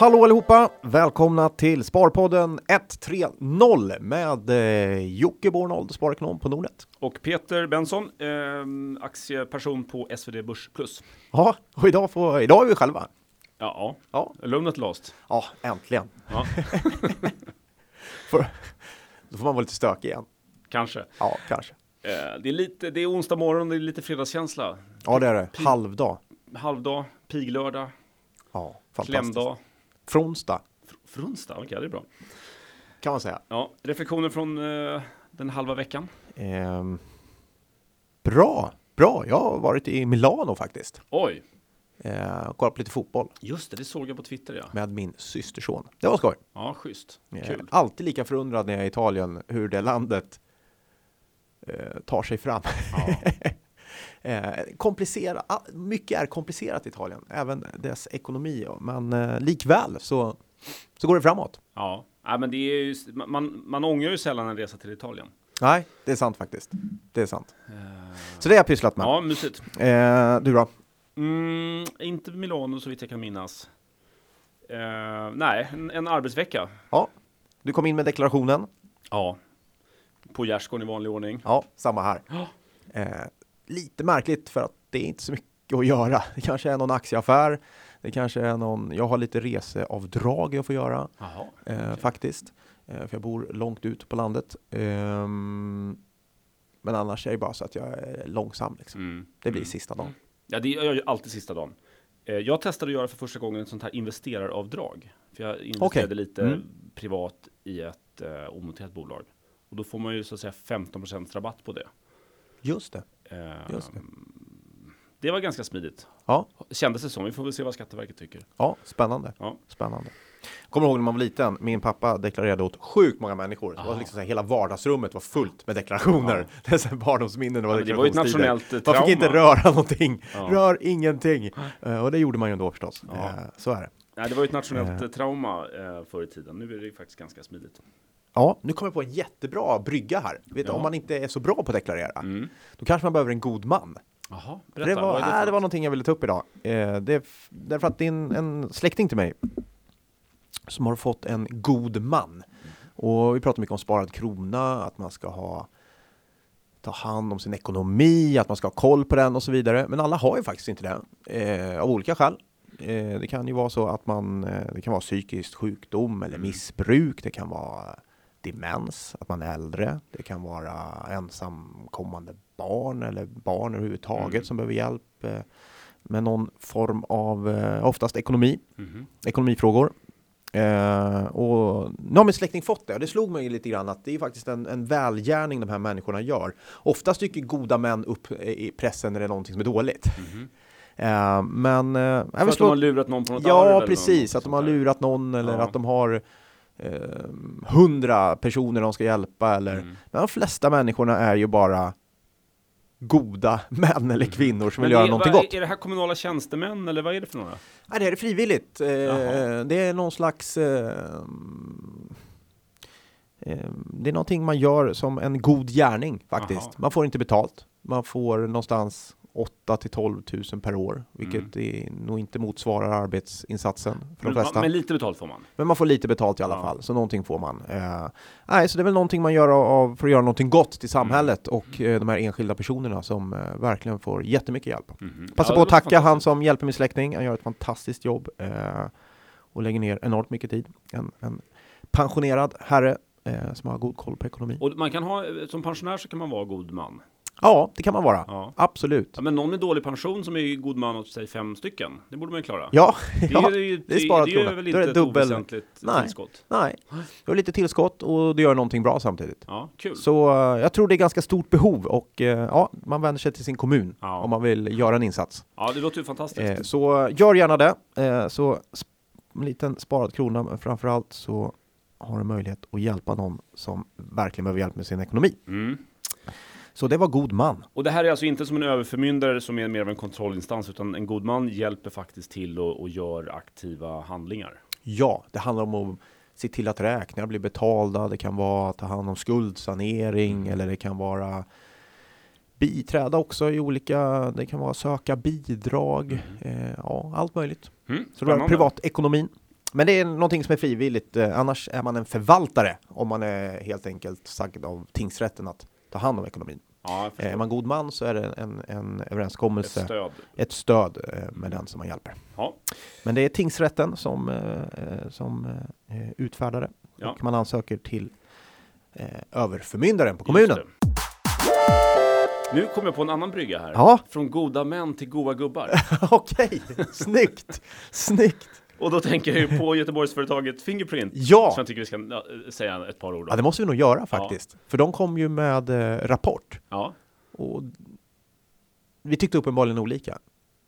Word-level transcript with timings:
Hallå 0.00 0.24
allihopa! 0.24 0.70
Välkomna 0.82 1.48
till 1.48 1.84
Sparpodden 1.84 2.58
130 2.68 4.00
med 4.00 4.50
eh, 4.50 5.06
Jocke 5.06 5.50
Bornold, 5.50 5.90
sparekonom 5.90 6.38
på 6.38 6.48
Nordnet. 6.48 6.86
Och 6.98 7.22
Peter 7.22 7.66
Benson, 7.66 8.04
eh, 8.18 8.64
aktieperson 9.04 9.84
på 9.84 10.08
SvD 10.16 10.42
Börs 10.44 10.70
Plus. 10.74 11.02
Ja, 11.32 11.56
och 11.76 11.88
idag, 11.88 12.10
får, 12.10 12.40
idag 12.42 12.64
är 12.64 12.68
vi 12.68 12.74
själva. 12.74 13.08
Ja, 13.58 13.96
Ja, 14.10 14.34
lugnet 14.42 14.78
lost. 14.78 15.14
ja 15.28 15.44
äntligen. 15.62 16.08
Ja, 16.30 16.44
För, 18.30 18.46
då 19.28 19.38
får 19.38 19.44
man 19.44 19.54
vara 19.54 19.60
lite 19.60 19.74
stökig 19.74 20.08
igen. 20.08 20.24
kanske. 20.68 21.04
Ja, 21.18 21.36
kanske. 21.48 21.74
Eh, 22.02 22.40
det, 22.42 22.48
är 22.48 22.52
lite, 22.52 22.90
det 22.90 23.00
är 23.00 23.06
onsdag 23.10 23.36
morgon, 23.36 23.68
det 23.68 23.76
är 23.76 23.80
lite 23.80 24.02
fredagskänsla. 24.02 24.78
Ja, 25.06 25.18
det 25.18 25.26
är 25.26 25.34
det. 25.34 25.48
Halvdag. 25.64 26.18
Halvdag, 26.54 27.04
piglördag, 27.28 27.90
Ja, 28.52 28.80
fantastiskt. 28.92 29.18
klämdag. 29.18 29.56
Fronsdag 30.10 30.60
Fr- 30.86 30.94
Fronsdag, 31.04 31.56
okej 31.58 31.78
det 31.80 31.84
är 31.86 31.88
bra. 31.88 32.04
kan 33.00 33.10
man 33.12 33.20
säga. 33.20 33.42
Ja, 33.48 33.70
reflektioner 33.82 34.28
från 34.28 34.58
eh, 34.58 35.02
den 35.30 35.50
halva 35.50 35.74
veckan. 35.74 36.08
Ehm, 36.36 36.98
bra, 38.22 38.72
bra. 38.96 39.24
Jag 39.26 39.40
har 39.40 39.58
varit 39.58 39.88
i 39.88 40.06
Milano 40.06 40.54
faktiskt. 40.54 41.00
Oj, 41.10 41.42
Eh, 42.04 42.52
kollat 42.52 42.74
på 42.74 42.78
lite 42.80 42.90
fotboll 42.90 43.28
just 43.40 43.70
det, 43.70 43.76
det 43.76 43.84
såg 43.84 44.08
jag 44.08 44.16
på 44.16 44.22
Twitter 44.22 44.54
ja. 44.54 44.64
med 44.72 44.88
min 44.92 45.14
systerson. 45.16 45.88
Det 46.00 46.06
var 46.06 46.16
skoj. 46.16 46.34
Ja, 46.54 46.74
schysst. 46.74 47.20
Kul. 47.46 47.68
alltid 47.70 48.06
lika 48.06 48.24
förundrad 48.24 48.66
när 48.66 48.72
jag 48.72 48.80
är 48.80 48.84
i 48.84 48.88
Italien 48.88 49.42
hur 49.48 49.68
det 49.68 49.80
landet 49.80 50.40
eh, 51.66 52.00
tar 52.06 52.22
sig 52.22 52.38
fram. 52.38 52.62
Ja. 52.92 53.14
eh, 54.22 54.50
komplicera, 54.76 55.42
ah, 55.46 55.60
mycket 55.72 56.20
är 56.22 56.26
komplicerat 56.26 56.86
i 56.86 56.88
Italien, 56.88 57.24
även 57.30 57.64
dess 57.78 58.08
ekonomi. 58.10 58.62
ja. 58.66 58.78
Men 58.80 59.12
eh, 59.12 59.40
likväl 59.40 59.96
så, 60.00 60.36
så 60.98 61.06
går 61.06 61.14
det 61.14 61.22
framåt. 61.22 61.60
ja. 61.74 62.04
Nej, 62.24 62.38
men 62.38 62.50
det 62.50 62.56
är 62.56 62.84
ju, 62.84 62.94
man, 63.26 63.62
man 63.66 63.84
ångrar 63.84 64.10
ju 64.10 64.18
sällan 64.18 64.48
en 64.48 64.56
resa 64.56 64.76
till 64.76 64.92
Italien. 64.92 65.26
Nej, 65.60 65.86
det 66.04 66.12
är 66.12 66.16
sant 66.16 66.36
faktiskt. 66.36 66.70
Det 67.12 67.22
är 67.22 67.26
sant. 67.26 67.54
Eh, 67.68 68.16
Så 68.38 68.48
det 68.48 68.54
har 68.54 68.56
jag 68.58 68.66
pysslat 68.66 68.96
med. 68.96 69.04
ja, 69.04 69.20
mysigt. 69.20 69.62
Eh, 69.78 70.40
du 70.40 70.52
då? 70.52 70.68
Mm, 71.16 71.84
inte 71.98 72.30
Milano 72.30 72.80
så 72.80 72.90
vitt 72.90 73.00
jag 73.00 73.10
kan 73.10 73.20
minnas. 73.20 73.70
Eh, 74.68 75.30
nej, 75.34 75.68
en, 75.72 75.90
en 75.90 76.08
arbetsvecka. 76.08 76.68
Ja, 76.90 77.08
du 77.62 77.72
kom 77.72 77.86
in 77.86 77.96
med 77.96 78.04
deklarationen. 78.04 78.66
Ja. 79.10 79.36
På 80.32 80.44
gärdsgården 80.46 80.86
i 80.88 80.90
vanlig 80.90 81.10
ordning. 81.12 81.40
Ja, 81.44 81.64
samma 81.76 82.02
här. 82.02 82.22
Ja. 82.28 82.46
Eh, 83.00 83.08
lite 83.70 84.04
märkligt 84.04 84.48
för 84.48 84.60
att 84.60 84.72
det 84.90 84.98
är 84.98 85.04
inte 85.04 85.22
så 85.22 85.32
mycket 85.32 85.78
att 85.78 85.86
göra. 85.86 86.22
Det 86.34 86.40
kanske 86.40 86.70
är 86.70 86.78
någon 86.78 86.90
aktieaffär. 86.90 87.60
Det 88.02 88.10
kanske 88.10 88.40
är 88.40 88.56
någon, 88.56 88.92
jag 88.94 89.08
har 89.08 89.18
lite 89.18 89.40
reseavdrag 89.40 90.54
jag 90.54 90.66
får 90.66 90.74
göra. 90.74 91.08
Jaha. 91.18 91.46
eh, 91.66 91.96
faktiskt. 91.96 92.52
Eh, 92.86 92.96
för 92.96 93.08
jag 93.10 93.20
bor 93.22 93.48
långt 93.52 93.84
ut 93.84 94.08
på 94.08 94.16
landet. 94.16 94.56
Ehm, 94.70 95.98
men 96.82 96.94
annars 96.94 97.26
är 97.26 97.30
det 97.30 97.38
bara 97.38 97.54
så 97.54 97.64
att 97.64 97.74
jag 97.74 97.88
är 97.88 98.26
långsam. 98.26 98.76
Liksom. 98.78 99.00
Mm. 99.00 99.26
Det 99.42 99.50
blir 99.50 99.60
Mm. 99.60 99.68
sista 99.70 99.94
dagen. 99.94 100.14
Ja, 100.46 100.60
det 100.60 100.68
gör 100.68 100.84
jag 100.84 100.94
ju 100.94 101.02
alltid 101.06 101.32
sista 101.32 101.54
dagen. 101.54 101.74
Eh, 102.24 102.34
jag 102.34 102.60
testade 102.60 102.90
att 102.90 102.94
göra 102.94 103.08
för 103.08 103.16
första 103.16 103.38
gången 103.38 103.60
ett 103.62 103.68
sånt 103.68 103.82
här 103.82 103.94
investeraravdrag. 103.94 105.14
För 105.32 105.44
jag 105.44 105.60
investerade 105.62 105.86
Okej. 106.06 106.14
lite 106.16 106.42
Mm. 106.42 106.62
privat 106.94 107.48
i 107.64 107.80
ett 107.80 108.20
eh, 108.20 108.56
onoterat 108.56 108.92
bolag. 108.92 109.24
Och 109.68 109.76
då 109.76 109.84
får 109.84 109.98
man 109.98 110.14
ju 110.14 110.24
så 110.24 110.34
att 110.34 110.40
säga 110.40 110.52
15% 110.64 111.32
rabatt 111.34 111.64
på 111.64 111.72
det. 111.72 111.86
Just 112.62 112.92
det. 112.92 113.02
Just 113.68 113.92
det. 113.94 114.00
det 115.20 115.30
var 115.30 115.40
ganska 115.40 115.64
smidigt. 115.64 116.06
Ja, 116.26 116.48
Kändes 116.70 117.02
det 117.02 117.10
som. 117.10 117.24
Vi 117.24 117.32
får 117.32 117.42
väl 117.44 117.52
se 117.52 117.62
vad 117.62 117.74
Skatteverket 117.74 118.16
tycker. 118.16 118.40
ja 118.56 118.76
spännande. 118.84 119.32
Ja. 119.38 119.58
spännande. 119.68 120.10
Kommer 120.70 120.86
ihåg 120.86 120.96
när 120.98 121.02
man 121.04 121.14
var 121.14 121.18
liten, 121.18 121.56
min 121.60 121.80
pappa 121.80 122.18
deklarerade 122.18 122.62
åt 122.62 122.76
sjukt 122.80 123.20
många 123.20 123.34
människor. 123.34 123.70
Det 123.70 123.76
var 123.76 123.84
Aha. 123.84 123.98
liksom 123.98 124.14
så 124.14 124.20
här, 124.20 124.26
hela 124.26 124.42
vardagsrummet 124.42 125.14
var 125.14 125.20
fullt 125.20 125.66
med 125.66 125.76
deklarationer. 125.76 126.38
Ja. 126.38 126.44
Det 126.64 126.72
är 126.74 126.78
så 126.78 126.88
här 126.88 126.96
barndomsminnen. 126.96 127.64
Ja, 127.64 127.76
men 127.76 127.86
det 127.86 127.94
var 127.94 128.06
ett 128.06 128.14
nationellt 128.14 128.72
eh, 128.72 128.80
Man 128.86 128.94
fick 128.94 129.08
inte 129.08 129.26
trauma. 129.28 129.40
röra 129.54 129.70
någonting. 129.70 130.24
Ja. 130.34 130.48
Rör 130.52 130.78
ingenting. 130.80 131.50
Eh, 131.80 132.04
och 132.04 132.10
det 132.10 132.18
gjorde 132.18 132.38
man 132.38 132.48
ju 132.48 132.52
ändå 132.52 132.70
förstås. 132.70 133.04
Ja. 133.08 133.14
Eh, 133.28 133.34
så 133.56 133.70
är 133.70 133.80
det. 133.80 133.90
Nej, 134.16 134.28
det 134.28 134.34
var 134.34 134.42
ju 134.42 134.46
ett 134.46 134.52
nationellt 134.52 135.02
eh, 135.02 135.08
trauma 135.08 135.66
förr 136.10 136.22
i 136.22 136.26
tiden. 136.26 136.58
Nu 136.58 136.74
är 136.74 136.80
det 136.80 136.92
faktiskt 136.96 137.18
ganska 137.18 137.42
smidigt. 137.42 137.80
Ja, 138.34 138.58
nu 138.62 138.72
kommer 138.72 138.86
jag 138.88 138.94
på 138.94 139.02
en 139.02 139.10
jättebra 139.10 139.78
brygga 139.78 140.20
här. 140.20 140.40
Vet, 140.44 140.66
Ja. 140.66 140.72
Om 140.72 140.82
man 140.82 140.94
inte 140.94 141.18
är 141.18 141.28
så 141.28 141.40
bra 141.40 141.54
på 141.54 141.60
att 141.60 141.72
deklarera, 141.72 142.20
Mm. 142.20 142.48
då 142.76 142.84
kanske 142.84 143.06
man 143.06 143.12
behöver 143.12 143.30
en 143.30 143.40
god 143.40 143.64
man. 143.64 143.96
För 144.28 144.60
berätta. 144.74 144.90
det, 144.90 144.94
var, 144.94 145.20
det, 145.20 145.26
äh, 145.26 145.30
det 145.30 145.36
var 145.38 145.44
något? 145.44 145.52
någonting 145.52 145.84
jag 145.84 145.90
ville 145.90 146.04
ta 146.04 146.12
upp 146.12 146.24
idag. 146.24 146.42
Eh, 146.62 146.96
det 146.96 147.24
därför 147.50 147.86
att 147.86 147.98
det 147.98 148.04
är 148.04 148.08
en, 148.08 148.32
en 148.36 148.72
släkting 148.72 149.08
till 149.08 149.16
mig 149.16 149.32
som 150.68 150.86
har 150.86 150.96
fått 150.96 151.24
en 151.26 151.46
god 151.50 152.02
man. 152.02 152.42
Och 152.94 153.36
vi 153.36 153.40
pratar 153.40 153.60
mycket 153.60 153.72
om 153.72 153.78
sparad 153.78 154.12
krona, 154.12 154.84
att 154.84 154.98
man 154.98 155.10
ska 155.10 155.28
ha 155.28 155.68
ta 156.80 156.90
hand 156.90 157.32
om 157.32 157.38
sin 157.38 157.54
ekonomi, 157.54 158.38
att 158.38 158.48
man 158.48 158.56
ska 158.56 158.66
ha 158.68 158.72
koll 158.72 159.04
på 159.04 159.16
den 159.16 159.36
och 159.36 159.42
så 159.42 159.52
vidare. 159.52 159.86
Men 159.88 160.00
alla 160.00 160.16
har 160.16 160.36
ju 160.36 160.42
faktiskt 160.42 160.68
inte 160.68 160.82
det, 161.26 161.70
eh, 161.74 161.80
av 161.80 161.90
olika 161.90 162.14
skäl. 162.14 162.36
Eh, 162.78 163.20
det 163.20 163.26
kan 163.30 163.46
ju 163.46 163.52
vara 163.52 163.70
så 163.70 163.86
att 163.88 164.06
man, 164.06 164.44
eh, 164.44 164.72
det 164.74 164.80
kan 164.80 164.90
vara 164.90 165.00
psykisk 165.00 165.54
sjukdom 165.54 166.22
eller 166.22 166.36
Mm. 166.36 166.46
missbruk, 166.48 167.22
det 167.22 167.30
kan 167.30 167.48
vara 167.48 167.98
demens, 168.40 169.16
att 169.20 169.28
man 169.28 169.42
är 169.42 169.54
äldre, 169.54 170.00
det 170.10 170.22
kan 170.22 170.42
vara 170.42 170.72
ensamkommande 171.10 172.34
barn 172.56 173.02
eller 173.02 173.24
barn 173.26 173.74
överhuvudtaget 173.74 174.34
Mm. 174.34 174.44
som 174.44 174.56
behöver 174.56 174.74
hjälp 174.74 175.02
eh, 175.24 175.40
med 176.02 176.22
någon 176.22 176.50
form 176.58 177.04
av, 177.08 177.48
eh, 177.48 177.86
oftast 177.86 178.16
ekonomi, 178.16 178.58
Mhm. 178.76 179.06
ekonomifrågor. 179.26 179.92
Eh, 180.52 181.24
och 181.26 181.90
nu 181.98 182.16
har 182.20 182.24
min 182.24 182.32
släkting 182.32 182.62
fått 182.62 182.86
det 182.86 182.94
och 182.94 183.00
det 183.00 183.06
slog 183.06 183.30
mig 183.30 183.48
lite 183.48 183.68
grann 183.68 183.88
att 183.88 184.04
det 184.04 184.14
är 184.14 184.18
faktiskt 184.18 184.48
en, 184.48 184.66
en 184.66 184.86
välgärning 184.86 185.60
de 185.60 185.68
här 185.68 185.78
människorna 185.78 186.20
gör. 186.20 186.54
Oftast 186.72 187.20
dyker 187.20 187.40
goda 187.40 187.78
män 187.78 188.04
upp 188.04 188.32
i 188.32 188.70
pressen 188.78 189.12
när 189.12 189.20
det 189.20 189.26
är 189.26 189.28
någonting 189.28 189.52
som 189.52 189.60
är 189.60 189.64
dåligt. 189.64 190.06
Mhm. 190.32 190.48
Eh, 190.96 191.42
men 191.42 191.96
eh, 191.96 192.02
För 192.30 192.38
att 192.38 192.46
de 192.46 192.52
slå... 192.52 192.68
har 192.68 192.76
lurat 192.76 193.08
någon 193.08 193.24
på 193.24 193.32
något 193.32 193.46
Ja, 193.46 193.82
precis. 193.86 194.34
Att 194.34 194.44
de 194.44 194.52
har 194.52 194.62
lurat 194.62 195.00
någon 195.00 195.34
eller 195.34 195.52
Ja. 195.52 195.62
att 195.62 195.72
de 195.72 195.84
har 195.84 196.12
eh, 196.14 196.20
hundra 197.66 198.36
personer 198.36 198.80
de 198.80 198.92
ska 198.92 199.04
hjälpa 199.04 199.54
eller 199.56 199.72
Mm. 199.74 199.96
men 200.10 200.20
de 200.22 200.28
flesta 200.28 200.70
människorna 200.70 201.16
är 201.18 201.36
ju 201.36 201.46
bara 201.46 201.94
goda 202.98 203.60
män 203.68 204.10
eller 204.10 204.26
kvinnor 204.26 204.70
som 204.70 204.80
Men 204.80 204.88
vill 204.88 204.92
göra 204.92 205.04
är, 205.04 205.08
någonting 205.08 205.32
vad- 205.32 205.42
gott. 205.42 205.54
Är 205.54 205.60
det 205.60 205.66
här 205.66 205.76
kommunala 205.76 206.14
tjänstemän 206.14 206.88
eller 206.88 207.02
vad 207.02 207.14
är 207.14 207.20
det 207.20 207.26
för 207.26 207.38
några? 207.38 207.52
Nej, 207.86 208.00
det 208.00 208.06
är 208.08 208.16
frivilligt. 208.16 208.80
Eh, 208.80 208.86
det 209.66 209.74
är 209.74 209.94
någon 209.94 210.10
slags... 210.10 210.56
Eh, 210.56 210.94
eh, 213.40 213.70
det 213.92 214.10
är 214.10 214.12
någonting 214.12 214.44
man 214.44 214.58
gör 214.58 214.92
som 214.92 215.18
en 215.18 215.42
god 215.42 215.68
gärning 215.70 216.24
faktiskt. 216.30 216.60
Jaha. 216.62 216.72
Man 216.76 216.90
får 216.90 217.04
inte 217.04 217.18
betalt. 217.18 217.64
Man 217.82 218.04
får 218.04 218.38
någonstans 218.38 219.16
8 219.32 219.76
till 219.76 219.90
12 219.90 220.22
000 220.52 220.60
per 220.60 220.74
år, 220.74 221.04
vilket 221.12 221.56
Mm. 221.56 221.68
är, 221.86 222.06
nog 222.06 222.18
inte 222.18 222.38
motsvarar 222.38 223.02
arbetsinsatsen 223.02 223.94
för 224.18 224.26
de 224.28 224.34
Men, 224.34 224.34
flesta. 224.34 224.60
men 224.60 224.72
lite 224.72 224.92
betalt 224.92 225.18
får 225.18 225.26
man. 225.26 225.44
Men 225.56 225.66
man 225.66 225.76
får 225.76 225.86
lite 225.86 226.08
betalt 226.08 226.40
i 226.40 226.42
alla 226.42 226.54
Ja. 226.54 226.62
fall, 226.62 226.82
så 226.82 226.94
någonting 226.94 227.24
får 227.24 227.38
man. 227.38 227.62
Eh, 227.68 228.08
nej, 228.48 228.68
så 228.68 228.78
det 228.78 228.82
är 228.82 228.84
väl 228.84 228.94
någonting 228.94 229.22
man 229.22 229.32
gör 229.34 229.48
av, 229.48 229.96
för 229.96 230.06
att 230.06 230.10
göra 230.10 230.20
någonting 230.22 230.50
gott 230.50 230.72
till 230.80 230.88
samhället 230.88 231.48
Mm. 231.48 231.56
och 231.58 231.80
eh, 231.80 231.98
de 231.98 232.08
här 232.08 232.18
enskilda 232.18 232.54
personerna 232.54 233.02
som 233.02 233.32
eh, 233.32 233.38
verkligen 233.60 233.98
får 233.98 234.24
jättemycket 234.24 234.66
hjälp. 234.66 235.00
Mhm. 235.00 235.28
Passa 235.36 235.52
Ja, 235.52 235.56
på 235.56 235.62
att 235.62 235.68
tacka 235.68 236.00
han 236.00 236.20
som 236.20 236.42
hjälper 236.42 236.66
min 236.66 236.72
släkting. 236.72 237.14
Han 237.14 237.24
gör 237.24 237.34
ett 237.34 237.42
fantastiskt 237.42 238.04
jobb 238.04 238.28
eh, 238.38 238.50
och 239.52 239.62
lägger 239.62 239.80
ner 239.80 239.98
enormt 240.02 240.30
mycket 240.30 240.50
tid. 240.50 240.66
En, 240.92 241.10
en 241.20 241.40
pensionerad 241.90 242.54
herre 242.60 242.96
eh, 243.24 243.52
som 243.54 243.70
har 243.70 243.78
god 243.78 243.96
koll 243.96 244.16
på 244.16 244.26
ekonomi. 244.26 244.58
Och 244.60 244.72
man 244.76 244.90
kan 244.90 245.02
ha, 245.02 245.24
som 245.50 245.62
pensionär 245.62 245.96
så 245.96 246.08
kan 246.08 246.18
man 246.18 246.30
vara 246.30 246.44
god 246.44 246.70
man. 246.70 247.02
Ja, 247.42 247.70
det 247.76 247.82
kan 247.82 247.92
man 247.94 248.04
vara. 248.04 248.24
Ja. 248.26 248.52
Absolut. 248.56 249.12
ja 249.16 249.22
men 249.22 249.34
någon 249.34 249.50
med 249.50 249.60
dålig 249.60 249.84
pension 249.84 250.24
som 250.24 250.36
är 250.36 250.56
god 250.56 250.76
man 250.76 250.96
åt 250.96 251.08
sig 251.08 251.26
fem 251.26 251.56
stycken. 251.56 251.92
Det 252.08 252.16
borde 252.16 252.30
man 252.32 252.38
ju 252.38 252.42
klara. 252.42 252.68
Ja, 252.72 252.94
Det 253.20 253.26
är, 253.26 253.30
ja. 253.32 253.50
ju- 253.50 253.82
det 253.88 253.94
är 253.94 253.98
sparat 253.98 254.26
det 254.26 254.32
är 254.32 254.34
krona. 254.44 254.52
väl 254.56 254.66
är 254.66 254.68
inte 254.68 254.78
det 254.80 254.90
ett 254.90 254.96
dubbel- 254.96 255.08
oväsentligt 255.10 255.66
Nej. 255.80 256.02
tillskott. 256.02 256.44
Nej, 256.48 256.76
du 257.24 257.30
har 257.30 257.36
lite 257.36 257.52
tillskott 257.52 258.02
och 258.02 258.36
du 258.36 258.42
gör 258.42 258.54
någonting 258.54 258.82
bra 258.82 259.00
samtidigt. 259.00 259.44
Ja, 259.46 259.68
kul. 259.76 259.96
Så 259.96 260.30
eh, 260.30 260.60
jag 260.60 260.72
tror 260.72 260.88
det 260.88 260.94
är 260.94 260.96
ganska 260.96 261.22
stort 261.22 261.50
behov 261.50 261.86
och 261.86 262.20
eh, 262.20 262.38
ja, 262.38 262.70
man 262.72 263.02
vänder 263.02 263.18
sig 263.18 263.32
till 263.32 263.44
sin 263.44 263.56
kommun 263.56 263.94
Ja. 264.00 264.18
om 264.20 264.30
man 264.30 264.42
vill 264.42 264.78
göra 264.78 264.96
en 264.96 265.02
insats. 265.02 265.44
Ja, 265.56 265.70
det 265.74 265.80
låter 265.80 265.98
ju 265.98 266.04
fantastiskt. 266.04 266.50
Eh, 266.58 266.62
så 266.62 267.08
gör 267.16 267.34
gärna 267.34 267.56
det. 267.56 267.74
Så 268.30 268.58
en 269.34 269.44
liten 269.44 269.76
sparad 269.78 270.12
krona, 270.14 270.42
men 270.42 270.58
framförallt 270.58 271.12
så 271.12 271.54
har 271.98 272.18
du 272.18 272.24
möjlighet 272.24 272.58
att 272.72 272.80
hjälpa 272.80 273.14
någon 273.14 273.38
som 273.54 273.84
verkligen 273.96 274.44
behöver 274.44 274.60
hjälp 274.60 274.76
med 274.76 274.86
sin 274.86 275.00
ekonomi. 275.00 275.34
Mm. 275.48 275.78
Så 276.74 276.88
det 276.88 276.96
var 276.96 277.08
god 277.08 277.32
man. 277.32 277.64
Och 277.74 277.84
det 277.84 277.90
här 277.90 278.04
är 278.04 278.10
alltså 278.10 278.26
inte 278.26 278.46
som 278.46 278.56
en 278.56 278.62
överförmyndare 278.62 279.40
som 279.40 279.58
är 279.58 279.68
mer 279.68 279.80
av 279.80 279.88
en 279.88 279.96
kontrollinstans, 279.96 280.68
utan 280.68 280.94
en 280.94 281.06
god 281.06 281.24
man 281.24 281.48
hjälper 281.48 281.90
faktiskt 281.90 282.30
till 282.30 282.58
och, 282.58 282.80
och 282.80 282.88
gör 282.88 283.34
aktiva 283.34 284.00
handlingar. 284.00 284.54
Ja, 284.82 285.24
det 285.30 285.38
handlar 285.38 285.64
om 285.64 285.92
att 285.92 285.98
se 286.34 286.48
till 286.48 286.68
att 286.68 286.80
räkningar 286.80 287.26
blir 287.26 287.38
betalda. 287.38 288.08
Det 288.08 288.16
kan 288.16 288.36
vara 288.36 288.70
att 288.70 288.78
ta 288.78 288.86
hand 288.86 289.08
om 289.08 289.16
skuldsanering 289.16 290.48
eller 290.48 290.66
det 290.66 290.76
kan 290.76 290.96
vara 290.98 291.44
biträda 292.58 293.18
också 293.18 293.50
i 293.50 293.60
olika, 293.60 294.30
det 294.30 294.46
kan 294.46 294.60
vara 294.60 294.74
söka 294.74 295.16
bidrag, 295.16 296.12
eh, 296.40 296.70
ja 296.76 297.12
allt 297.16 297.34
möjligt. 297.34 297.70
Mm, 297.88 298.04
Så 298.14 298.24
det 298.24 298.26
var 298.26 298.32
spännande. 298.34 298.48
privatekonomin. 298.48 299.28
Men 299.72 299.86
det 299.86 300.00
är 300.00 300.04
någonting 300.04 300.44
som 300.44 300.52
är 300.52 300.56
frivilligt, 300.56 301.16
eh, 301.16 301.38
annars 301.38 301.68
är 301.72 301.82
man 301.82 301.96
en 301.96 302.04
förvaltare 302.04 302.76
om 302.88 303.08
man 303.08 303.22
är 303.22 303.60
helt 303.64 303.86
enkelt 303.86 304.26
sagd 304.26 304.64
av 304.64 304.86
tingsrätten 304.92 305.48
att 305.48 305.66
ta 305.90 305.98
hand 305.98 306.18
om 306.18 306.26
ekonomin. 306.26 306.58
Ja, 306.82 307.10
Eh. 307.16 307.32
Är 307.32 307.36
man 307.36 307.48
god 307.48 307.66
man 307.66 307.92
så 307.92 308.04
är 308.04 308.14
det 308.14 308.24
en, 308.36 308.62
en 308.68 309.00
Ett 309.00 309.12
överenskommelse, 309.12 309.80
ett, 309.80 310.52
stöd. 310.52 310.92
stöd 310.94 310.98
eh, 311.14 311.30
med 311.32 311.50
den 311.50 311.66
som 311.66 311.78
man 311.78 311.88
hjälper. 311.88 312.14
Ja, 312.36 312.54
Men 313.02 313.14
det 313.14 313.20
är 313.20 313.28
tingsrätten 313.28 313.96
som, 313.96 314.28
eh, 314.28 315.08
som 315.10 315.46
utfärdar 316.16 316.60
det 316.60 316.70
Ja. 316.96 317.10
och 317.10 317.24
man 317.24 317.34
ansöker 317.34 317.76
till 317.76 318.08
överförmyndaren 319.32 320.16
på 320.16 320.24
kommunen. 320.24 320.58
Nu 322.54 322.66
kommer 322.74 322.88
jag 322.88 322.94
på 322.94 323.02
en 323.02 323.10
annan 323.10 323.30
brygga 323.30 323.58
här. 323.58 323.72
Ja, 323.72 323.98
Från 324.08 324.30
goda 324.30 324.64
män 324.64 324.94
till 324.94 325.08
goa 325.08 325.34
gubbar. 325.34 325.70
okej, 326.10 326.62
snyggt, 326.92 327.62
snyggt. 327.90 328.48
Och 328.80 328.90
då 328.90 329.00
tänker 329.00 329.32
jag 329.32 329.50
ju 329.50 329.58
på 329.58 329.76
Göteborgsföretaget 329.76 330.62
Fingerprint. 330.62 331.12
Ja, 331.16 331.50
Som 331.54 331.60
jag 331.60 331.66
tycker 331.66 331.80
vi 331.80 331.86
ska 331.86 332.06
ja, 332.10 332.24
säga 332.50 332.86
ett 332.88 332.98
par 332.98 333.14
ord 333.14 333.28
ja, 333.28 333.32
om. 333.32 333.36
det 333.36 333.42
måste 333.42 333.62
vi 333.62 333.66
nog 333.66 333.74
göra 333.74 334.06
faktiskt. 334.06 334.56
För 334.68 334.78
de 334.78 334.92
kom 334.92 335.18
ju 335.18 335.28
med 335.28 335.70
eh, 335.70 335.98
rapport 336.06 336.60
Ja, 336.68 336.94
och 337.32 337.62
vi 339.02 339.16
tyckte 339.16 339.38
uppenbarligen 339.38 339.78
olika. 339.78 340.18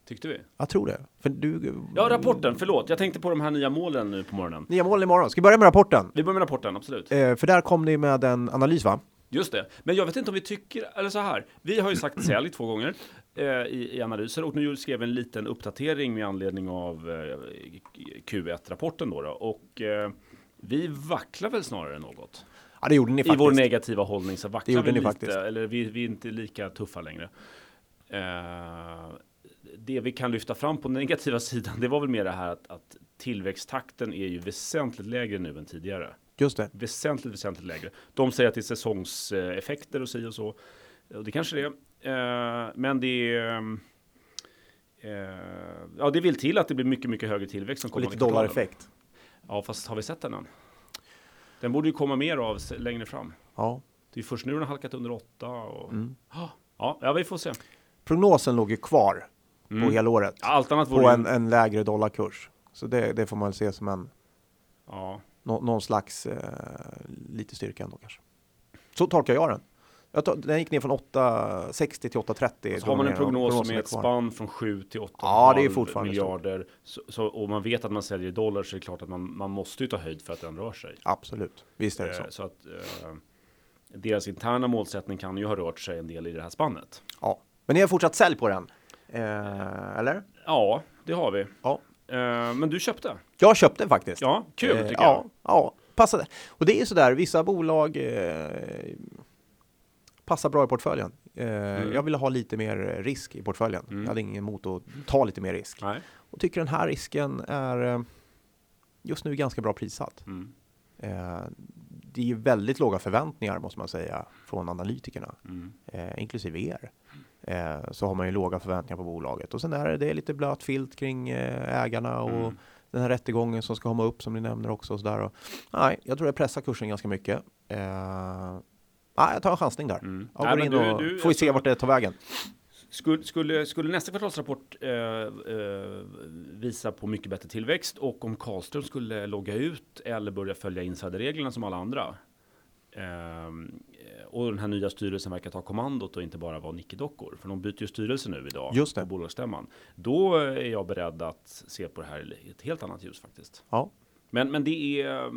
tyckte 0.09 0.29
vi. 0.29 0.39
Jag 0.59 0.69
tror 0.69 0.87
det. 0.87 1.01
För 1.23 1.29
du, 1.31 1.75
Ja, 1.97 2.09
rapporten, 2.11 2.55
förlåt. 2.59 2.89
Jag 2.89 2.99
tänkte 2.99 3.21
på 3.21 3.31
de 3.31 3.41
här 3.41 3.51
nya 3.51 3.71
målen 3.71 4.11
nu 4.11 4.25
på 4.25 4.37
morgonen. 4.37 4.67
Nya 4.69 4.85
mål 4.85 5.03
imorgon. 5.03 5.31
Ska 5.31 5.41
vi 5.41 5.43
börja 5.43 5.59
med 5.59 5.67
rapporten? 5.67 6.13
Vi 6.15 6.23
börjar 6.23 6.35
med 6.35 6.43
rapporten, 6.43 6.77
absolut. 6.77 7.13
Eh, 7.13 7.37
för 7.37 7.47
där 7.47 7.61
kom 7.61 7.85
ni 7.85 7.97
med 7.97 8.25
en 8.25 8.51
analys 8.51 8.85
va? 8.85 9.01
Just 9.29 9.53
det. 9.53 9.67
Men 9.83 9.97
jag 9.97 10.07
vet 10.07 10.17
inte 10.17 10.31
om 10.31 10.35
vi 10.35 10.41
tycker, 10.41 10.85
eller 10.99 11.11
så 11.11 11.19
här. 11.19 11.47
Vi 11.63 11.81
har 11.81 11.91
ju 11.91 11.97
sagt 11.97 12.25
sälj 12.25 12.51
två 12.51 12.67
gånger 12.67 12.89
eh, 12.89 12.95
i, 13.37 13.89
i 13.97 14.03
analyser 14.03 14.45
och 14.45 14.55
nu 14.55 14.77
skrev 14.77 15.03
en 15.03 15.15
liten 15.15 15.47
uppdatering 15.47 16.15
med 16.15 16.27
anledning 16.27 16.69
av 16.69 17.11
eh, 17.11 17.37
Q1-rapporten 18.27 19.11
då, 19.11 19.23
då. 19.23 19.31
Och 19.31 19.81
eh, 19.81 20.11
vi 20.57 20.87
vacklar 20.87 21.51
väl 21.51 21.65
snarare 21.65 21.99
något. 21.99 22.45
Ja, 22.81 22.89
det 22.89 22.95
gjorde 22.95 23.13
ni 23.13 23.21
I 23.21 23.25
faktiskt. 23.25 23.41
vår 23.41 23.53
negativa 23.53 24.03
hållning 24.03 24.37
så 24.37 24.49
Det 24.49 24.53
vacklar 24.53 24.75
gjorde 24.75 24.87
vi 24.87 24.93
ni 24.93 24.99
lite, 24.99 25.09
faktiskt. 25.13 25.33
eller 25.33 25.67
vi, 25.67 25.85
vi 25.85 26.01
är 26.05 26.09
inte 26.09 26.29
lika 26.31 26.71
tuffa 26.71 27.01
längre. 27.01 27.29
Eh, 28.09 29.13
det 29.79 30.01
vi 30.01 30.13
kan 30.13 30.31
lyfta 30.33 30.55
fram 30.55 30.79
på 30.79 30.89
den 30.89 30.93
negativa 30.95 31.41
sidan, 31.51 31.81
det 31.81 31.89
var 31.89 32.01
väl 32.01 32.09
mer 32.09 32.25
det 32.25 32.31
här 32.31 32.49
att, 32.49 32.71
att 32.71 32.97
tillväxttakten 33.19 34.13
är 34.13 34.27
ju 34.27 34.39
väsentligt 34.39 35.07
lägre 35.07 35.39
nu 35.39 35.59
än 35.59 35.65
tidigare. 35.65 36.15
Just 36.39 36.57
det. 36.57 36.71
Väsentligt, 36.73 37.33
väsentligt 37.35 37.67
lägre. 37.67 37.91
De 38.15 38.33
säger 38.33 38.49
att 38.49 38.55
det 38.55 38.61
är 38.61 38.63
säsongseffekter 38.63 40.03
och 40.03 40.09
si 40.09 40.25
och 40.27 40.35
så. 40.35 40.55
Och 41.15 41.25
det 41.25 41.31
kanske 41.31 41.57
det 41.57 41.63
är. 41.63 41.73
Eh, 42.03 42.71
men 42.75 43.01
det 43.01 43.35
är... 43.37 43.59
eh, 45.01 45.11
ja, 45.99 46.11
det 46.11 46.21
vill 46.21 46.37
till 46.39 46.59
att 46.59 46.69
det 46.69 46.75
blir 46.75 46.87
mycket, 46.87 47.11
mycket 47.11 47.29
högre 47.29 47.47
tillväxt 47.47 47.81
som 47.83 47.89
Och 47.89 47.93
kommer 47.93 48.07
lite 48.07 48.19
dollareffekt. 48.19 48.89
Ja, 49.49 49.63
fast 49.63 49.87
har 49.87 49.97
vi 49.97 50.03
sett 50.03 50.21
den 50.21 50.35
än? 50.35 50.47
Den 51.61 51.73
borde 51.73 51.89
ju 51.89 51.93
komma 51.95 52.17
mer 52.17 52.37
av 52.37 52.59
längre 52.79 53.07
fram. 53.07 53.35
Ja. 53.57 53.81
Det 54.15 54.21
är 54.21 54.25
först 54.25 54.47
nu 54.47 54.53
den 54.53 54.61
har 54.61 54.69
halkat 54.69 54.95
under 54.95 55.11
åtta. 55.11 55.49
Och... 55.49 55.93
Mm. 55.93 56.17
Ja, 56.79 56.99
ja, 57.01 57.13
vi 57.13 57.25
får 57.25 57.37
se. 57.37 57.53
Prognosen 58.05 58.57
låg 58.57 58.71
ju 58.71 58.77
kvar 58.77 59.29
Mm. 59.71 59.85
på 59.89 59.93
hela 59.93 60.11
året. 60.11 60.35
Allt 60.41 60.73
annat 60.73 60.89
På 60.89 61.09
en, 61.09 61.27
en 61.27 61.51
lägre 61.51 61.83
dollarkurs. 61.83 62.51
Så 62.73 62.87
det, 62.87 63.13
det 63.13 63.27
får 63.27 63.37
man 63.37 63.53
se 63.53 63.73
som 63.73 63.89
en, 63.89 64.11
Ja. 64.87 65.21
nå, 65.43 65.61
någon 65.61 65.81
slags 65.81 66.27
eh, 66.27 66.37
lite 67.33 67.57
styrka 67.57 67.85
ändå 67.85 67.97
kanske. 67.97 68.21
Så 68.95 69.07
tolkar 69.07 69.35
jag 69.35 69.49
den. 69.51 69.61
Jag 70.15 70.25
tar, 70.25 70.37
den 70.37 70.59
gick 70.59 70.71
ner 70.71 70.81
från 70.81 70.91
8,60 70.91 72.09
till 72.09 72.11
8,30. 72.11 72.81
Så 72.81 72.87
har 72.87 72.97
man 72.97 73.07
en 73.07 73.17
prognos 73.17 73.67
som 73.67 73.77
är 73.77 73.81
ett 73.81 73.89
spann 73.89 74.31
från 74.31 74.49
7 74.49 74.83
till 74.83 75.01
8 75.01 75.15
Ja, 75.23 75.53
det 75.57 75.65
är 75.65 75.69
fortfarande 75.69 76.11
miljarder. 76.11 76.67
Så, 76.85 77.03
så, 77.09 77.27
och 77.27 77.49
man 77.49 77.63
vet 77.63 77.85
att 77.85 77.93
man 77.93 78.03
säljer 78.03 78.33
dollar 78.33 78.63
så 78.63 78.77
är 78.77 78.81
det 78.81 78.85
klart 78.85 79.03
att 79.03 79.09
man, 79.09 79.37
man 79.37 79.51
måste 79.51 79.85
ju 79.85 79.89
ta 79.89 79.97
höjd 79.97 80.23
för 80.23 80.33
att 80.33 80.41
den 80.41 80.57
rör 80.57 80.73
sig. 80.73 80.95
Absolut, 81.03 81.65
visst 81.77 82.01
är 82.01 82.09
det 82.09 82.15
så. 82.15 82.23
Eh, 82.23 82.29
så 82.29 82.43
att 82.43 82.67
eh, 82.67 83.15
deras 83.95 84.29
interna 84.29 84.69
målsättning 84.69 85.19
kan 85.19 85.37
ju 85.37 85.47
ha 85.47 85.57
rört 85.57 85.81
sig 85.81 85.99
en 85.99 86.07
del 86.07 86.27
i 86.27 86.33
det 86.33 86.43
här 86.43 86.51
spannet. 86.51 87.03
Ja. 87.21 87.41
Men 87.67 87.75
ni 87.75 87.81
har 87.81 87.89
fortsatt 87.89 88.15
sälj 88.15 88.37
på 88.37 88.49
den? 88.49 88.71
Eh, 89.09 89.99
eller? 89.99 90.23
Ja, 90.47 90.83
det 91.05 91.13
har 91.13 91.31
vi. 91.31 91.47
Ja. 91.63 91.81
Eh, 92.07 92.55
men 92.55 92.71
du 92.71 92.81
köpte? 92.81 93.17
Jag 93.39 93.57
köpte 93.57 93.89
faktiskt. 93.89 94.23
Ja, 94.23 94.47
kul 94.55 94.77
Eh, 94.77 94.89
tycker 94.89 95.03
ja, 95.03 95.25
jag. 95.43 95.55
Ja, 95.55 95.75
passade. 95.95 96.27
Och 96.49 96.67
det 96.67 96.77
är 96.77 96.81
ju 96.81 96.87
sådär, 96.87 97.13
vissa 97.13 97.45
bolag 97.45 97.97
eh, 97.97 98.51
passar 100.25 100.51
bra 100.51 100.65
i 100.65 100.67
portföljen. 100.67 101.13
Eh, 101.35 101.47
Mm. 101.47 101.93
Jag 101.93 102.03
ville 102.03 102.17
ha 102.17 102.29
lite 102.29 102.57
mer 102.57 102.77
risk 103.03 103.37
i 103.37 103.43
portföljen. 103.43 103.85
Mm. 103.91 104.01
Jag 104.03 104.09
hade 104.09 104.21
ingen 104.21 104.37
emot 104.37 104.67
att 104.67 104.83
ta 105.07 105.25
lite 105.25 105.41
mer 105.41 105.53
risk. 105.53 105.83
Nej. 105.83 106.01
Och 106.15 106.41
tycker 106.41 106.61
den 106.61 106.69
här 106.69 106.87
risken 106.87 107.41
är 107.49 107.95
eh, 107.95 108.01
just 109.03 109.25
nu 109.25 109.37
ganska 109.37 109.63
bra 109.63 109.73
prissatt. 109.73 110.25
Mm. 110.27 110.53
Eh, 110.99 111.41
det 112.15 112.21
är 112.21 112.25
ju 112.25 112.35
väldigt 112.35 112.79
låga 112.81 112.99
förväntningar 112.99 113.59
måste 113.59 113.79
man 113.79 113.89
säga 113.89 114.27
från 114.47 114.69
analytikerna, 114.69 115.35
Mm. 115.45 115.73
eh, 115.87 116.23
inklusive 116.23 116.61
er. 116.61 116.91
Så 117.93 118.07
har 118.07 118.15
man 118.15 118.27
ju 118.27 118.33
låga 118.33 118.61
förväntningar 118.61 118.97
på 118.97 119.05
bolaget 119.05 119.55
och 119.55 119.61
sen 119.61 119.73
är 119.73 119.99
det, 119.99 120.15
lite 120.15 120.35
blöt 120.35 120.63
filt 120.63 120.97
kring 120.97 121.31
ägarna 121.31 122.21
och 122.23 122.31
Mm. 122.31 122.59
den 122.91 123.03
här 123.03 123.09
rättegången 123.09 123.63
som 123.63 123.77
ska 123.77 123.89
komma 123.89 124.05
upp 124.05 124.23
som 124.23 124.33
ni 124.33 124.41
nämner 124.41 124.71
också. 124.71 124.95
Och 124.95 125.01
så 125.01 125.07
där. 125.07 125.21
Och, 125.21 125.35
nej, 125.73 125.99
jag 126.03 126.19
tror 126.19 126.27
det 126.27 126.33
pressar 126.33 126.61
kursen 126.61 126.89
ganska 126.89 127.09
mycket. 127.09 127.43
Eh, 127.69 128.59
nej, 129.17 129.29
jag 129.33 129.43
tar 129.43 129.51
en 129.51 129.57
chansning 129.57 129.89
där. 129.89 129.99
Mm. 129.99 130.29
Jag 130.35 130.45
Nej, 130.45 130.51
går 130.69 130.77
men 130.79 130.85
in 130.89 130.91
och 130.95 131.03
du- 131.03 131.19
får 131.19 131.29
vi 131.29 131.35
se 131.35 131.49
alltså- 131.49 131.53
vart 131.55 131.65
det 131.65 131.75
tar 131.75 131.87
vägen. 131.87 132.13
Skulle, 132.91 133.23
skulle, 133.23 133.67
skulle 133.67 133.93
nästa 133.93 134.11
kvartalsrapport 134.11 134.77
eh, 134.81 134.91
eh, 134.91 136.03
visa 136.53 136.93
på 136.93 137.07
mycket 137.07 137.31
bättre 137.31 137.49
tillväxt 137.49 137.99
och 137.99 138.25
om 138.25 138.37
Karlström 138.37 138.83
skulle 138.83 139.27
logga 139.27 139.55
ut 139.55 140.01
eller 140.05 140.31
börja 140.31 140.55
följa 140.55 140.83
insiderreglerna 140.83 141.51
som 141.51 141.65
alla 141.65 141.77
andra 141.77 142.15
ehm, 142.97 143.83
och 144.31 144.47
den 144.51 144.59
här 144.59 144.69
nya 144.69 144.91
styrelsen 144.91 145.33
verkar 145.33 145.51
ta 145.51 145.63
kommandot 145.63 146.17
och 146.17 146.23
inte 146.23 146.39
bara 146.39 146.59
vara 146.59 146.73
nickedockor 146.73 147.37
för 147.41 147.49
de 147.49 147.61
byter 147.61 147.81
ju 147.83 147.87
styrelse 147.87 148.31
nu 148.31 148.47
idag 148.47 148.73
Just 148.75 148.95
det. 148.95 149.01
på 149.01 149.07
bolagsstämman. 149.07 149.67
Då 149.95 150.35
är 150.37 150.65
jag 150.65 150.87
beredd 150.87 151.23
att 151.23 151.65
se 151.69 151.89
på 151.89 152.01
det 152.01 152.07
här 152.07 152.35
i 152.47 152.51
ett 152.51 152.63
helt 152.63 152.83
annat 152.83 153.05
ljus 153.05 153.21
faktiskt. 153.21 153.65
Ja. 153.71 153.91
Men, 154.31 154.51
men 154.51 154.65
det 154.65 155.03
är 155.03 155.31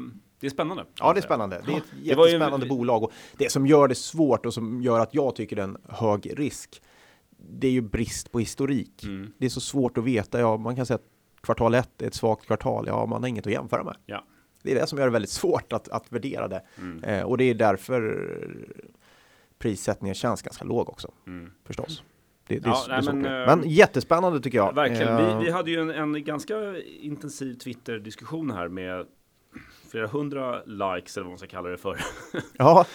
det 0.45 0.47
är 0.47 0.51
spännande. 0.51 0.85
Ja, 0.99 1.13
det 1.13 1.19
är 1.19 1.21
spännande. 1.21 1.61
Det 1.65 1.73
är 1.73 1.77
ett 1.77 1.83
Det 2.05 2.15
var 2.15 2.25
ju 2.25 2.31
jättespännande 2.31 2.65
bolag. 2.65 3.03
Och 3.03 3.11
det 3.37 3.51
som 3.51 3.67
gör 3.67 3.87
det 3.87 3.95
svårt 3.95 4.45
och 4.45 4.53
som 4.53 4.81
gör 4.81 4.99
att 4.99 5.13
jag 5.13 5.35
tycker 5.35 5.55
det 5.55 5.61
är 5.61 5.67
en 5.67 5.77
hög 5.89 6.39
risk, 6.39 6.81
det 7.37 7.67
är 7.67 7.71
ju 7.71 7.81
brist 7.81 8.31
på 8.31 8.39
historik. 8.39 9.03
Mm. 9.03 9.33
Det 9.37 9.45
är 9.45 9.49
så 9.49 9.61
svårt 9.61 9.97
att 9.97 10.03
veta. 10.03 10.39
Ja, 10.39 10.57
man 10.57 10.75
kan 10.75 10.85
säga 10.85 10.95
att 10.95 11.41
kvartal 11.41 11.73
ett 11.73 12.01
är 12.01 12.07
ett 12.07 12.13
svagt 12.13 12.45
kvartal. 12.45 12.85
Ja, 12.87 13.05
man 13.05 13.23
har 13.23 13.29
inget 13.29 13.47
att 13.47 13.53
jämföra 13.53 13.83
med. 13.83 13.95
Ja. 14.05 14.23
Det 14.63 14.71
är 14.71 14.75
det 14.75 14.87
som 14.87 14.99
gör 14.99 15.05
det 15.05 15.11
väldigt 15.11 15.31
svårt 15.31 15.73
att, 15.73 15.89
att 15.89 16.11
värdera 16.11 16.47
det. 16.47 16.61
Mm. 16.77 17.03
Eh, 17.03 17.23
och 17.23 17.37
det 17.37 17.43
är 17.43 17.53
därför 17.53 18.29
prissättningen 19.57 20.15
känns 20.15 20.41
ganska 20.41 20.63
låg 20.65 20.89
också, 20.89 21.11
Mm. 21.27 21.51
förstås. 21.65 22.03
Det, 22.47 22.59
det, 22.59 22.69
Ja, 22.69 22.85
är, 22.85 22.89
det 22.89 22.95
nej, 23.11 23.13
men, 23.13 23.23
det 23.23 23.41
eh, 23.51 23.57
men 23.57 23.69
jättespännande 23.69 24.39
tycker 24.39 24.57
jag. 24.57 24.75
Verkligen. 24.75 25.17
Eh, 25.17 25.39
Vi, 25.39 25.45
vi 25.45 25.51
hade 25.51 25.71
ju 25.71 25.79
en, 25.81 25.89
en 25.89 26.23
ganska 26.23 26.77
intensiv 27.01 27.53
Twitter-diskussion 27.53 28.51
här 28.51 28.67
med 28.67 29.05
flera 29.95 30.07
hundra 30.07 30.63
likes 30.65 31.17
eller 31.17 31.23
vad 31.23 31.31
man 31.31 31.37
ska 31.37 31.47
kalla 31.47 31.69
det 31.69 31.77
för. 31.77 31.99
Ja, 32.57 32.85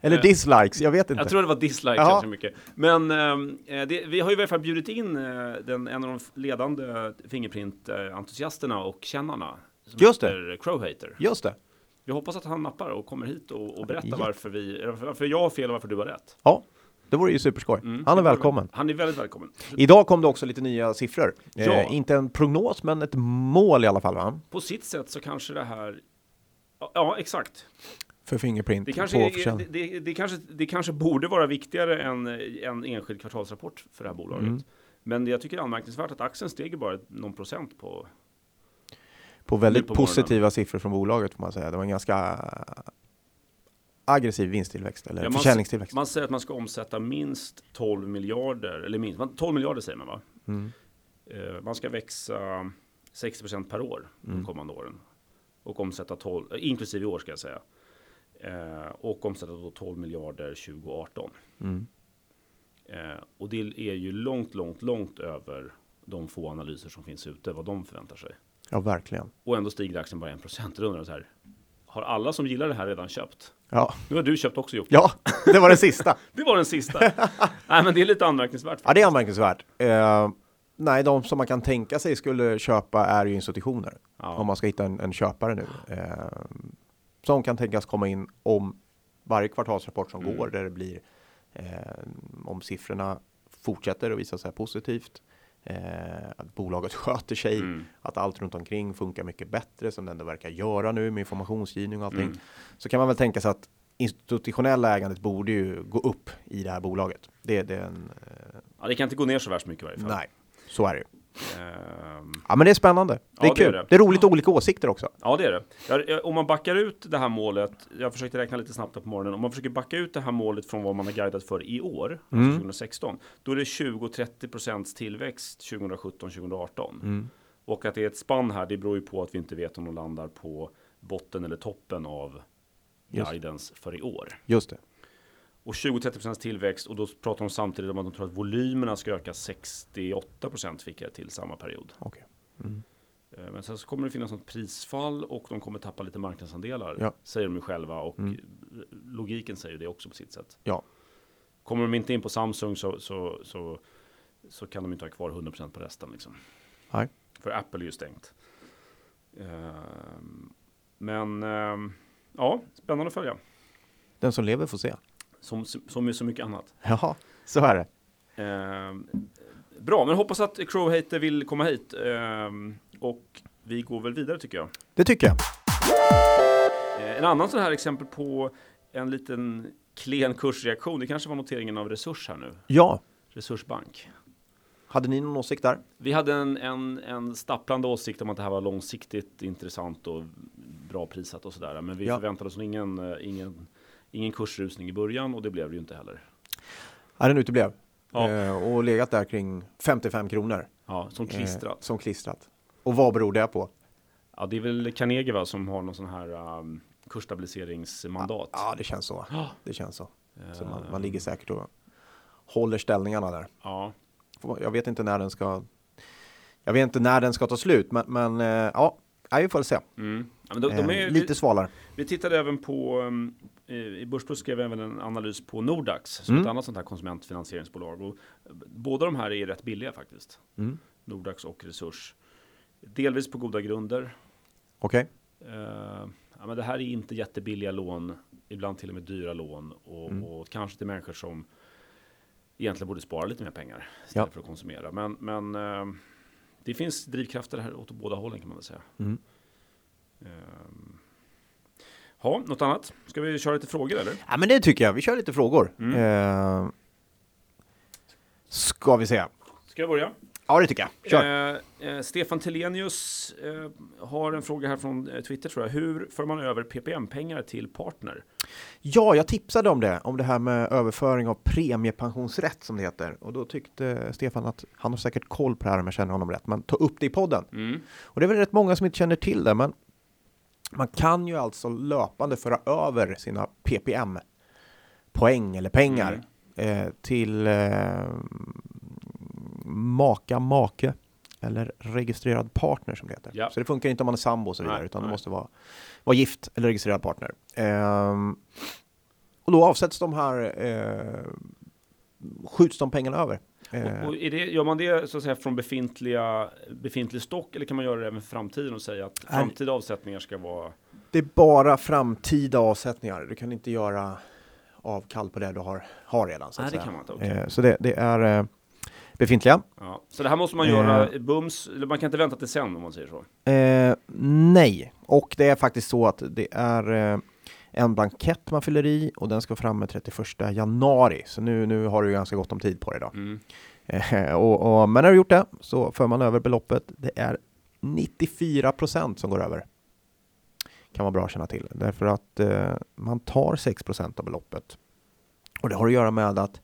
eller 0.00 0.16
Eh, 0.16 0.22
dislikes, 0.22 0.80
jag 0.80 0.90
vet 0.90 1.10
inte. 1.10 1.20
Jag 1.22 1.28
tror 1.28 1.42
det 1.42 1.48
var 1.48 1.56
dislikes 1.56 1.98
Ja. 1.98 2.08
ganska 2.08 2.28
mycket. 2.28 2.54
Men 2.74 3.10
ehm, 3.10 3.58
eh, 3.66 3.86
det, 3.88 4.06
vi 4.06 4.20
har 4.20 4.30
ju 4.30 4.36
i 4.36 4.40
alla 4.40 4.48
fall 4.48 4.60
bjudit 4.60 4.88
in 4.88 5.16
eh, 5.16 5.22
den, 5.66 5.88
en 5.88 6.04
av 6.04 6.10
de 6.34 6.40
ledande 6.40 7.12
Fingerprint-entusiasterna 7.28 8.78
och 8.78 8.98
kännarna. 9.00 9.54
Som 9.86 9.98
Just 10.00 10.20
det. 10.20 10.56
Crowhater. 10.60 11.16
Just 11.18 11.42
det. 11.42 11.54
Vi 12.04 12.12
hoppas 12.12 12.36
att 12.36 12.44
han 12.44 12.62
nappar 12.62 12.90
och 12.90 13.06
kommer 13.06 13.26
hit 13.26 13.50
och, 13.50 13.78
och 13.78 13.86
berättar 13.86 14.08
Ja. 14.08 14.16
varför, 14.18 14.50
vi, 14.50 14.84
varför 15.00 15.24
jag 15.24 15.40
har 15.40 15.50
fel 15.50 15.70
och 15.70 15.72
varför 15.72 15.88
du 15.88 15.96
har 15.96 16.06
rätt. 16.06 16.36
Ja, 16.42 16.64
det 17.08 17.16
vore 17.16 17.32
ju 17.32 17.38
superskoj. 17.38 17.80
Mm. 17.82 18.04
Han 18.06 18.18
är 18.18 18.22
välkommen. 18.22 18.68
Han 18.72 18.90
är 18.90 18.94
väldigt 18.94 19.18
välkommen. 19.18 19.50
Idag 19.76 20.06
kom 20.06 20.20
det 20.20 20.26
också 20.28 20.46
lite 20.46 20.60
nya 20.60 20.94
siffror. 20.94 21.34
Ja. 21.54 21.72
Eh, 21.72 21.94
inte 21.94 22.14
en 22.14 22.30
prognos, 22.30 22.82
men 22.82 23.02
ett 23.02 23.14
mål 23.14 23.84
i 23.84 23.86
alla 23.86 24.00
fall 24.00 24.14
va? 24.14 24.40
På 24.50 24.60
sitt 24.60 24.84
sätt 24.84 25.10
så 25.10 25.20
kanske 25.20 25.54
det 25.54 25.64
här 25.64 26.00
Ja, 26.78 27.16
exakt. 27.18 27.66
För 28.24 28.38
Fingerprint 28.38 28.86
Det 28.86 28.92
kanske, 28.92 29.18
är, 29.18 29.56
det, 29.58 29.64
det, 29.64 30.00
det, 30.00 30.14
kanske, 30.14 30.36
det 30.50 30.66
kanske 30.66 30.92
borde 30.92 31.28
vara 31.28 31.46
viktigare 31.46 32.02
än 32.02 32.26
en 32.62 32.84
enskild 32.84 33.20
kvartalsrapport 33.20 33.84
för 33.92 34.04
det 34.04 34.10
här 34.10 34.14
bolaget. 34.16 34.48
Mm. 34.48 34.62
Men 35.02 35.26
jag 35.26 35.40
tycker 35.40 35.56
det 35.56 35.60
är 35.60 35.64
anmärkningsvärt 35.64 36.10
att 36.10 36.20
aktien 36.20 36.50
steg 36.50 36.78
bara 36.78 36.98
någon 37.08 37.32
procent 37.32 37.78
på. 37.78 38.06
På 39.44 39.56
väldigt 39.56 39.86
på 39.86 39.92
morgonen. 39.94 40.06
positiva 40.06 40.50
siffror 40.50 40.78
från 40.78 40.92
bolaget 40.92 41.34
får 41.34 41.42
man 41.42 41.52
säga. 41.52 41.70
Det 41.70 41.76
var 41.76 41.84
en 41.84 41.90
ganska 41.90 42.44
aggressiv 44.04 44.48
vinsttillväxt 44.50 45.06
eller 45.06 45.22
Ja, 45.22 45.28
man- 45.30 45.38
försäljningstillväxt. 45.38 45.94
Man 45.94 46.06
säger 46.06 46.24
att 46.24 46.30
man 46.30 46.40
ska 46.40 46.54
omsätta 46.54 46.98
minst 47.00 47.64
12 47.72 48.08
miljarder, 48.08 48.80
eller 48.80 48.98
minst, 48.98 49.18
man- 49.18 49.36
12 49.36 49.54
miljarder 49.54 49.80
säger 49.80 49.98
man 49.98 50.06
va? 50.06 50.20
Mm. 50.48 50.72
Eh, 51.26 51.60
Man 51.62 51.74
ska 51.74 51.88
växa 51.88 52.70
60% 53.12 53.70
per 53.70 53.80
år 53.80 54.08
de 54.20 54.30
Mm. 54.32 54.44
kommande 54.44 54.72
åren. 54.72 55.00
Och 55.68 55.80
omsätta 55.80 56.16
12, 56.16 56.52
eh, 56.52 56.68
inklusive 56.68 57.02
i 57.02 57.06
år 57.06 57.18
ska 57.18 57.32
jag 57.32 57.38
säga. 57.38 57.58
Eh, 58.40 58.86
Och 59.00 59.24
omsätta 59.24 59.52
då 59.52 59.70
12 59.70 59.98
miljarder 59.98 60.54
2018. 60.54 61.30
Mm. 61.60 61.86
Eh, 62.84 63.22
och 63.38 63.48
det 63.48 63.56
är 63.76 63.94
ju 63.94 64.12
långt, 64.12 64.54
långt, 64.54 64.82
långt 64.82 65.18
över 65.18 65.72
de 66.04 66.28
få 66.28 66.48
analyser 66.50 66.88
som 66.88 67.04
finns 67.04 67.26
ute, 67.26 67.52
vad 67.52 67.64
de 67.64 67.84
förväntar 67.84 68.16
sig. 68.16 68.30
Ja, 68.70 68.80
verkligen. 68.80 69.30
Och 69.44 69.56
ändå 69.56 69.70
stiger 69.70 70.00
aktien 70.00 70.20
bara 70.20 70.30
1%. 70.36 70.72
Då 70.76 70.86
undrar 70.86 71.04
så 71.04 71.12
här, 71.12 71.26
har 71.86 72.02
alla 72.02 72.32
som 72.32 72.46
gillar 72.46 72.68
det 72.68 72.74
här 72.74 72.86
redan 72.86 73.08
köpt? 73.08 73.54
Ja, 73.70 73.94
Nu 74.10 74.16
har 74.16 74.22
du 74.22 74.36
köpt 74.36 74.58
också 74.58 74.76
Jocke. 74.76 74.88
ja 74.94 75.12
det 75.46 75.58
var 75.60 75.68
det 75.68 75.76
sista. 75.76 76.16
Det 76.32 76.44
var 76.44 76.56
den 76.56 76.64
sista. 76.64 76.98
Nej, 77.68 77.84
men 77.84 77.94
det 77.94 78.00
är 78.00 78.04
lite 78.06 78.26
anmärkningsvärt. 78.26 78.80
Ja, 78.84 78.94
det 78.94 79.02
är 79.02 79.06
anmärkningsvärt. 79.06 79.64
Eh, 79.78 80.30
nej, 80.78 81.02
de 81.04 81.24
som 81.24 81.38
man 81.38 81.46
kan 81.46 81.62
tänka 81.62 81.98
sig 81.98 82.16
skulle 82.16 82.58
köpa 82.58 83.06
är 83.06 83.26
ju 83.26 83.34
institutioner. 83.34 83.98
Ja. 84.16 84.34
Om 84.36 84.46
man 84.46 84.56
ska 84.56 84.66
hitta 84.66 84.84
en, 84.84 85.00
en 85.00 85.12
köpare 85.12 85.54
nu. 85.54 85.66
Eh, 85.88 86.42
som 87.26 87.42
kan 87.42 87.56
tänkas 87.56 87.86
komma 87.86 88.08
in 88.08 88.28
om 88.42 88.80
varje 89.24 89.48
kvartalsrapport 89.48 90.10
som 90.10 90.20
Mm. 90.24 90.36
går 90.36 90.48
där 90.50 90.64
det 90.64 90.70
blir 90.70 91.00
eh, 91.52 91.64
om 92.44 92.60
siffrorna 92.60 93.18
fortsätter 93.62 94.10
att 94.10 94.18
visa 94.18 94.38
sig 94.38 94.52
positivt. 94.52 95.22
Eh, 95.64 95.76
att 96.36 96.54
bolaget 96.54 96.94
sköter 96.94 97.34
sig, 97.34 97.58
Mm. 97.58 97.84
att 98.02 98.16
allt 98.16 98.40
runt 98.40 98.54
omkring 98.54 98.94
funkar 98.94 99.24
mycket 99.24 99.48
bättre 99.48 99.90
som 99.92 100.04
det 100.04 100.10
ändå 100.10 100.24
verkar 100.24 100.48
göra 100.48 100.92
nu 100.92 101.10
med 101.10 101.20
informationsgivning 101.20 102.00
och 102.00 102.06
allting. 102.06 102.22
Mm. 102.22 102.38
Så 102.78 102.88
kan 102.88 102.98
man 102.98 103.06
väl 103.08 103.16
tänka 103.16 103.40
sig 103.40 103.50
att 103.50 103.68
institutionella 104.00 104.96
ägandet 104.96 105.18
borde 105.20 105.52
ju 105.52 105.82
gå 105.82 105.98
upp 105.98 106.30
i 106.44 106.62
det 106.62 106.70
här 106.70 106.80
bolaget. 106.80 107.28
Det, 107.42 107.62
det 107.62 107.74
är 107.76 107.80
en, 107.84 108.10
eh, 108.26 108.60
Ja, 108.80 108.86
det 108.88 108.94
kan 108.94 109.04
inte 109.04 109.16
gå 109.16 109.24
ner 109.24 109.38
så 109.38 109.50
värst 109.50 109.66
mycket 109.66 109.82
i 109.82 109.86
varje 109.86 109.98
fall. 109.98 110.08
nej, 110.10 110.26
så 110.68 110.86
är 110.86 110.94
det 110.94 110.98
ju. 110.98 111.04
Ehm, 111.62 112.32
Ja, 112.48 112.56
men 112.56 112.64
det 112.64 112.70
är 112.70 112.74
spännande. 112.74 113.14
Det 113.14 113.20
Ja, 113.40 113.42
är 113.50 113.54
det 113.54 113.62
är 113.62 113.64
kul. 113.64 113.72
det. 113.72 113.86
Det 113.88 113.94
är 113.94 113.98
roligt 113.98 114.24
olika 114.24 114.50
åsikter 114.50 114.88
också. 114.88 115.08
Ja, 115.22 115.36
det 115.36 115.44
är 115.44 115.52
det. 116.06 116.20
Om 116.20 116.34
man 116.34 116.46
backar 116.46 116.74
ut 116.76 117.06
det 117.10 117.18
här 117.18 117.28
målet, 117.28 117.72
jag 117.98 118.12
försökte 118.12 118.38
räkna 118.38 118.56
lite 118.56 118.72
snabbt 118.72 118.94
på 119.02 119.08
morgonen, 119.08 119.34
om 119.34 119.40
man 119.40 119.50
försöker 119.50 119.68
backa 119.70 119.96
ut 119.96 120.14
det 120.14 120.20
här 120.20 120.32
målet 120.32 120.66
från 120.70 120.82
vad 120.82 120.94
man 120.96 121.06
har 121.06 121.12
guidat 121.12 121.44
för 121.44 121.66
i 121.66 121.80
år, 121.80 122.20
Mm. 122.32 122.44
alltså 122.44 122.58
2016, 122.58 123.18
då 123.42 123.52
är 123.52 123.56
det 123.56 123.64
20-30 123.64 124.48
procents 124.48 124.94
tillväxt 124.94 125.60
2017-2018. 125.72 127.00
Mm. 127.02 127.28
Och 127.64 127.84
att 127.84 127.94
det 127.94 128.02
är 128.02 128.06
ett 128.06 128.16
spann 128.16 128.50
här, 128.50 128.66
det 128.66 128.76
beror 128.76 128.96
ju 128.96 129.02
på 129.02 129.22
att 129.22 129.34
vi 129.34 129.38
inte 129.38 129.54
vet 129.54 129.78
om 129.78 129.84
de 129.84 129.94
landar 129.94 130.28
på 130.28 130.70
botten 131.00 131.44
eller 131.44 131.56
toppen 131.56 132.06
av 132.06 132.40
Just. 133.10 133.30
guidance 133.30 133.74
för 133.80 133.96
i 133.96 134.02
år. 134.02 134.28
Just 134.46 134.70
det. 134.70 134.76
Och 135.68 135.74
20-30 135.74 136.10
procents 136.12 136.38
tillväxt 136.38 136.86
och 136.86 136.96
då 136.96 137.06
pratar 137.06 137.38
de 137.44 137.50
samtidigt 137.50 137.90
om 137.90 137.98
att 137.98 138.04
de 138.04 138.12
tror 138.12 138.26
att 138.26 138.32
volymerna 138.36 138.96
ska 138.96 139.14
öka 139.14 139.34
68 139.34 140.50
procent 140.50 140.82
fick 140.82 141.00
jag 141.00 141.12
till 141.14 141.30
samma 141.30 141.56
period. 141.56 141.92
Okej. 141.98 142.24
Mm. 142.64 142.82
Eh, 143.30 143.52
Men 143.52 143.62
sen 143.62 143.78
så 143.78 143.86
kommer 143.86 144.04
det 144.04 144.10
finnas 144.10 144.30
något 144.30 144.46
prisfall 144.46 145.24
och 145.24 145.46
de 145.48 145.60
kommer 145.60 145.78
tappa 145.78 146.02
lite 146.02 146.18
marknadsandelar, 146.18 146.96
Ja. 147.00 147.14
säger 147.22 147.46
de 147.46 147.54
ju 147.54 147.60
själva. 147.60 148.00
Och 148.00 148.18
Mm. 148.18 148.36
logiken 148.90 149.56
säger 149.56 149.78
det 149.78 149.86
också 149.86 150.08
på 150.08 150.14
sitt 150.14 150.32
sätt. 150.32 150.58
Ja. 150.64 150.82
Kommer 151.62 151.82
de 151.82 151.94
inte 151.94 152.12
in 152.14 152.22
på 152.22 152.28
Samsung 152.28 152.76
så, 152.76 153.00
så, 153.00 153.40
så, 153.44 153.78
så 154.48 154.66
kan 154.66 154.82
de 154.82 154.92
inte 154.92 155.04
ha 155.04 155.10
kvar 155.10 155.30
100% 155.30 155.70
på 155.70 155.80
resten. 155.80 156.10
Liksom. 156.12 156.34
Nej. 156.90 157.08
För 157.40 157.50
Apple 157.50 157.80
är 157.80 157.84
ju 157.84 157.92
stängt. 157.92 158.34
Ehm, 159.40 160.52
Men 160.98 161.42
ehm, 161.42 161.92
ja, 162.32 162.62
spännande 162.74 163.06
att 163.08 163.14
följa. 163.14 163.36
Den 164.18 164.32
som 164.32 164.44
lever 164.44 164.66
får 164.66 164.78
se. 164.78 164.94
Som, 165.48 165.64
som 165.64 166.04
med 166.04 166.16
så 166.16 166.24
mycket 166.24 166.44
annat. 166.44 166.74
Jaha, 166.82 167.14
så 167.44 167.60
är 167.64 167.74
det. 167.74 167.86
Ehm, 168.42 169.06
bra, 169.80 170.04
men 170.04 170.16
hoppas 170.16 170.40
att 170.40 170.58
Crowhater 170.68 171.18
vill 171.18 171.46
komma 171.46 171.64
hit. 171.64 171.94
Ehm, 172.06 172.74
och 173.00 173.42
vi 173.62 173.82
går 173.82 174.00
väl 174.00 174.14
vidare 174.14 174.38
tycker 174.38 174.58
jag. 174.58 174.68
Det 174.94 175.04
tycker 175.04 175.26
jag. 175.26 175.36
Eh, 177.00 177.18
En 177.18 177.24
annan 177.24 177.48
sån 177.48 177.60
här 177.60 177.70
exempel 177.72 178.06
på 178.06 178.50
en 178.92 179.10
liten 179.10 179.66
klen 179.94 180.34
kursreaktion, 180.34 181.00
det 181.00 181.06
kanske 181.06 181.28
var 181.28 181.36
noteringen 181.36 181.78
av 181.78 181.88
Resurs 181.88 182.28
här 182.28 182.36
nu, 182.36 182.50
Ja. 182.66 183.00
Resursbank. 183.30 184.10
Hade 184.86 185.08
ni 185.08 185.20
någon 185.20 185.36
åsikt 185.36 185.62
där? 185.62 185.78
Vi 185.96 186.12
hade 186.12 186.32
en, 186.34 186.56
en, 186.56 186.98
en 186.98 187.34
stapplande 187.36 187.88
åsikt 187.88 188.22
om 188.22 188.30
att 188.30 188.36
det 188.36 188.42
här 188.42 188.50
var 188.50 188.60
långsiktigt 188.60 189.42
intressant 189.42 190.06
och 190.06 190.22
bra 190.88 191.06
prissatt 191.06 191.44
och 191.46 191.52
sådär. 191.54 191.80
Men 191.80 191.96
vi 191.96 192.06
Ja. 192.06 192.14
förväntade 192.16 192.48
oss 192.48 192.58
ingen, 192.58 192.98
eh, 193.12 193.16
ingen, 193.20 193.66
ingen 194.10 194.32
kursrusning 194.32 194.88
i 194.88 194.92
början 194.92 195.34
och 195.34 195.42
det 195.42 195.50
blev 195.50 195.68
det 195.68 195.74
ju 195.74 195.80
inte 195.80 195.94
heller. 195.94 196.24
Ja, 197.18 197.28
den 197.28 197.38
uteblev. 197.38 197.72
Ja. 198.12 198.28
Eh, 198.30 198.62
och 198.72 198.84
legat 198.84 199.10
där 199.10 199.24
kring 199.24 199.64
55 199.84 200.28
kronor. 200.28 200.68
Ja, 200.86 201.08
som 201.10 201.26
Eh, 201.26 201.30
klistrat. 201.36 201.84
som 201.84 201.98
klistrat. 201.98 202.48
Och 202.82 202.96
vad 202.96 203.14
beror 203.14 203.32
det 203.32 203.46
på? 203.46 203.68
Ja, 204.36 204.46
det 204.46 204.56
är 204.56 204.60
väl 204.60 204.92
Carnegie 204.92 205.32
va, 205.32 205.46
som 205.46 205.68
har 205.68 205.82
någon 205.82 205.94
sån 205.94 206.06
här 206.06 206.58
um, 206.58 206.80
kursstabiliseringsmandat. 207.10 208.48
Ja, 208.52 208.74
det 208.78 208.84
känns 208.84 209.06
så. 209.06 209.26
Ja. 209.30 209.50
Det 209.64 209.72
känns 209.72 209.96
så. 209.96 210.08
Så 210.52 210.64
man, 210.64 210.84
Eh, 210.84 210.90
man 210.90 211.02
ligger 211.02 211.20
säkert 211.20 211.50
och 211.50 211.70
håller 212.46 212.78
ställningarna 212.78 213.30
där. 213.30 213.46
Ja, 213.62 213.92
Jag 214.60 214.70
vet 214.70 214.86
inte 214.86 215.02
när 215.02 215.18
den 215.18 215.30
ska 215.30 215.62
Jag 216.64 216.72
vet 216.72 216.82
inte 216.82 217.00
när 217.00 217.20
den 217.20 217.32
ska 217.32 217.46
ta 217.46 217.56
slut, 217.56 217.92
men, 217.92 218.04
men 218.08 218.40
eh, 218.40 218.70
ja, 218.74 218.96
ja, 219.28 219.38
vi 219.38 219.48
får 219.48 219.62
se. 219.62 219.78
mm. 219.96 220.26
ja 220.48 220.54
de, 220.54 220.60
de 220.60 220.90
Eh, 220.90 221.04
är, 221.06 221.10
lite 221.10 221.34
svalare. 221.34 221.68
Vi 221.96 222.04
tittade 222.04 222.38
även 222.38 222.58
på, 222.58 223.00
um, 223.00 223.34
i 223.66 224.06
Börsplus 224.06 224.38
skrev 224.38 224.60
även 224.60 224.80
en 224.80 225.00
analys 225.00 225.46
på 225.46 225.60
Nordax, 225.62 226.10
som 226.10 226.34
Mm. 226.34 226.42
ett 226.46 226.50
annat 226.50 226.64
sånt 226.64 226.76
här 226.76 226.84
konsumentfinansieringsbolag. 226.84 228.00
Och 228.02 228.16
eh, 228.46 228.52
båda 228.66 229.04
de 229.06 229.16
här 229.16 229.30
är 229.32 229.46
rätt 229.46 229.62
billiga 229.62 229.92
faktiskt. 229.92 230.38
Mm. 230.58 230.78
Nordax 231.04 231.44
och 231.44 231.64
Resurs. 231.64 232.14
Delvis 232.80 233.30
på 233.30 233.38
goda 233.38 233.60
grunder. 233.60 234.16
Okej, 234.78 235.06
Eh, 235.40 236.06
ja, 236.38 236.46
men 236.46 236.56
det 236.56 236.62
här 236.62 236.74
är 236.74 236.78
inte 236.78 237.14
jättebilliga 237.14 237.70
lån, 237.70 238.12
ibland 238.48 238.78
till 238.78 238.88
och 238.88 238.94
med 238.94 239.02
dyra 239.02 239.32
lån. 239.32 239.72
Och, 239.84 240.10
Mm. 240.10 240.24
och 240.24 240.48
kanske 240.48 240.78
till 240.78 240.86
människor 240.86 241.12
som 241.12 241.44
egentligen 242.58 242.88
borde 242.88 243.00
spara 243.00 243.26
lite 243.26 243.44
mer 243.44 243.50
pengar 243.50 243.88
istället 244.06 244.26
Ja. 244.28 244.32
för 244.32 244.40
att 244.40 244.46
konsumera. 244.46 244.92
Men, 244.92 245.16
men 245.20 245.54
eh, 245.54 245.94
det 246.68 246.74
finns 246.74 247.04
drivkrafter 247.04 247.58
här 247.58 247.74
åt 247.74 247.90
båda 247.90 248.16
hållen 248.16 248.38
kan 248.38 248.48
man 248.48 248.56
väl 248.56 248.64
säga. 248.64 248.80
Mm. 248.98 249.18
Ehm. 250.20 250.98
Ja, 252.22 252.42
något 252.46 252.62
annat? 252.62 252.92
Ska 253.06 253.20
vi 253.20 253.38
köra 253.38 253.54
lite 253.54 253.66
frågor 253.66 253.98
eller? 253.98 254.12
ja, 254.28 254.36
men 254.36 254.48
det 254.48 254.60
tycker 254.60 254.84
jag. 254.84 254.92
Vi 254.92 255.00
kör 255.00 255.16
lite 255.16 255.32
frågor. 255.32 255.72
Mm. 255.78 255.94
Eh, 255.94 256.70
ska 258.48 258.96
vi 258.96 259.06
se. 259.06 259.24
Ska 259.66 259.82
jag 259.82 259.88
börja? 259.88 260.10
Ja, 260.50 260.60
det 260.60 260.66
tycker 260.66 260.82
jag. 261.02 261.10
Kör. 261.10 261.60
Eh, 261.80 261.88
eh, 261.88 262.00
Stefan 262.00 262.38
Telenius 262.38 263.34
eh, 263.44 263.70
har 264.06 264.32
en 264.32 264.42
fråga 264.42 264.68
här 264.68 264.76
från 264.76 265.08
eh, 265.08 265.20
Twitter 265.20 265.48
tror 265.48 265.66
jag. 265.66 265.72
Hur 265.72 266.08
för 266.10 266.24
man 266.26 266.40
över 266.40 266.62
PPM-pengar 266.62 267.42
till 267.42 267.68
partner? 267.68 268.24
Ja, 268.80 269.14
jag 269.14 269.26
tipsade 269.28 269.70
om 269.70 269.80
det, 269.80 270.00
om 270.04 270.16
det 270.16 270.24
här 270.24 270.38
med 270.38 270.72
överföring 270.72 271.28
av 271.28 271.38
premiepensionsrätt 271.44 272.64
som 272.64 272.76
det 272.76 272.82
heter. 272.82 273.16
Och 273.20 273.32
då 273.32 273.44
tyckte 273.44 274.12
Stefan 274.12 274.46
att 274.46 274.64
han 274.72 274.92
har 274.92 274.96
säkert 274.96 275.28
koll 275.28 275.56
på 275.56 275.64
det 275.64 275.70
här 275.70 275.78
om 275.78 275.86
jag 275.86 275.94
känner 275.94 276.12
honom 276.12 276.30
rätt, 276.30 276.46
men 276.46 276.62
ta 276.62 276.76
upp 276.76 276.94
det 277.00 277.06
i 277.06 277.10
podden. 277.10 277.44
Mm. 277.52 277.80
Och 278.02 278.20
det 278.20 278.26
är 278.26 278.28
väl 278.28 278.36
rätt 278.36 278.52
många 278.52 278.76
som 278.76 278.86
inte 278.86 278.98
känner 278.98 279.16
till 279.16 279.44
det, 279.44 279.54
men 279.54 279.72
man 280.72 280.88
kan 280.88 281.26
ju 281.28 281.36
alltså 281.36 281.68
löpande 281.68 282.36
föra 282.36 282.60
över 282.86 283.14
sina 283.14 283.46
PPM-poäng 283.64 285.56
eller 285.56 285.70
pengar 285.70 286.12
Mm. 286.56 286.86
eh, 286.86 286.92
till 287.00 287.46
eh, 287.46 287.52
maka, 289.68 290.38
make 290.38 290.94
eller 291.40 291.72
registrerad 291.78 292.54
partner 292.54 292.94
som 292.94 293.08
det 293.08 293.14
heter. 293.14 293.32
Ja. 293.34 293.50
Så 293.50 293.60
det 293.60 293.66
funkar 293.66 293.88
inte 293.88 294.02
om 294.02 294.06
man 294.06 294.12
är 294.14 294.16
sambo 294.16 294.50
och 294.50 294.56
så 294.56 294.62
vidare, 294.62 294.78
Nej, 294.78 294.86
utan 294.86 295.02
nej. 295.02 295.06
det 295.08 295.12
måste 295.12 295.30
vara, 295.30 295.48
vara 296.04 296.16
gift 296.16 296.48
eller 296.54 296.68
registrerad 296.68 297.02
partner. 297.02 297.34
Ehm, 297.54 298.36
och 299.44 299.52
då 299.52 299.64
avsätts 299.64 299.98
de 299.98 300.12
här, 300.14 300.64
eh, 300.66 301.30
skjuts 302.46 302.78
de 302.78 302.90
pengarna 302.90 303.16
över. 303.16 303.40
Eh, 303.70 304.02
Och, 304.02 304.08
och 304.08 304.16
är 304.16 304.30
det, 304.30 304.36
gör 304.46 304.64
man 304.64 304.76
det 304.76 305.10
så 305.10 305.16
att 305.16 305.22
säga 305.22 305.36
från 305.36 305.56
befintliga, 305.56 306.50
befintlig 306.70 307.22
stock 307.22 307.56
eller 307.56 307.66
kan 307.66 307.76
man 307.76 307.84
göra 307.84 308.00
det 308.00 308.06
även 308.06 308.20
för 308.20 308.28
framtiden 308.28 308.74
och 308.74 308.82
säga 308.82 309.06
att 309.06 309.18
framtida 309.18 309.72
avsättningar 309.72 310.18
ska 310.18 310.38
vara 310.38 310.72
Det 311.10 311.18
är 311.18 311.26
bara 311.34 311.76
framtida 311.76 312.58
avsättningar. 312.58 313.20
Du 313.28 313.34
kan 313.34 313.52
inte 313.52 313.70
göra 313.70 314.18
avkall 314.82 315.30
på 315.30 315.38
det 315.38 315.52
du 315.52 315.60
har, 315.60 315.86
har 316.04 316.26
redan. 316.26 316.52
Så, 316.52 316.62
Nej, 316.62 316.70
det 316.70 316.78
kan 316.78 316.92
man 316.92 317.00
inte, 317.00 317.12
okej. 317.12 317.28
Eh, 317.28 317.46
så 317.46 317.62
det, 317.62 317.76
det 317.80 317.92
är 317.98 318.38
eh, 318.38 318.44
befintliga. 319.18 319.62
Ja. 319.80 320.02
Så 320.08 320.22
det 320.22 320.28
här 320.28 320.36
måste 320.36 320.56
man 320.56 320.66
Eh. 320.66 320.72
göra 320.72 321.18
bums, 321.18 321.68
eller 321.76 321.86
man 321.86 321.98
kan 321.98 322.06
inte 322.06 322.18
vänta 322.18 322.36
till 322.36 322.48
sen 322.48 322.76
om 322.76 322.82
man 322.82 322.92
säger 322.92 323.08
så. 323.08 323.50
Eh, 323.50 323.94
nej, 324.52 324.92
och 325.06 325.34
det 325.38 325.48
är 325.48 325.56
faktiskt 325.56 325.88
så 325.88 326.06
att 326.06 326.22
det 326.30 326.48
är 326.52 327.12
eh, 327.14 327.18
en 327.70 327.94
blankett 327.94 328.50
man 328.50 328.62
fyller 328.62 328.86
i 328.86 329.12
och 329.16 329.28
den 329.28 329.42
ska 329.42 329.56
fram 329.56 329.78
med 329.78 329.88
31 329.88 330.26
januari. 330.52 331.22
Så 331.26 331.40
nu, 331.40 331.66
nu 331.66 331.86
har 331.86 332.02
du 332.02 332.12
ganska 332.12 332.36
gott 332.36 332.52
om 332.52 332.60
tid 332.60 332.80
på 332.80 332.90
dig 332.90 333.00
då. 333.00 333.10
Mm. 333.14 333.40
Eh, 333.86 334.32
och, 334.34 334.80
och, 334.82 334.88
men 334.88 335.04
när 335.04 335.10
du 335.10 335.16
gjort 335.16 335.30
det 335.30 335.44
så 335.60 335.92
för 335.92 336.06
man 336.06 336.22
över 336.22 336.40
beloppet. 336.40 336.82
Det 336.86 337.10
är 337.16 337.38
94 337.80 338.72
procent 338.72 339.18
som 339.18 339.30
går 339.30 339.42
över. 339.42 339.64
Kan 340.92 341.04
vara 341.04 341.10
bra 341.10 341.24
att 341.24 341.30
känna 341.30 341.46
till. 341.46 341.66
Därför 341.70 342.06
att 342.06 342.40
eh, 342.40 342.72
man 342.94 343.20
tar 343.20 343.56
6 343.56 343.82
procent 343.82 344.18
av 344.18 344.24
beloppet. 344.24 344.78
Och 345.62 345.68
det 345.68 345.74
har 345.74 345.86
att 345.86 345.92
göra 345.92 346.10
med 346.10 346.38
att 346.38 346.56
eh, 346.56 346.62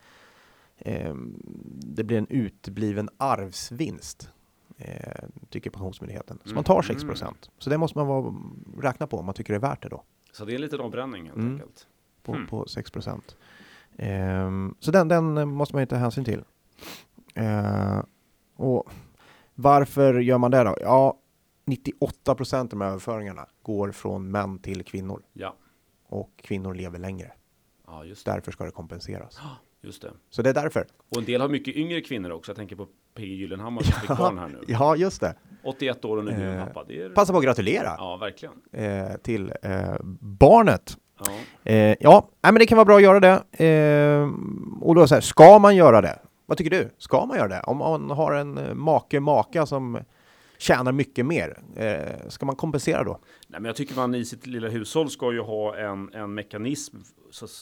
det 1.96 2.04
blir 2.04 2.18
en 2.18 2.26
utbliven 2.28 3.08
arvsvinst. 3.16 4.30
Eh, 4.78 5.24
tycker 5.48 5.70
Pensionsmyndigheten. 5.70 6.38
Så 6.42 6.48
Mm. 6.48 6.54
man 6.54 6.64
tar 6.64 6.82
6 6.82 7.04
procent. 7.04 7.50
Så 7.58 7.70
det 7.70 7.78
måste 7.78 7.98
man 7.98 8.06
vara, 8.06 8.34
räkna 8.82 9.06
på 9.06 9.18
om 9.18 9.26
man 9.26 9.34
tycker 9.34 9.52
det 9.52 9.56
är 9.58 9.60
värt 9.70 9.82
det 9.82 9.88
då 9.88 10.02
Så 10.32 10.44
det 10.44 10.52
är 10.52 10.54
en 10.54 10.60
liten 10.60 10.80
avbränning 10.80 11.24
helt 11.24 11.36
Mm. 11.36 11.52
enkelt. 11.52 11.86
på, 12.22 12.32
Hmm. 12.34 12.46
på 12.46 12.66
6 12.68 12.90
procent. 12.90 13.36
Ehm, 13.96 14.74
så 14.80 14.90
den, 14.90 15.08
den 15.08 15.38
eh, 15.38 15.44
måste 15.44 15.74
man 15.74 15.82
ju 15.82 15.86
ta 15.86 15.96
hänsyn 15.96 16.24
till. 16.24 16.44
Eh, 17.34 18.02
och 18.56 18.90
varför 19.54 20.14
gör 20.14 20.38
man 20.38 20.50
det 20.50 20.62
då? 20.64 20.76
Ja, 20.80 21.18
98 21.64 22.34
procent 22.34 22.72
av 22.72 22.78
de 22.78 22.84
här 22.84 22.90
överföringarna 22.90 23.46
går 23.62 23.92
från 23.92 24.30
män 24.30 24.58
till 24.58 24.84
kvinnor 24.84 25.22
Ja, 25.32 25.56
och 26.06 26.30
kvinnor 26.36 26.74
lever 26.74 26.98
längre. 26.98 27.32
ja. 27.86 28.04
Därför 28.24 28.52
ska 28.52 28.64
det 28.64 28.70
kompenseras. 28.70 29.38
Just 29.84 30.02
det. 30.02 30.10
Så 30.30 30.42
det 30.42 30.50
är 30.50 30.54
därför. 30.54 30.86
Och 31.08 31.16
en 31.18 31.24
del 31.24 31.40
har 31.40 31.48
mycket 31.48 31.76
yngre 31.76 32.00
kvinnor 32.00 32.30
också. 32.30 32.50
Jag 32.50 32.56
tänker 32.56 32.76
på 32.76 32.86
PG 33.14 33.24
Gyllenhammar 33.26 33.82
som 33.82 33.92
fick 34.00 34.08
barn 34.18 34.38
här 34.38 34.48
nu. 34.48 34.60
Ja, 34.68 34.96
just 34.96 35.20
det. 35.20 35.34
81 35.64 36.04
år 36.04 36.16
och 36.16 36.24
nu 36.24 36.30
är 36.30 36.58
Eh, 36.58 36.66
pappa. 36.66 36.84
Det 36.88 37.02
är... 37.02 37.08
Passa 37.10 37.32
på 37.32 37.38
att 37.38 37.44
gratulera 37.44 37.94
Ja, 37.98 38.16
verkligen. 38.16 38.54
eh, 38.72 39.16
till 39.22 39.52
eh, 39.62 39.94
barnet. 40.20 40.96
Ja. 41.24 41.32
Eh, 41.72 41.96
ja, 42.00 42.28
men 42.42 42.54
det 42.54 42.66
kan 42.66 42.76
vara 42.76 42.84
bra 42.84 42.96
att 42.96 43.02
göra 43.02 43.20
det. 43.20 43.64
Eh, 43.64 44.30
och 44.80 44.94
då 44.94 45.06
så 45.06 45.14
här, 45.14 45.20
ska 45.22 45.58
man 45.58 45.76
göra 45.76 46.00
det? 46.00 46.18
Vad 46.46 46.58
tycker 46.58 46.70
du? 46.70 46.90
Ska 46.98 47.26
man 47.26 47.36
göra 47.36 47.48
det? 47.48 47.60
Om 47.60 47.76
man 47.76 48.10
har 48.10 48.32
en 48.32 48.58
eh, 48.58 48.74
make, 48.74 49.20
maka 49.20 49.66
som 49.66 49.98
tjänar 50.58 50.92
mycket 50.92 51.26
mer, 51.26 51.58
eh, 51.76 52.28
ska 52.28 52.46
man 52.46 52.56
kompensera 52.56 53.04
då? 53.04 53.18
Nej, 53.48 53.60
men 53.60 53.64
jag 53.64 53.76
tycker 53.76 53.96
man 53.96 54.14
i 54.14 54.24
sitt 54.24 54.46
lilla 54.46 54.68
hushåll 54.68 55.10
ska 55.10 55.32
ju 55.32 55.40
ha 55.40 55.76
en, 55.76 56.14
en 56.14 56.34
mekanism 56.34 56.96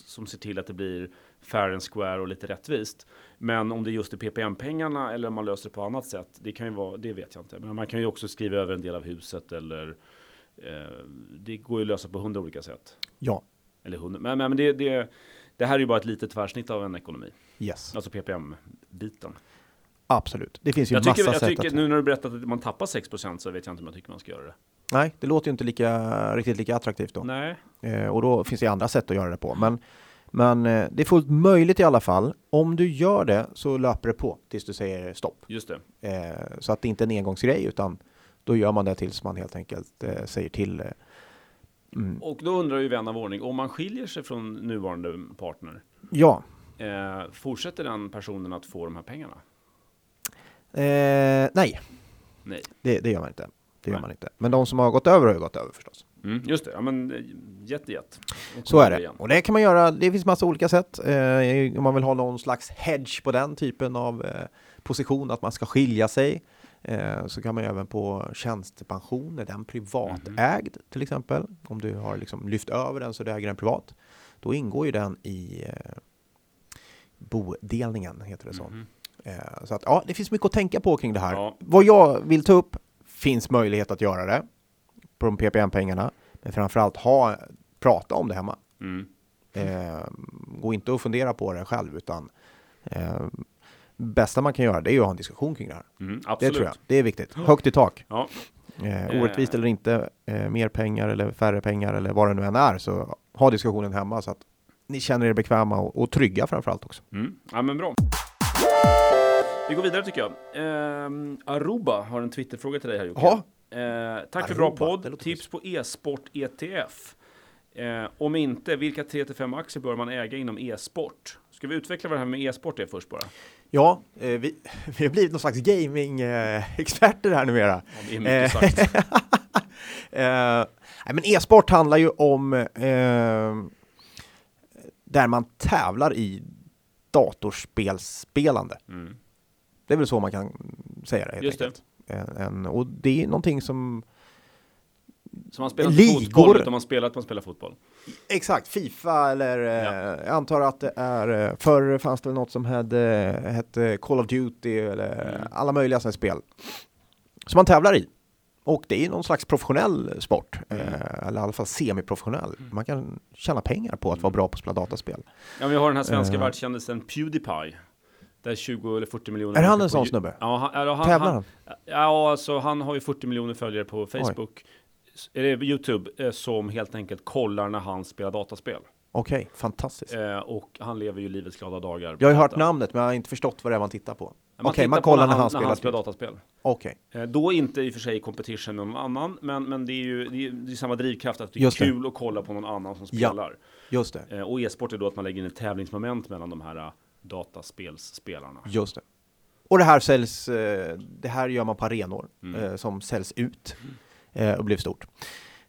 som 0.06 0.26
ser 0.26 0.38
till 0.38 0.58
att 0.58 0.66
det 0.66 0.72
blir 0.72 1.10
fair 1.42 1.70
and 1.70 1.82
square 1.82 2.20
och 2.20 2.28
lite 2.28 2.46
rättvist. 2.46 3.06
Men 3.38 3.72
om 3.72 3.84
det 3.84 3.90
just 3.90 4.12
är 4.12 4.16
PPM-pengarna 4.16 5.12
eller 5.12 5.28
om 5.28 5.34
man 5.34 5.44
löser 5.44 5.68
det 5.68 5.74
på 5.74 5.82
annat 5.82 6.06
sätt, 6.06 6.28
det 6.40 6.52
kan 6.52 6.66
ju 6.66 6.72
vara, 6.72 6.96
det 6.96 7.12
vet 7.12 7.34
jag 7.34 7.44
inte. 7.44 7.58
Men 7.58 7.76
man 7.76 7.86
kan 7.86 8.00
ju 8.00 8.06
också 8.06 8.28
skriva 8.28 8.56
över 8.56 8.74
en 8.74 8.80
del 8.80 8.94
av 8.94 9.04
huset 9.04 9.52
eller 9.52 9.96
eh, 10.56 10.72
det 11.30 11.56
går 11.56 11.78
ju 11.80 11.84
att 11.84 11.88
lösa 11.88 12.08
på 12.08 12.18
hundra 12.18 12.40
olika 12.40 12.62
sätt. 12.62 12.96
Ja, 13.18 13.42
Eller 13.84 13.98
hundra, 13.98 14.20
men, 14.20 14.38
men 14.38 14.50
men 14.50 14.56
det, 14.56 14.72
det, 14.72 15.10
det 15.56 15.66
här 15.66 15.74
är 15.74 15.78
ju 15.78 15.86
bara 15.86 15.98
ett 15.98 16.04
litet 16.04 16.30
tvärsnitt 16.30 16.70
av 16.70 16.84
en 16.84 16.94
ekonomi, 16.94 17.30
yes, 17.58 17.96
alltså 17.96 18.10
PPM-biten. 18.10 19.32
absolut. 20.06 20.60
Det 20.62 20.72
finns 20.72 20.92
ju 20.92 20.94
Jag 20.94 21.00
massa 21.00 21.14
tycker, 21.14 21.32
jag 21.32 21.40
sätt 21.40 21.48
tycker 21.48 21.68
att... 21.68 21.74
nu 21.74 21.88
när 21.88 21.96
du 21.96 22.02
berättat 22.02 22.32
att 22.32 22.44
man 22.48 22.58
tappar 22.58 22.86
6% 22.86 23.38
så 23.38 23.50
vet 23.50 23.66
jag 23.66 23.72
inte 23.72 23.80
om 23.82 23.86
jag 23.86 23.94
tycker 23.94 24.10
man 24.10 24.18
ska 24.20 24.30
göra 24.30 24.46
det. 24.46 24.54
Nej, 24.92 25.14
det 25.20 25.26
låter 25.26 25.48
ju 25.48 25.50
inte 25.50 25.64
lika, 25.64 26.36
riktigt 26.36 26.56
lika 26.56 26.76
attraktivt 26.76 27.14
då. 27.14 27.24
Nej, 27.24 27.56
Eh, 27.82 28.06
och 28.06 28.22
då 28.22 28.44
finns 28.44 28.60
det 28.60 28.66
andra 28.66 28.88
sätt 28.88 29.10
att 29.10 29.16
göra 29.16 29.30
det 29.30 29.36
på. 29.36 29.54
Men, 29.54 29.78
men 30.34 30.66
eh, 30.66 30.88
det 30.92 31.02
är 31.02 31.04
fullt 31.06 31.30
möjligt 31.30 31.80
i 31.80 31.82
alla 31.82 32.00
fall. 32.00 32.34
Om 32.50 32.76
du 32.76 32.88
gör 32.92 33.24
det 33.24 33.46
så 33.54 33.78
löper 33.78 34.08
det 34.08 34.14
på 34.14 34.38
tills 34.48 34.64
du 34.64 34.72
säger 34.72 35.14
stopp. 35.14 35.44
just 35.48 35.68
det. 36.00 36.08
Eh, 36.08 36.58
så 36.58 36.72
att 36.72 36.82
det 36.82 36.88
inte 36.88 37.04
är 37.04 37.06
en 37.06 37.16
engångsgrej 37.18 37.64
utan 37.64 37.98
då 38.44 38.56
gör 38.56 38.72
man 38.72 38.84
det 38.84 38.94
tills 38.94 39.24
man 39.24 39.36
helt 39.36 39.56
enkelt 39.56 40.04
eh, 40.04 40.24
säger 40.24 40.48
till. 40.48 40.80
Eh, 40.80 40.86
mm. 41.96 42.22
Och 42.22 42.38
då 42.42 42.50
undrar 42.50 42.78
ju 42.78 42.88
vän 42.88 43.08
av 43.08 43.16
ordning, 43.16 43.42
om 43.42 43.56
man 43.56 43.68
skiljer 43.68 44.06
sig 44.06 44.22
från 44.22 44.52
nuvarande 44.54 45.18
partner, 45.36 45.82
Ja, 46.10 46.42
eh, 46.78 47.22
fortsätter 47.32 47.84
den 47.84 48.10
personen 48.10 48.52
att 48.52 48.66
få 48.66 48.84
de 48.84 48.96
här 48.96 49.02
pengarna? 49.02 49.36
eh, 50.72 51.50
nej, 51.54 51.80
Nej. 52.42 52.62
det, 52.82 53.00
det 53.00 53.10
gör 53.10 53.20
man 53.20 53.28
inte. 53.28 53.48
Det 53.80 53.90
gör 53.90 53.96
Nej. 53.96 54.02
man 54.02 54.10
inte. 54.10 54.28
Men 54.38 54.50
de 54.50 54.66
som 54.66 54.78
har 54.78 54.90
gått 54.90 55.06
över 55.06 55.26
har 55.26 55.34
ju 55.34 55.40
gått 55.40 55.56
över 55.56 55.72
förstås. 55.72 56.06
Mm, 56.24 56.42
just 56.44 56.64
det, 56.64 56.70
ja 56.70 56.80
men 56.80 57.10
eh, 57.10 57.20
jätte, 57.64 58.02
Så 58.62 58.80
är 58.80 58.90
det. 58.90 58.98
igen. 58.98 59.14
Och 59.18 59.28
det 59.28 59.40
kan 59.42 59.52
man 59.52 59.62
göra. 59.62 59.90
Det 59.90 60.10
finns 60.12 60.26
massa 60.26 60.46
olika 60.46 60.68
sätt. 60.68 60.98
Eh, 61.04 61.76
om 61.78 61.82
man 61.82 61.94
vill 61.94 62.04
ha 62.04 62.14
någon 62.14 62.38
slags 62.38 62.70
hedge 62.70 63.22
på 63.24 63.32
den 63.32 63.56
typen 63.56 63.96
av 63.96 64.24
eh, 64.24 64.46
position, 64.82 65.30
att 65.30 65.42
man 65.42 65.52
ska 65.52 65.66
skilja 65.66 66.08
sig. 66.08 66.42
Eh, 66.82 67.26
så 67.26 67.42
kan 67.42 67.54
man 67.54 67.64
även 67.64 67.86
på 67.86 68.30
tjänstepension, 68.34 69.38
är 69.38 69.44
den 69.44 69.64
privatägd 69.64 70.76
till 70.90 71.02
exempel. 71.02 71.46
Om 71.66 71.80
du 71.80 71.94
har 71.94 72.16
liksom 72.16 72.48
lyft 72.48 72.70
över 72.70 73.00
den 73.00 73.14
så 73.14 73.24
du 73.24 73.30
äger 73.30 73.46
den 73.46 73.56
privat. 73.56 73.94
Då 74.40 74.54
ingår 74.54 74.86
ju 74.86 74.92
den 74.92 75.16
i 75.22 75.64
eh, 75.66 75.92
bodelningen, 77.18 78.20
heter 78.20 78.46
det 78.46 78.54
så. 78.54 78.72
Eh, 79.24 79.64
så 79.64 79.74
att 79.74 79.82
ja, 79.86 80.02
det 80.06 80.14
finns 80.14 80.30
mycket 80.30 80.44
att 80.44 80.52
tänka 80.52 80.80
på 80.80 80.96
kring 80.96 81.12
det 81.12 81.20
här. 81.20 81.32
Ja. 81.32 81.56
Vad 81.60 81.84
jag 81.84 82.20
vill 82.20 82.44
ta 82.44 82.52
upp, 82.52 82.76
finns 83.06 83.50
möjlighet 83.50 83.90
att 83.90 84.00
göra 84.00 84.26
det 84.26 84.42
på 85.22 85.26
de 85.26 85.36
PPM-pengarna. 85.36 86.10
Men 86.42 86.52
framförallt 86.52 86.96
ha, 86.96 87.36
prata 87.80 88.14
om 88.14 88.28
det 88.28 88.34
hemma. 88.34 88.56
Mm. 88.80 89.06
Eh, 89.52 90.00
gå 90.60 90.74
inte 90.74 90.92
och 90.92 91.00
fundera 91.00 91.34
på 91.34 91.52
det 91.52 91.64
själv, 91.64 91.96
utan 91.96 92.30
eh, 92.84 93.26
bästa 93.96 94.40
man 94.42 94.52
kan 94.52 94.64
göra 94.64 94.80
det 94.80 94.90
är 94.90 94.92
ju 94.92 94.98
att 95.00 95.04
ha 95.04 95.10
en 95.10 95.16
diskussion 95.16 95.54
kring 95.54 95.68
det 95.68 95.74
här. 95.74 95.84
Mm, 96.00 96.20
Det 96.40 96.50
tror 96.50 96.64
jag. 96.64 96.74
Det 96.86 96.96
är 96.96 97.02
viktigt. 97.02 97.34
Högt 97.34 97.66
i 97.66 97.70
tak. 97.70 98.04
Ja. 98.08 98.28
Eh, 98.82 99.20
orättvist 99.22 99.54
eller 99.54 99.66
inte, 99.66 100.10
eh, 100.26 100.48
mer 100.48 100.68
pengar 100.68 101.08
eller 101.08 101.32
färre 101.32 101.60
pengar 101.60 101.94
eller 101.94 102.10
vad 102.12 102.28
det 102.28 102.34
nu 102.34 102.44
än 102.44 102.56
är, 102.56 102.78
så 102.78 103.16
ha 103.34 103.50
diskussionen 103.50 103.92
hemma 103.92 104.22
så 104.22 104.30
att 104.30 104.38
ni 104.86 105.00
känner 105.00 105.26
er 105.26 105.32
bekväma 105.32 105.80
och, 105.80 106.02
och 106.02 106.10
trygga 106.10 106.46
framförallt 106.46 106.84
också. 106.84 107.02
Mm. 107.12 107.34
ja, 107.52 107.62
men 107.62 107.78
bra. 107.78 107.94
Vi 109.68 109.74
går 109.74 109.82
vidare 109.82 110.02
tycker 110.04 110.20
jag. 110.20 110.32
Ehm, 110.54 111.38
Aruba 111.46 112.02
har 112.02 112.22
en 112.22 112.30
Twitterfråga 112.30 112.80
till 112.80 112.90
dig 112.90 112.98
här 112.98 113.06
Jocke. 113.06 113.20
Eh, 113.72 114.24
tack 114.30 114.48
för 114.48 114.54
bra 114.54 114.70
det 114.70 114.76
podd. 114.76 115.20
Tips 115.20 115.48
på 115.48 115.60
e-sport 115.64 116.24
ETF. 116.32 117.14
Eh, 117.74 118.04
om 118.18 118.36
inte, 118.36 118.76
vilka 118.76 119.02
3-5 119.02 119.58
aktier 119.58 119.82
bör 119.82 119.96
man 119.96 120.08
äga 120.08 120.38
inom 120.38 120.58
e-sport? 120.58 121.38
Ska 121.50 121.66
vi 121.68 121.74
utveckla 121.74 122.08
vad 122.10 122.16
det 122.16 122.20
här 122.20 122.26
med 122.26 122.40
e-sport 122.40 122.78
är 122.78 122.86
först 122.86 123.08
bara? 123.08 123.22
Ja, 123.70 124.02
eh, 124.20 124.28
vi, 124.28 124.54
vi 124.98 125.04
har 125.06 125.12
blivit 125.12 125.32
någon 125.32 125.40
slags 125.40 125.58
gaming-experter 125.58 127.30
här 127.30 127.44
numera. 127.46 127.82
Ja, 127.86 128.02
det 128.10 128.16
är 128.16 128.20
mycket 128.20 128.54
Eh, 128.54 128.60
sagt. 128.60 128.94
Eh, 130.14 130.64
nej, 131.06 131.14
men 131.14 131.24
e-sport 131.26 131.70
handlar 131.70 131.96
ju 131.96 132.08
om 132.08 132.52
eh, 132.52 132.68
där 135.04 135.26
man 135.26 135.44
tävlar 135.44 136.14
i 136.14 136.42
datorspelspelande. 137.10 138.78
Mm. 138.88 139.16
Det 139.86 139.94
är 139.94 139.98
väl 139.98 140.06
så 140.06 140.20
man 140.20 140.30
kan 140.30 140.52
säga 141.04 141.26
det 141.26 141.32
helt 141.32 141.44
Just 141.44 141.58
det. 141.58 141.64
enkelt. 141.64 141.78
En, 141.78 141.84
en, 142.06 142.66
och 142.66 142.86
det 142.86 143.22
är 143.22 143.26
någonting 143.26 143.62
som 143.62 144.02
Så 145.52 145.60
man 145.62 145.70
spelar 145.70 145.90
inte 145.90 146.02
Ligor. 146.02 146.20
fotboll 146.24 146.56
utan 146.60 146.70
man 146.72 146.80
spelar 146.80 147.08
att 147.08 147.14
man 147.14 147.22
spelar 147.24 147.42
fotboll. 147.42 147.74
Exakt, 148.28 148.68
Fifa 148.68 149.30
eller 149.30 149.58
eh, 149.58 149.94
Ja. 149.94 150.16
jag 150.16 150.28
antar 150.28 150.60
att 150.60 150.80
det 150.80 150.92
är, 150.96 151.48
eh, 151.50 151.56
förr 151.58 151.98
fanns 151.98 152.20
det 152.20 152.28
väl 152.28 152.34
något 152.34 152.50
som 152.50 152.64
hette, 152.64 153.40
hette 153.46 153.98
Call 154.02 154.20
of 154.20 154.26
Duty 154.26 154.78
eller 154.78 155.34
Mm. 155.36 155.48
alla 155.52 155.72
möjliga 155.72 156.00
sådana 156.00 156.12
spel. 156.12 156.38
Som 157.46 157.58
man 157.58 157.66
tävlar 157.66 157.96
i. 157.96 158.08
Och 158.64 158.84
det 158.88 159.04
är 159.06 159.10
någon 159.10 159.24
slags 159.24 159.44
professionell 159.44 160.16
sport, 160.22 160.58
Mm. 160.68 160.82
eh, 160.86 161.28
eller 161.28 161.40
i 161.40 161.42
alla 161.44 161.52
fall 161.52 161.66
semiprofessionell. 161.66 162.54
Man 162.72 162.84
kan 162.84 163.20
tjäna 163.34 163.60
pengar 163.60 163.96
på 163.96 164.12
att 164.12 164.22
vara 164.22 164.30
bra 164.30 164.48
på 164.48 164.54
att 164.54 164.58
spela 164.58 164.74
dataspel. 164.74 165.22
Ja, 165.60 165.66
vi 165.66 165.76
har 165.76 165.88
den 165.88 165.96
här 165.96 166.04
svenska 166.04 166.34
Eh. 166.34 166.40
världskändisen 166.40 167.00
Pewdiepie. 167.00 167.74
Där 168.42 168.54
20 168.54 168.96
eller 168.96 169.06
40 169.06 169.30
miljoner. 169.30 169.60
Är 169.60 169.64
han 169.64 169.80
en 169.80 169.90
sån 169.90 170.06
snubbe? 170.06 170.34
Ja, 170.40 170.56
han, 170.56 170.82
eller 170.82 170.94
han, 170.94 171.06
Tävlar 171.06 171.26
han, 171.32 171.44
han? 171.64 171.74
Ja, 171.84 172.30
alltså 172.30 172.58
han 172.58 172.80
har 172.80 172.94
ju 172.94 173.00
40 173.00 173.26
miljoner 173.26 173.54
följare 173.54 173.84
på 173.84 174.06
Facebook. 174.06 174.64
Eller 175.34 175.62
Youtube 175.64 176.10
eh, 176.16 176.30
som 176.30 176.68
helt 176.68 176.94
enkelt 176.94 177.24
kollar 177.24 177.68
när 177.68 177.78
han 177.78 178.04
spelar 178.04 178.30
dataspel. 178.30 178.80
Okej, 179.14 179.48
fantastiskt. 179.54 180.14
Eh, 180.14 180.38
och 180.38 180.70
han 180.80 180.98
lever 180.98 181.20
ju 181.20 181.28
livets 181.28 181.56
glada 181.56 181.80
dagar. 181.80 182.16
Jag 182.20 182.28
har 182.28 182.32
ju 182.32 182.38
hört 182.38 182.56
namnet 182.56 182.92
men 182.94 183.02
jag 183.02 183.08
har 183.08 183.14
inte 183.14 183.28
förstått 183.28 183.64
vad 183.64 183.72
det 183.72 183.74
är 183.74 183.80
man 183.80 183.90
tittar 183.90 184.14
på. 184.14 184.24
Man 184.24 184.66
Okej, 184.66 184.74
tittar 184.74 184.88
man 184.88 185.02
kollar 185.02 185.26
när 185.26 185.34
han 185.34 185.50
spelar. 185.50 185.74
spelar 185.74 185.92
dataspel. 185.92 186.38
Okej, 186.62 186.98
Eh, 187.10 187.22
då 187.22 187.52
inte 187.52 187.82
i 187.82 187.90
och 187.90 187.92
för 187.92 188.00
sig 188.00 188.16
i 188.16 188.20
competition 188.20 188.76
med 188.76 188.86
någon 188.86 188.96
annan, 188.96 189.38
men, 189.42 189.64
men 189.64 189.86
det 189.86 189.92
är 189.92 190.04
ju 190.04 190.28
det 190.28 190.46
är, 190.46 190.50
det 190.50 190.72
är 190.72 190.76
samma 190.76 190.96
drivkraft 190.96 191.40
att 191.40 191.52
det 191.52 191.60
är 191.60 191.62
Just 191.62 191.78
det. 191.78 191.84
kul 191.84 192.06
att 192.06 192.14
kolla 192.14 192.42
på 192.42 192.52
någon 192.52 192.64
annan 192.64 192.94
som 192.94 193.06
Ja. 193.10 193.28
spelar. 193.28 193.56
just 193.90 194.14
det. 194.14 194.36
Eh, 194.36 194.42
och 194.42 194.60
e-sport 194.60 194.92
är 194.92 194.98
då 194.98 195.06
att 195.06 195.16
man 195.16 195.24
lägger 195.24 195.40
in 195.42 195.46
ett 195.46 195.56
tävlingsmoment 195.56 196.28
mellan 196.28 196.50
de 196.50 196.60
här 196.60 196.76
eh, 196.76 196.90
dataspelsspelarna. 197.22 198.60
Just 198.66 198.94
det. 198.94 199.00
Och 199.68 199.78
det 199.78 199.84
här 199.84 200.00
säljs, 200.00 200.48
eh, 200.48 200.98
det 200.98 201.28
här 201.28 201.48
gör 201.48 201.64
man 201.64 201.76
på 201.76 201.84
arenor 201.84 202.28
Mm. 202.42 202.64
eh, 202.64 202.76
som 202.76 203.00
säljs 203.00 203.32
ut 203.36 203.76
eh, 204.32 204.58
och 204.58 204.64
blir 204.64 204.76
stort. 204.76 205.06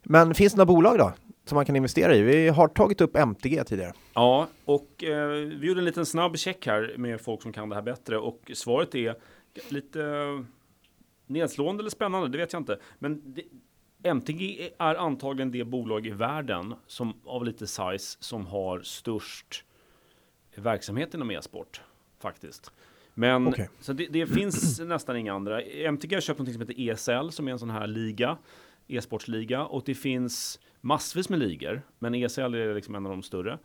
Men 0.02 0.34
finns 0.34 0.52
det 0.52 0.56
några 0.56 0.66
bolag 0.74 0.98
då 0.98 1.12
som 1.44 1.56
man 1.56 1.64
kan 1.66 1.76
investera 1.76 2.14
i? 2.14 2.22
Vi 2.22 2.48
har 2.48 2.68
tagit 2.68 3.00
upp 3.00 3.16
MTG 3.16 3.64
tidigare. 3.64 3.92
Ja, 4.14 4.48
och 4.64 5.04
eh, 5.04 5.28
vi 5.28 5.66
gjorde 5.66 5.80
en 5.80 5.84
liten 5.84 6.06
snabb 6.06 6.36
check 6.38 6.66
här 6.66 6.94
med 6.96 7.20
folk 7.20 7.42
som 7.42 7.52
kan 7.52 7.68
det 7.68 7.74
här 7.74 7.82
bättre 7.82 8.18
och 8.18 8.50
svaret 8.54 8.94
är 8.94 9.14
lite 9.68 10.04
nedslående 11.26 11.82
eller 11.82 11.90
spännande, 11.90 12.28
det 12.28 12.38
vet 12.38 12.52
jag 12.52 12.60
inte. 12.60 12.78
Men 12.98 13.34
det, 13.34 13.42
MTG 14.08 14.70
är 14.78 14.94
antagligen 14.94 15.50
det 15.50 15.64
bolag 15.64 16.06
i 16.06 16.10
världen 16.10 16.74
som 16.86 17.12
av 17.24 17.44
lite 17.44 17.66
size 17.66 18.16
som 18.20 18.46
har 18.46 18.80
störst 18.80 19.64
verksamhet 20.58 21.14
inom 21.14 21.30
e-sport 21.30 21.82
faktiskt. 22.18 22.72
Men 23.14 23.48
Okej. 23.48 23.68
så 23.80 23.92
det, 23.92 24.06
det 24.06 24.26
finns 24.26 24.80
nästan 24.86 25.16
inga 25.16 25.34
andra. 25.34 25.62
MTG 25.62 26.14
har 26.14 26.20
köpt 26.20 26.38
något 26.38 26.52
som 26.52 26.60
heter 26.60 26.90
ESL 26.90 27.30
som 27.30 27.48
är 27.48 27.52
en 27.52 27.58
sån 27.58 27.70
här 27.70 27.86
liga, 27.86 28.38
e-sportsliga 28.88 29.64
och 29.64 29.82
det 29.86 29.94
finns 29.94 30.60
massvis 30.80 31.28
med 31.28 31.38
ligor, 31.38 31.82
men 31.98 32.14
ESL 32.14 32.40
är 32.54 32.74
liksom 32.74 32.94
en 32.94 33.06
av 33.06 33.10
de 33.12 33.22
större. 33.22 33.58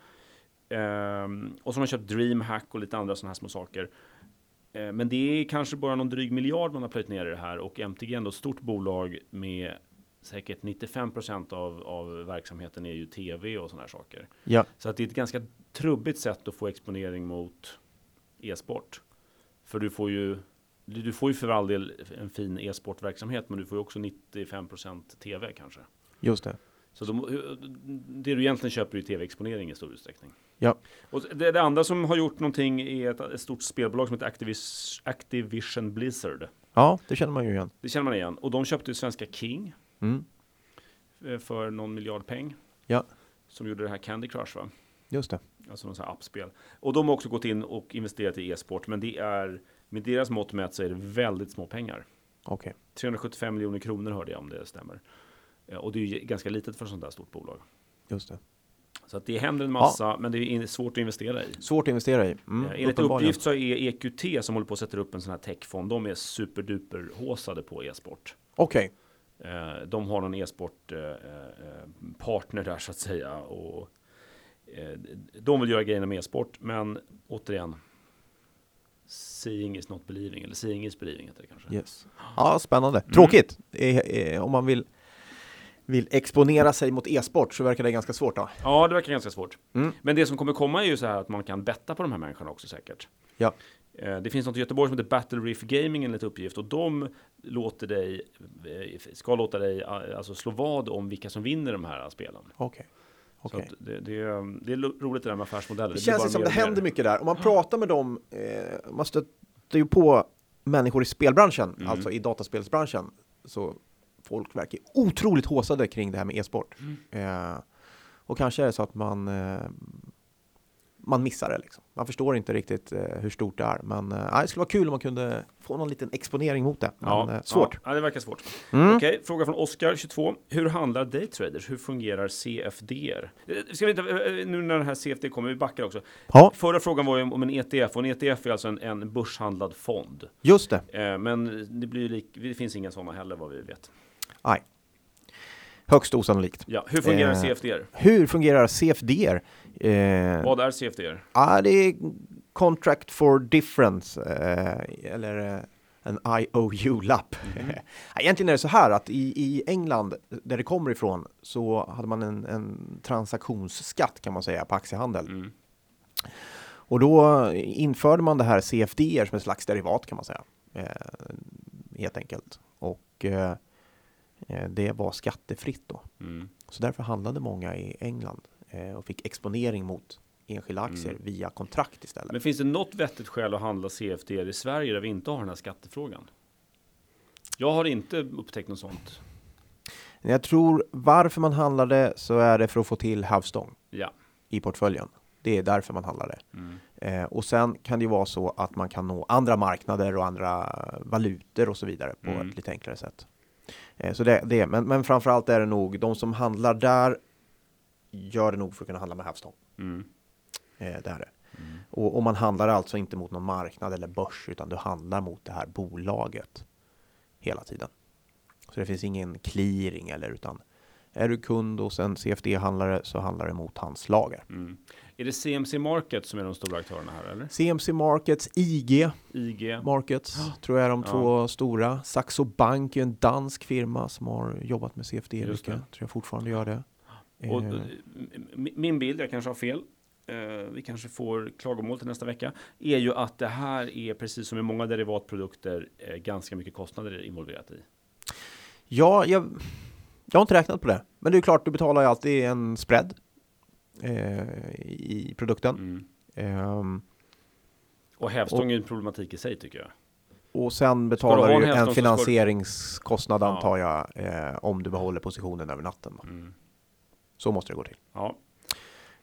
Ehm, 0.69 1.57
och 1.63 1.73
så 1.73 1.77
har 1.77 1.81
man 1.81 1.87
köpt 1.87 2.07
DreamHack 2.07 2.65
och 2.69 2.79
lite 2.79 2.97
andra 2.97 3.15
sådana 3.15 3.29
här 3.29 3.35
små 3.35 3.49
saker. 3.49 3.89
Ehm, 4.73 4.95
men 4.95 5.09
det 5.09 5.15
är 5.41 5.49
kanske 5.49 5.75
bara 5.75 5.95
någon 5.95 6.09
dryg 6.09 6.31
miljard 6.31 6.73
man 6.73 6.81
har 6.81 6.89
plöjt 6.89 7.07
ner 7.07 7.25
i 7.25 7.29
det 7.29 7.35
här 7.35 7.57
och 7.57 7.79
MTG 7.79 8.13
är 8.13 8.17
ändå 8.17 8.29
ett 8.29 8.35
stort 8.35 8.61
bolag 8.61 9.17
med 9.29 9.73
säkert 10.21 10.63
95 10.63 11.11
av, 11.49 11.83
av 11.83 12.25
verksamheten 12.25 12.85
är 12.85 12.93
ju 12.93 13.05
tv 13.05 13.57
och 13.57 13.69
sådana 13.69 13.81
här 13.83 13.87
saker. 13.87 14.27
Ja, 14.43 14.65
Så 14.77 14.89
att 14.89 14.97
det 14.97 15.03
är 15.03 15.07
ett 15.07 15.13
ganska 15.13 15.41
trubbigt 15.73 16.19
sätt 16.19 16.47
att 16.47 16.55
få 16.55 16.67
exponering 16.67 17.27
mot 17.27 17.79
e-sport. 18.39 19.01
För 19.63 19.79
du 19.79 19.89
får 19.89 20.11
ju 20.11 20.37
du 20.85 21.13
får 21.13 21.29
ju 21.29 21.33
för 21.33 21.47
all 21.49 21.67
del 21.67 21.93
en 22.17 22.29
fin 22.29 22.59
e-sportverksamhet, 22.59 23.49
men 23.49 23.59
du 23.59 23.65
får 23.65 23.75
ju 23.75 23.81
också 23.81 23.99
95% 23.99 25.01
TV 25.19 25.51
kanske. 25.53 25.79
Just 26.19 26.43
det. 26.43 26.57
Så 26.93 27.05
de, 27.05 27.25
det 28.07 28.35
du 28.35 28.41
egentligen 28.41 28.71
köper 28.71 28.97
är 28.97 29.01
ju 29.01 29.07
tv-exponering 29.07 29.71
i 29.71 29.75
stor 29.75 29.93
utsträckning. 29.93 30.31
Ja. 30.57 30.77
Och 31.09 31.21
det, 31.33 31.51
det 31.51 31.61
andra 31.61 31.83
som 31.83 32.05
har 32.05 32.17
gjort 32.17 32.39
någonting 32.39 32.81
är 32.81 33.11
ett, 33.11 33.19
ett 33.19 33.41
stort 33.41 33.61
spelbolag 33.63 34.07
som 34.07 34.13
heter 34.15 34.25
Activis, 34.25 35.01
Activision 35.03 35.93
Blizzard. 35.93 36.47
Ja, 36.73 36.99
det 37.07 37.15
känner 37.15 37.33
man 37.33 37.45
ju 37.45 37.51
igen. 37.51 37.69
Det 37.81 37.89
känner 37.89 38.03
man 38.03 38.13
igen. 38.13 38.37
Och 38.37 38.51
de 38.51 38.65
köpte 38.65 38.91
ju 38.91 38.95
svenska 38.95 39.25
King 39.25 39.73
Mm. 40.01 40.25
eh, 41.25 41.37
för 41.39 41.69
någon 41.71 41.93
miljard 41.93 42.25
peng. 42.27 42.55
Ja. 42.87 43.05
Som 43.47 43.67
gjorde 43.67 43.83
det 43.83 43.89
här 43.89 43.97
Candy 43.97 44.27
Crush 44.27 44.55
va? 44.57 44.69
Just 45.09 45.31
det. 45.31 45.39
Alltså 45.69 45.87
någon 45.87 45.95
sån 45.95 46.05
här 46.05 46.11
appspel. 46.13 46.49
Och 46.79 46.93
de 46.93 47.07
har 47.07 47.13
också 47.15 47.29
gått 47.29 47.45
in 47.45 47.63
och 47.63 47.95
investerat 47.95 48.37
i 48.37 48.51
e-sport. 48.51 48.87
Men 48.87 48.99
det 48.99 49.17
är, 49.17 49.61
med 49.89 50.03
deras 50.03 50.29
mått 50.29 50.53
mätt 50.53 50.73
så 50.73 50.83
är 50.83 50.89
det 50.89 50.95
väldigt 50.99 51.51
små 51.51 51.65
pengar. 51.65 52.05
Okej. 52.43 52.73
375 52.93 53.53
miljoner 53.53 53.79
kronor 53.79 54.11
hörde 54.11 54.31
jag 54.31 54.39
om 54.41 54.49
det 54.49 54.65
stämmer. 54.65 55.01
Eh, 55.67 55.77
Och 55.77 55.91
det 55.91 55.99
är 55.99 56.05
ju 56.05 56.19
ganska 56.19 56.49
litet 56.49 56.75
för 56.75 56.85
sånt 56.85 57.01
där 57.01 57.09
stort 57.09 57.31
bolag. 57.31 57.59
Just 58.07 58.29
det. 58.29 58.37
Så 59.05 59.17
att 59.17 59.25
det 59.25 59.37
händer 59.37 59.65
en 59.65 59.71
massa, 59.71 60.17
men 60.17 60.31
det 60.31 60.37
är 60.55 60.65
svårt 60.65 60.93
att 60.93 60.97
investera 60.97 61.43
i. 61.43 61.53
Svårt 61.59 61.83
att 61.87 61.89
investera 61.89 62.25
i. 62.27 62.35
Mm, 62.47 62.65
Eh, 62.65 62.81
Enligt 62.81 62.99
uppgift 62.99 63.41
så 63.41 63.49
är 63.53 63.75
EQT 63.75 64.45
som 64.45 64.55
håller 64.55 64.65
på 64.67 64.73
att 64.73 64.79
sätta 64.79 64.97
upp 64.97 65.15
en 65.15 65.21
sån 65.21 65.31
här 65.31 65.37
techfond, 65.37 65.89
de 65.89 66.05
är 66.05 66.13
superduper 66.15 67.09
håsade 67.15 67.63
på 67.63 67.83
e-sport. 67.83 68.35
Okej. 68.55 68.91
Eh, 69.39 69.87
De 69.87 70.07
har 70.07 70.21
någon 70.21 70.35
e-sport 70.35 70.91
partner 72.17 72.63
där 72.63 72.77
så 72.77 72.91
att 72.91 72.97
säga. 72.97 73.37
Och 73.37 73.89
de 75.39 75.59
vill 75.61 75.69
göra 75.69 75.83
grejerna 75.83 76.05
med 76.05 76.17
e-sport, 76.17 76.57
men 76.59 76.99
återigen. 77.27 77.75
Seeing 79.07 79.77
is 79.77 79.89
not 79.89 80.07
believing, 80.07 80.43
eller 80.43 80.55
seeing 80.55 80.85
is 80.85 80.99
believing 80.99 81.27
heter 81.27 81.41
det 81.41 81.47
kanske. 81.47 81.73
Yes. 81.73 82.07
Ja, 82.37 82.59
spännande. 82.59 82.99
Mm. 82.99 83.11
Tråkigt. 83.13 83.57
Eh, 83.71 83.97
eh, 83.97 84.43
om 84.43 84.51
man 84.51 84.65
vill, 84.65 84.85
vill 85.85 86.07
exponera 86.11 86.73
sig 86.73 86.91
mot 86.91 87.07
e-sport 87.07 87.53
så 87.53 87.63
verkar 87.63 87.83
det 87.83 87.91
ganska 87.91 88.13
svårt 88.13 88.35
då. 88.35 88.49
Ja, 88.63 88.87
det 88.87 88.93
verkar 88.93 89.11
ganska 89.11 89.29
svårt. 89.29 89.57
Mm. 89.73 89.91
Men 90.01 90.15
det 90.15 90.25
som 90.25 90.37
kommer 90.37 90.53
komma 90.53 90.83
är 90.83 90.87
ju 90.87 90.97
så 90.97 91.05
här 91.05 91.17
att 91.17 91.29
man 91.29 91.43
kan 91.43 91.63
betta 91.63 91.95
på 91.95 92.03
de 92.03 92.11
här 92.11 92.19
människorna 92.19 92.51
också 92.51 92.67
säkert. 92.67 93.07
Ja. 93.37 93.53
Eh, 93.93 94.17
Det 94.21 94.29
finns 94.29 94.45
något 94.45 94.57
i 94.57 94.59
Göteborg 94.59 94.89
som 94.89 94.97
heter 94.97 95.09
Battle 95.09 95.39
Reef 95.39 95.61
Gaming 95.61 96.03
enligt 96.03 96.23
uppgift 96.23 96.57
och 96.57 96.65
de 96.65 97.07
låter 97.43 97.87
dig, 97.87 98.21
eh, 98.65 99.13
ska 99.13 99.35
låta 99.35 99.59
dig 99.59 99.81
eh, 99.81 100.17
alltså 100.17 100.35
slå 100.35 100.51
vad 100.51 100.89
om 100.89 101.09
vilka 101.09 101.29
som 101.29 101.43
vinner 101.43 101.71
de 101.73 101.85
här 101.85 102.09
spelen. 102.09 102.41
Okej. 102.57 102.85
Så 102.89 102.93
Att 103.41 103.51
det, 103.79 103.99
det, 103.99 104.15
är- 104.21 104.65
det 104.65 104.73
är 104.73 104.77
roligt 105.03 105.23
det 105.23 105.29
där 105.29 105.35
med 105.35 105.43
affärsmodeller. 105.43 105.87
Det 105.87 105.93
blir 105.93 106.01
känns 106.01 106.31
som 106.31 106.41
det 106.41 106.49
händer 106.49 106.81
mycket 106.81 107.05
där. 107.05 107.19
Om 107.19 107.25
man 107.25 107.35
pratar 107.35 107.77
med 107.77 107.87
dem, 107.87 108.19
eh, 108.29 108.91
man 108.91 109.05
stöter 109.05 109.29
ju 109.79 109.85
på 109.85 110.23
människor 110.63 111.01
i 111.01 111.05
spelbranschen, 111.05 111.73
Mm. 111.77 111.87
alltså 111.89 112.11
i 112.11 112.19
dataspelsbranschen, 112.19 113.05
så 113.45 113.75
folk 114.23 114.55
verkar 114.55 114.79
otroligt 114.93 115.45
håsade 115.45 115.87
kring 115.87 116.11
det 116.11 116.17
här 116.17 116.25
med 116.25 116.35
e-sport. 116.35 116.75
Mm. 117.11 117.45
Eh, 117.51 117.57
och 118.15 118.37
kanske 118.37 118.61
är 118.61 118.65
det 118.65 118.71
så 118.73 118.83
att 118.83 118.95
man, 118.95 119.27
eh, 119.27 119.59
man 121.09 121.23
missar 121.23 121.49
det 121.49 121.57
liksom. 121.57 121.83
Man 121.93 122.05
förstår 122.05 122.35
inte 122.37 122.53
riktigt 122.53 122.91
eh, 122.91 122.99
hur 123.21 123.29
stort 123.29 123.57
det 123.57 123.63
är. 123.63 123.79
Men 123.83 124.11
eh, 124.11 124.41
det 124.41 124.47
skulle 124.47 124.59
vara 124.59 124.69
kul 124.69 124.87
om 124.87 124.91
man 124.91 124.99
kunde 124.99 125.45
få 125.61 125.77
någon 125.77 125.89
liten 125.89 126.09
exponering 126.11 126.63
mot 126.63 126.79
det. 126.79 126.91
Men 126.99 127.09
Ja, 127.09 127.33
eh, 127.33 127.41
svårt. 127.41 127.79
Ja, 127.85 127.93
det 127.93 128.01
verkar 128.01 128.19
svårt. 128.19 128.43
Mm. 128.71 128.95
Okej, 128.95 129.21
fråga 129.23 129.45
från 129.45 129.55
Oskar, 129.55 129.95
22. 129.95 130.35
Hur 130.49 130.69
handlar 130.69 131.05
daytraders? 131.05 131.69
Hur 131.69 131.77
fungerar 131.77 132.27
CFDR? 132.27 133.31
Eh, 133.47 133.55
Ska 133.71 133.85
vi 133.85 133.91
inte, 133.91 134.01
eh, 134.01 134.47
nu 134.47 134.61
när 134.61 134.77
den 134.77 134.85
här 134.87 134.95
CFD 134.95 135.29
kommer, 135.29 135.49
vi 135.49 135.55
backar 135.55 135.83
också. 135.83 136.01
Ja, 136.33 136.51
Förra 136.55 136.79
frågan 136.79 137.05
var 137.05 137.17
ju 137.17 137.23
om 137.23 137.43
en 137.43 137.49
ETF, 137.49 137.95
och 137.95 138.05
en 138.05 138.11
ETF 138.11 138.45
är 138.45 138.49
alltså 138.51 138.67
en, 138.67 138.79
en 138.79 139.13
börshandlad 139.13 139.75
fond. 139.75 140.23
just 140.41 140.69
det. 140.69 140.81
Eh, 141.11 141.17
men 141.17 141.67
det, 141.79 141.87
blir 141.87 142.09
lik, 142.09 142.25
det 142.33 142.53
finns 142.53 142.75
inga 142.75 142.91
sådana 142.91 143.11
heller 143.11 143.35
vad 143.35 143.49
vi 143.49 143.61
vet. 143.61 143.91
Nej. 144.43 144.63
Högst 145.89 146.13
osannolikt. 146.13 146.63
Ja, 146.67 146.85
hur 146.89 147.01
fungerar 147.01 147.31
Eh, 147.31 147.41
CFDR? 147.41 147.85
Hur 147.91 148.27
fungerar 148.27 148.67
CFDR? 148.67 149.41
Eh, 149.79 150.43
Vad 150.43 150.59
är 150.59 150.71
CFDR? 150.71 151.23
Ja, 151.33 151.61
det 151.61 151.69
är 151.69 151.93
Contract 152.53 153.11
for 153.11 153.39
Difference, 153.39 154.21
eh, 154.21 155.13
eller 155.13 155.55
eh, 155.55 155.61
en 156.03 156.19
IOU-lapp. 156.39 157.35
Mhm. 157.55 157.71
Egentligen 158.19 158.49
är 158.49 158.53
det 158.53 158.57
så 158.57 158.67
här 158.67 158.91
att 158.91 159.09
i, 159.09 159.33
i 159.35 159.63
England, 159.67 160.13
där 160.43 160.57
det 160.57 160.63
kommer 160.63 160.91
ifrån, 160.91 161.25
så 161.41 161.89
hade 161.95 162.07
man 162.07 162.21
en, 162.23 162.45
en 162.45 162.99
transaktionsskatt 163.03 164.21
kan 164.21 164.33
man 164.33 164.43
säga 164.43 164.65
på 164.65 164.75
aktiehandel. 164.75 165.25
Mm. 165.27 165.51
Och 166.65 166.99
då 166.99 167.51
införde 167.53 168.23
man 168.23 168.37
det 168.37 168.43
här 168.43 168.61
CFDR 168.61 169.25
som 169.25 169.35
ett 169.37 169.43
slags 169.43 169.65
derivat 169.65 170.05
kan 170.05 170.15
man 170.15 170.25
säga. 170.25 170.41
Eh, 170.73 170.85
helt 171.99 172.17
enkelt. 172.17 172.59
Och 172.79 173.25
eh, 173.25 173.53
det 174.69 174.91
var 174.91 175.11
skattefritt 175.11 175.83
då. 175.87 176.01
Mm. 176.19 176.49
Så 176.69 176.81
därför 176.81 177.03
handlade 177.03 177.39
många 177.39 177.75
i 177.75 177.95
England 177.99 178.41
eh, 178.69 178.93
och 178.93 179.05
fick 179.05 179.25
exponering 179.25 179.85
mot 179.85 180.19
enskilda 180.47 180.81
aktier 180.81 181.09
Mm. 181.11 181.23
via 181.23 181.49
kontrakt 181.49 182.03
istället. 182.03 182.31
Men 182.31 182.41
finns 182.41 182.57
det 182.57 182.63
något 182.63 182.95
vettigt 182.95 183.27
skäl 183.27 183.53
att 183.53 183.61
handla 183.61 183.89
CFDR 183.89 184.47
i 184.49 184.53
Sverige 184.53 184.93
där 184.93 184.99
vi 185.01 185.07
inte 185.07 185.31
har 185.31 185.39
den 185.39 185.49
här 185.49 185.55
skattefrågan? 185.55 186.29
Jag 187.57 187.71
har 187.71 187.85
inte 187.85 188.17
upptäckt 188.17 188.69
något 188.69 188.79
sånt. 188.79 189.19
Jag 190.21 190.43
tror 190.43 190.83
varför 190.91 191.41
man 191.41 191.53
handlar 191.53 191.85
det 191.85 192.13
så 192.15 192.37
är 192.37 192.57
det 192.57 192.67
för 192.67 192.79
att 192.79 192.87
få 192.87 192.95
till 192.95 193.23
havstång 193.23 193.75
Ja. 193.89 194.11
i 194.49 194.59
portföljen. 194.59 195.09
Det 195.41 195.57
är 195.57 195.63
därför 195.63 195.93
man 195.93 196.03
handlar 196.03 196.27
det. 196.27 196.57
Mm. 196.57 196.75
Eh, 196.95 197.23
och 197.23 197.45
sen 197.45 197.75
kan 197.83 197.99
det 197.99 198.03
ju 198.03 198.09
vara 198.09 198.25
så 198.25 198.49
att 198.49 198.75
man 198.75 198.89
kan 198.89 199.07
nå 199.07 199.25
andra 199.29 199.57
marknader 199.57 200.17
och 200.17 200.25
andra 200.25 200.75
valutor 201.05 201.69
och 201.69 201.77
så 201.77 201.85
vidare 201.85 202.15
på 202.21 202.29
Mm. 202.31 202.49
ett 202.49 202.55
lite 202.55 202.71
enklare 202.71 202.95
sätt. 202.97 203.27
Eh, 203.97 204.13
så 204.13 204.23
det, 204.23 204.41
det 204.45 204.67
men, 204.67 204.87
men 204.87 205.03
framförallt 205.03 205.49
är 205.49 205.59
det 205.59 205.65
nog 205.65 205.99
de 205.99 206.15
som 206.15 206.33
handlar 206.33 206.73
där 206.73 207.17
gör 208.11 208.51
det 208.51 208.57
nog 208.57 208.75
för 208.75 208.83
att 208.83 208.87
kunna 208.87 208.99
handla 208.99 209.15
med 209.15 209.25
havstång. 209.25 209.53
Mm. 209.77 210.03
Eh, 210.77 210.97
det 211.03 211.09
är 211.09 211.19
det. 211.19 211.29
Mm. 211.57 211.77
Och, 211.89 212.15
och 212.15 212.23
man 212.23 212.35
handlar 212.35 212.67
alltså 212.67 212.97
inte 212.97 213.17
mot 213.17 213.31
någon 213.31 213.43
marknad 213.43 213.93
eller 213.93 214.07
börs 214.07 214.49
utan 214.49 214.69
du 214.69 214.75
handlar 214.75 215.21
mot 215.21 215.45
det 215.45 215.51
här 215.51 215.67
bolaget 215.67 216.65
hela 217.39 217.63
tiden. 217.63 217.89
Så 218.71 218.79
det 218.79 218.85
finns 218.85 219.03
ingen 219.03 219.39
clearing 219.39 220.09
eller 220.09 220.29
utan 220.29 220.61
är 221.13 221.29
du 221.29 221.37
kund 221.37 221.79
hos 221.79 221.99
en 221.99 222.15
CFD-handlare 222.15 223.01
så 223.03 223.19
handlar 223.19 223.47
det 223.47 223.53
mot 223.53 223.77
hans 223.77 224.09
lager. 224.09 224.43
Mm. 224.49 224.77
Är 225.19 225.25
det 225.25 225.31
CMC 225.31 225.79
Market 225.79 226.25
som 226.25 226.39
är 226.39 226.43
de 226.43 226.55
stora 226.55 226.77
aktörerna 226.79 227.11
här 227.11 227.31
eller? 227.31 227.47
CMC 227.47 227.93
Markets, 227.93 228.49
IG 228.55 229.09
IG? 229.33 229.79
Markets 229.83 230.37
tror 230.61 230.77
jag 230.77 230.85
är 230.85 230.89
de 230.89 231.03
Ja. 231.05 231.11
två 231.11 231.47
stora. 231.47 232.03
Saxo 232.03 232.43
Bank 232.43 232.97
är 232.97 233.01
en 233.01 233.17
dansk 233.19 233.63
firma 233.63 234.09
som 234.09 234.27
har 234.27 234.59
jobbat 234.63 234.95
med 234.95 235.05
CFD 235.05 235.45
mycket. 235.45 235.65
Tror 235.65 235.81
jag 235.99 236.09
fortfarande 236.09 236.49
gör 236.49 236.65
det. 236.65 236.83
Och, 237.49 237.63
Eh, 237.63 237.73
eh, 237.73 237.79
min 238.55 238.99
bild, 238.99 239.21
jag 239.21 239.29
kanske 239.29 239.49
har 239.49 239.55
fel, 239.55 239.81
eh, 240.27 240.35
vi 240.73 240.81
kanske 240.81 241.09
får 241.09 241.51
klagomål 241.59 241.97
till 241.99 242.07
nästa 242.07 242.25
vecka, 242.25 242.51
är 242.79 242.97
ju 242.97 243.13
att 243.13 243.37
det 243.37 243.47
här 243.47 243.97
är 243.97 244.13
precis 244.13 244.47
som 244.47 244.57
i 244.57 244.61
många 244.61 244.85
derivatprodukter 244.85 245.89
eh, 245.97 246.15
ganska 246.15 246.55
mycket 246.55 246.73
kostnader 246.73 247.23
involverat 247.25 247.71
i. 247.71 247.75
Ja, 248.87 249.25
jag, 249.25 249.61
jag 250.25 250.39
har 250.39 250.41
inte 250.41 250.53
räknat 250.53 250.81
på 250.81 250.87
det. 250.87 251.03
Men 251.19 251.31
det 251.31 251.37
är 251.37 251.41
klart, 251.41 251.65
du 251.65 251.71
betalar 251.71 252.01
ju 252.01 252.07
alltid 252.07 252.43
en 252.45 252.77
spread 252.77 253.13
eh, 254.03 254.69
i 254.81 255.33
produkten. 255.37 255.75
Mm. 255.75 256.05
Ehm, 256.35 257.01
Och 258.17 258.31
hävstång 258.31 258.71
är 258.71 258.75
en 258.77 258.83
problematik 258.83 259.33
i 259.33 259.37
sig 259.37 259.59
tycker 259.59 259.79
jag. 259.79 259.87
och 260.63 260.73
sen 260.73 261.09
betalar 261.09 261.49
en 261.49 261.59
du 261.61 261.65
hävstång 261.65 261.81
en 261.81 261.87
du- 261.87 261.93
finansieringskostnad 261.95 263.41
Ja. 263.41 263.47
antar 263.47 263.77
jag, 263.77 264.07
eh, 264.15 264.55
om 264.61 264.83
du 264.83 264.89
behåller 264.89 265.19
positionen 265.19 265.69
över 265.69 265.83
natten. 265.83 266.17
Mm. 266.23 266.53
Så 267.37 267.51
måste 267.51 267.71
det 267.71 267.75
gå 267.75 267.83
till. 267.83 267.97
Ja. 268.13 268.35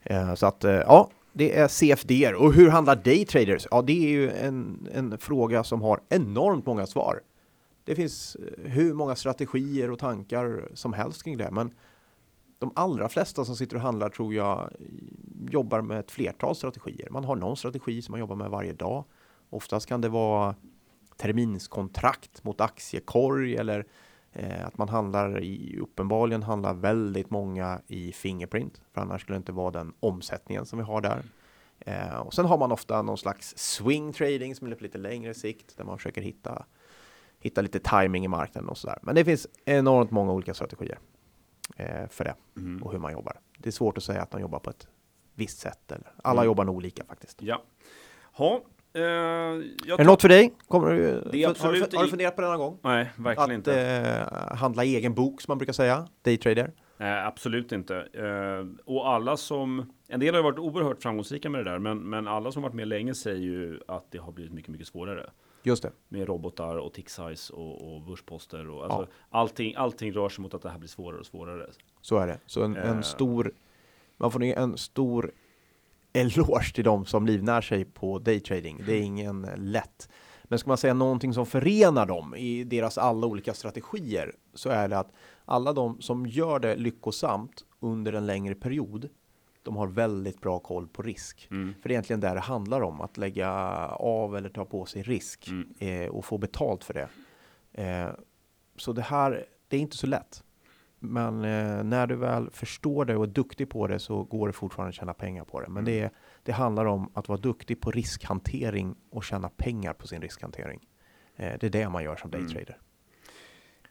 Eh, 0.03 0.35
så 0.35 0.47
att, 0.47 0.65
eh, 0.65 0.73
ja, 0.73 1.11
det 1.33 1.59
är 1.59 1.69
CFDR. 1.69 2.35
Och 2.35 2.53
hur 2.55 2.69
handlar 2.71 2.97
daytraders? 2.97 3.67
Ja, 3.71 3.83
det 3.83 3.93
är 3.93 4.09
ju 4.09 4.31
en, 4.31 4.89
en 4.93 5.19
fråga 5.19 5.65
som 5.65 5.83
har 5.83 6.01
enormt 6.09 6.67
många 6.67 6.87
svar. 6.87 7.21
Det 7.85 7.95
finns 7.95 8.37
eh, 8.37 8.71
hur 8.71 8.95
många 8.95 9.17
strategier 9.17 9.91
och 9.91 9.99
tankar 9.99 10.69
som 10.75 10.93
helst 10.93 11.23
kring 11.25 11.37
det, 11.37 11.51
men 11.51 11.71
de 12.59 12.73
allra 12.75 13.09
flesta 13.09 13.45
som 13.45 13.57
sitter 13.57 13.77
och 13.77 13.83
handlar 13.83 14.09
tror 14.09 14.35
jag 14.35 14.71
jobbar 15.51 15.81
med 15.81 16.01
ett 16.01 16.11
flertal 16.11 16.57
strategier. 16.57 17.11
Man 17.11 17.25
har 17.25 17.37
någon 17.37 17.57
strategi 17.57 18.03
som 18.03 18.13
man 18.13 18.21
jobbar 18.21 18.37
med 18.37 18.51
varje 18.51 18.73
dag. 18.73 19.05
Oftast 19.51 19.87
kan 19.87 20.01
det 20.01 20.09
vara 20.09 20.55
terminskontrakt 21.17 22.45
mot 22.45 22.61
aktiekorg 22.61 23.57
eller 23.57 23.87
eh, 24.33 24.67
att 24.67 24.79
man 24.79 24.89
handlar 24.89 25.43
i, 25.43 25.79
uppenbarligen 25.83 26.43
handlar 26.43 26.75
väldigt 26.75 27.31
många 27.31 27.81
i 27.87 28.13
Fingerprint, 28.13 28.81
för 28.95 29.01
annars 29.01 29.23
skulle 29.23 29.37
det 29.37 29.39
inte 29.39 29.53
vara 29.53 29.71
den 29.71 29.93
omsättningen 30.01 30.67
som 30.67 30.79
vi 30.79 30.85
har 30.85 31.01
där. 31.01 31.23
Eh, 31.79 32.17
och 32.17 32.35
sen 32.35 32.45
har 32.45 32.59
man 32.59 32.73
ofta 32.73 33.03
någon 33.03 33.19
slags 33.19 33.59
swing 33.59 34.13
trading 34.13 34.55
som 34.55 34.67
är 34.67 34.75
på 34.75 34.83
lite 34.83 34.99
längre 34.99 35.35
sikt 35.35 35.77
där 35.77 35.85
man 35.85 35.99
försöker 35.99 36.23
hitta, 36.23 36.65
hitta 37.41 37.61
lite 37.61 37.79
timing 37.79 38.25
i 38.25 38.29
marknaden 38.29 38.69
och 38.69 38.79
sådär. 38.79 38.99
Men 39.03 39.15
det 39.15 39.25
finns 39.25 39.47
enormt 39.65 40.11
många 40.11 40.33
olika 40.33 40.55
strategier 40.55 40.99
för 42.11 42.25
det 42.25 42.35
Mm. 42.57 42.83
och 42.83 42.93
hur 42.93 42.99
man 42.99 43.13
jobbar. 43.13 43.37
Det 43.59 43.69
är 43.69 43.73
svårt 43.73 43.99
att 43.99 44.05
säga 44.05 44.23
att 44.23 44.31
de 44.31 44.41
jobbar 44.41 44.59
på 44.59 44.71
ett 44.71 44.89
visst 45.35 45.59
sätt. 45.59 45.93
Eller, 45.93 46.13
alla 46.23 46.41
Mm. 46.41 46.47
jobbar 46.47 46.65
nog 46.65 46.77
olika 46.77 47.05
faktiskt. 47.05 47.43
Ja. 47.43 47.63
Ha. 48.33 48.55
eh, 48.93 49.01
Är 49.03 49.97
det 49.97 50.05
något 50.05 50.23
för 50.23 50.29
dig? 50.29 50.55
Kommer 50.69 50.91
du, 50.91 50.99
Det 51.33 51.43
är 51.43 51.47
har, 51.47 51.73
du, 51.73 51.97
har 51.97 52.03
du 52.05 52.09
funderat 52.11 52.37
på 52.37 52.43
det 52.43 52.49
någon 52.49 52.59
gång? 52.59 52.79
Nej, 52.83 53.11
verkligen 53.17 53.51
Att 53.51 53.55
inte. 53.55 53.81
eh, 53.81 54.57
handla 54.57 54.85
egen 54.85 55.15
bok 55.15 55.41
som 55.41 55.51
man 55.53 55.59
brukar 55.59 55.73
säga, 55.73 56.09
daytrader? 56.23 56.73
Nej, 56.99 57.25
absolut 57.25 57.73
inte. 57.73 57.97
Eh, 57.97 58.67
och 58.85 59.09
alla 59.09 59.37
som, 59.37 59.93
en 60.09 60.21
del 60.21 60.35
har 60.35 60.43
varit 60.43 60.59
oerhört 60.59 61.03
framgångsrika 61.03 61.51
med 61.51 61.65
det 61.65 61.71
där, 61.71 61.79
men, 61.79 61.99
men 61.99 62.29
alla 62.29 62.53
som 62.53 62.63
varit 62.63 62.75
med 62.75 62.89
länge 62.89 63.15
säger 63.15 63.41
ju 63.41 63.81
att 63.89 64.11
det 64.11 64.19
har 64.19 64.33
blivit 64.33 64.53
mycket, 64.53 64.71
mycket 64.71 64.87
svårare. 64.89 65.31
Just 65.67 65.83
det. 65.83 65.93
Med 66.09 66.29
robotar 66.29 66.77
och 66.77 66.93
tick 66.93 67.09
size 67.09 67.53
och, 67.53 67.95
och 67.95 68.03
börsposter 68.03 68.71
och 68.71 68.85
alltså, 68.85 69.01
Ja. 69.01 69.39
allting, 69.39 69.75
allting 69.77 70.13
rör 70.13 70.29
sig 70.29 70.43
mot 70.43 70.55
att 70.55 70.63
det 70.63 70.71
här 70.71 70.79
blir 70.79 70.89
svårare 70.89 71.21
och 71.21 71.27
svårare. 71.27 71.67
Så 72.01 72.17
är 72.19 72.27
det. 72.27 72.39
Så 72.47 72.63
en, 72.63 72.77
Eh. 72.77 72.91
en 72.91 73.03
stor, 73.03 73.53
man 74.17 74.31
får 74.31 74.43
en 74.43 74.77
stor 74.79 75.33
eloge 76.13 76.73
till 76.75 76.85
de 76.85 77.07
som 77.07 77.27
livnär 77.27 77.61
sig 77.61 77.85
på 77.85 78.19
daytrading. 78.19 78.83
Det 78.87 78.93
är 78.93 79.03
ingen 79.03 79.49
lätt. 79.57 80.09
Men 80.45 80.59
ska 80.59 80.69
man 80.71 80.77
säga 80.79 80.95
någonting 80.95 81.35
som 81.35 81.47
förenar 81.47 82.07
dem 82.07 82.35
i 82.35 82.65
deras 82.65 82.99
alla 82.99 83.27
olika 83.27 83.55
strategier 83.55 84.33
så 84.55 84.69
är 84.71 84.89
det 84.89 84.99
att 84.99 85.13
alla 85.45 85.73
de 85.73 86.01
som 86.01 86.27
gör 86.27 86.59
det 86.59 86.77
lyckosamt 86.77 87.65
under 87.81 88.13
en 88.13 88.27
längre 88.27 88.55
period, 88.55 89.09
de 89.67 89.77
har 89.77 89.87
väldigt 89.87 90.41
bra 90.41 90.59
koll 90.59 90.89
på 90.89 91.03
risk. 91.03 91.49
Mm. 91.51 91.75
För 91.83 91.89
det 91.89 91.93
är 91.93 91.95
egentligen 91.95 92.21
där 92.21 92.35
det 92.35 92.41
handlar 92.41 92.81
om, 92.81 93.01
att 93.01 93.17
lägga 93.17 93.51
av 93.91 94.37
eller 94.37 94.49
ta 94.49 94.65
på 94.65 94.85
sig 94.87 95.03
risk 95.03 95.49
Mm. 95.49 95.69
eh, 95.79 96.09
och 96.09 96.25
få 96.25 96.39
betalt 96.39 96.85
för 96.85 96.95
det. 96.95 97.09
Eh, 97.73 98.09
så 98.77 98.93
det 98.93 99.03
här, 99.03 99.47
det 99.69 99.77
är 99.77 99.81
inte 99.81 99.97
så 99.97 100.07
lätt. 100.07 100.43
Men 100.99 101.45
eh, 101.45 101.85
när 101.85 102.07
du 102.07 102.17
väl 102.17 102.51
förstår 102.51 103.05
det 103.05 103.17
och 103.17 103.23
är 103.25 103.29
duktig 103.29 103.71
på 103.71 103.87
det 103.87 103.99
så 103.99 104.23
går 104.25 104.47
det 104.47 104.53
fortfarande 104.53 104.89
att 104.89 104.95
tjäna 104.95 105.15
pengar 105.15 105.45
på 105.45 105.61
det. 105.61 105.69
Men 105.69 105.85
det, 105.85 106.01
är, 106.01 106.11
det 106.43 106.53
handlar 106.53 106.85
om 106.85 107.11
att 107.15 107.29
vara 107.29 107.39
duktig 107.39 107.81
på 107.81 107.91
riskhantering 107.91 108.95
och 109.11 109.25
tjäna 109.25 109.49
pengar 109.49 109.93
på 109.93 110.07
sin 110.07 110.23
riskhantering. 110.23 110.87
Eh, 111.37 111.53
det 111.61 111.67
är 111.67 111.71
det 111.71 111.89
man 111.89 112.05
gör 112.05 112.17
som 112.17 112.31
Mm. 112.31 112.41
daytrader. 112.47 112.79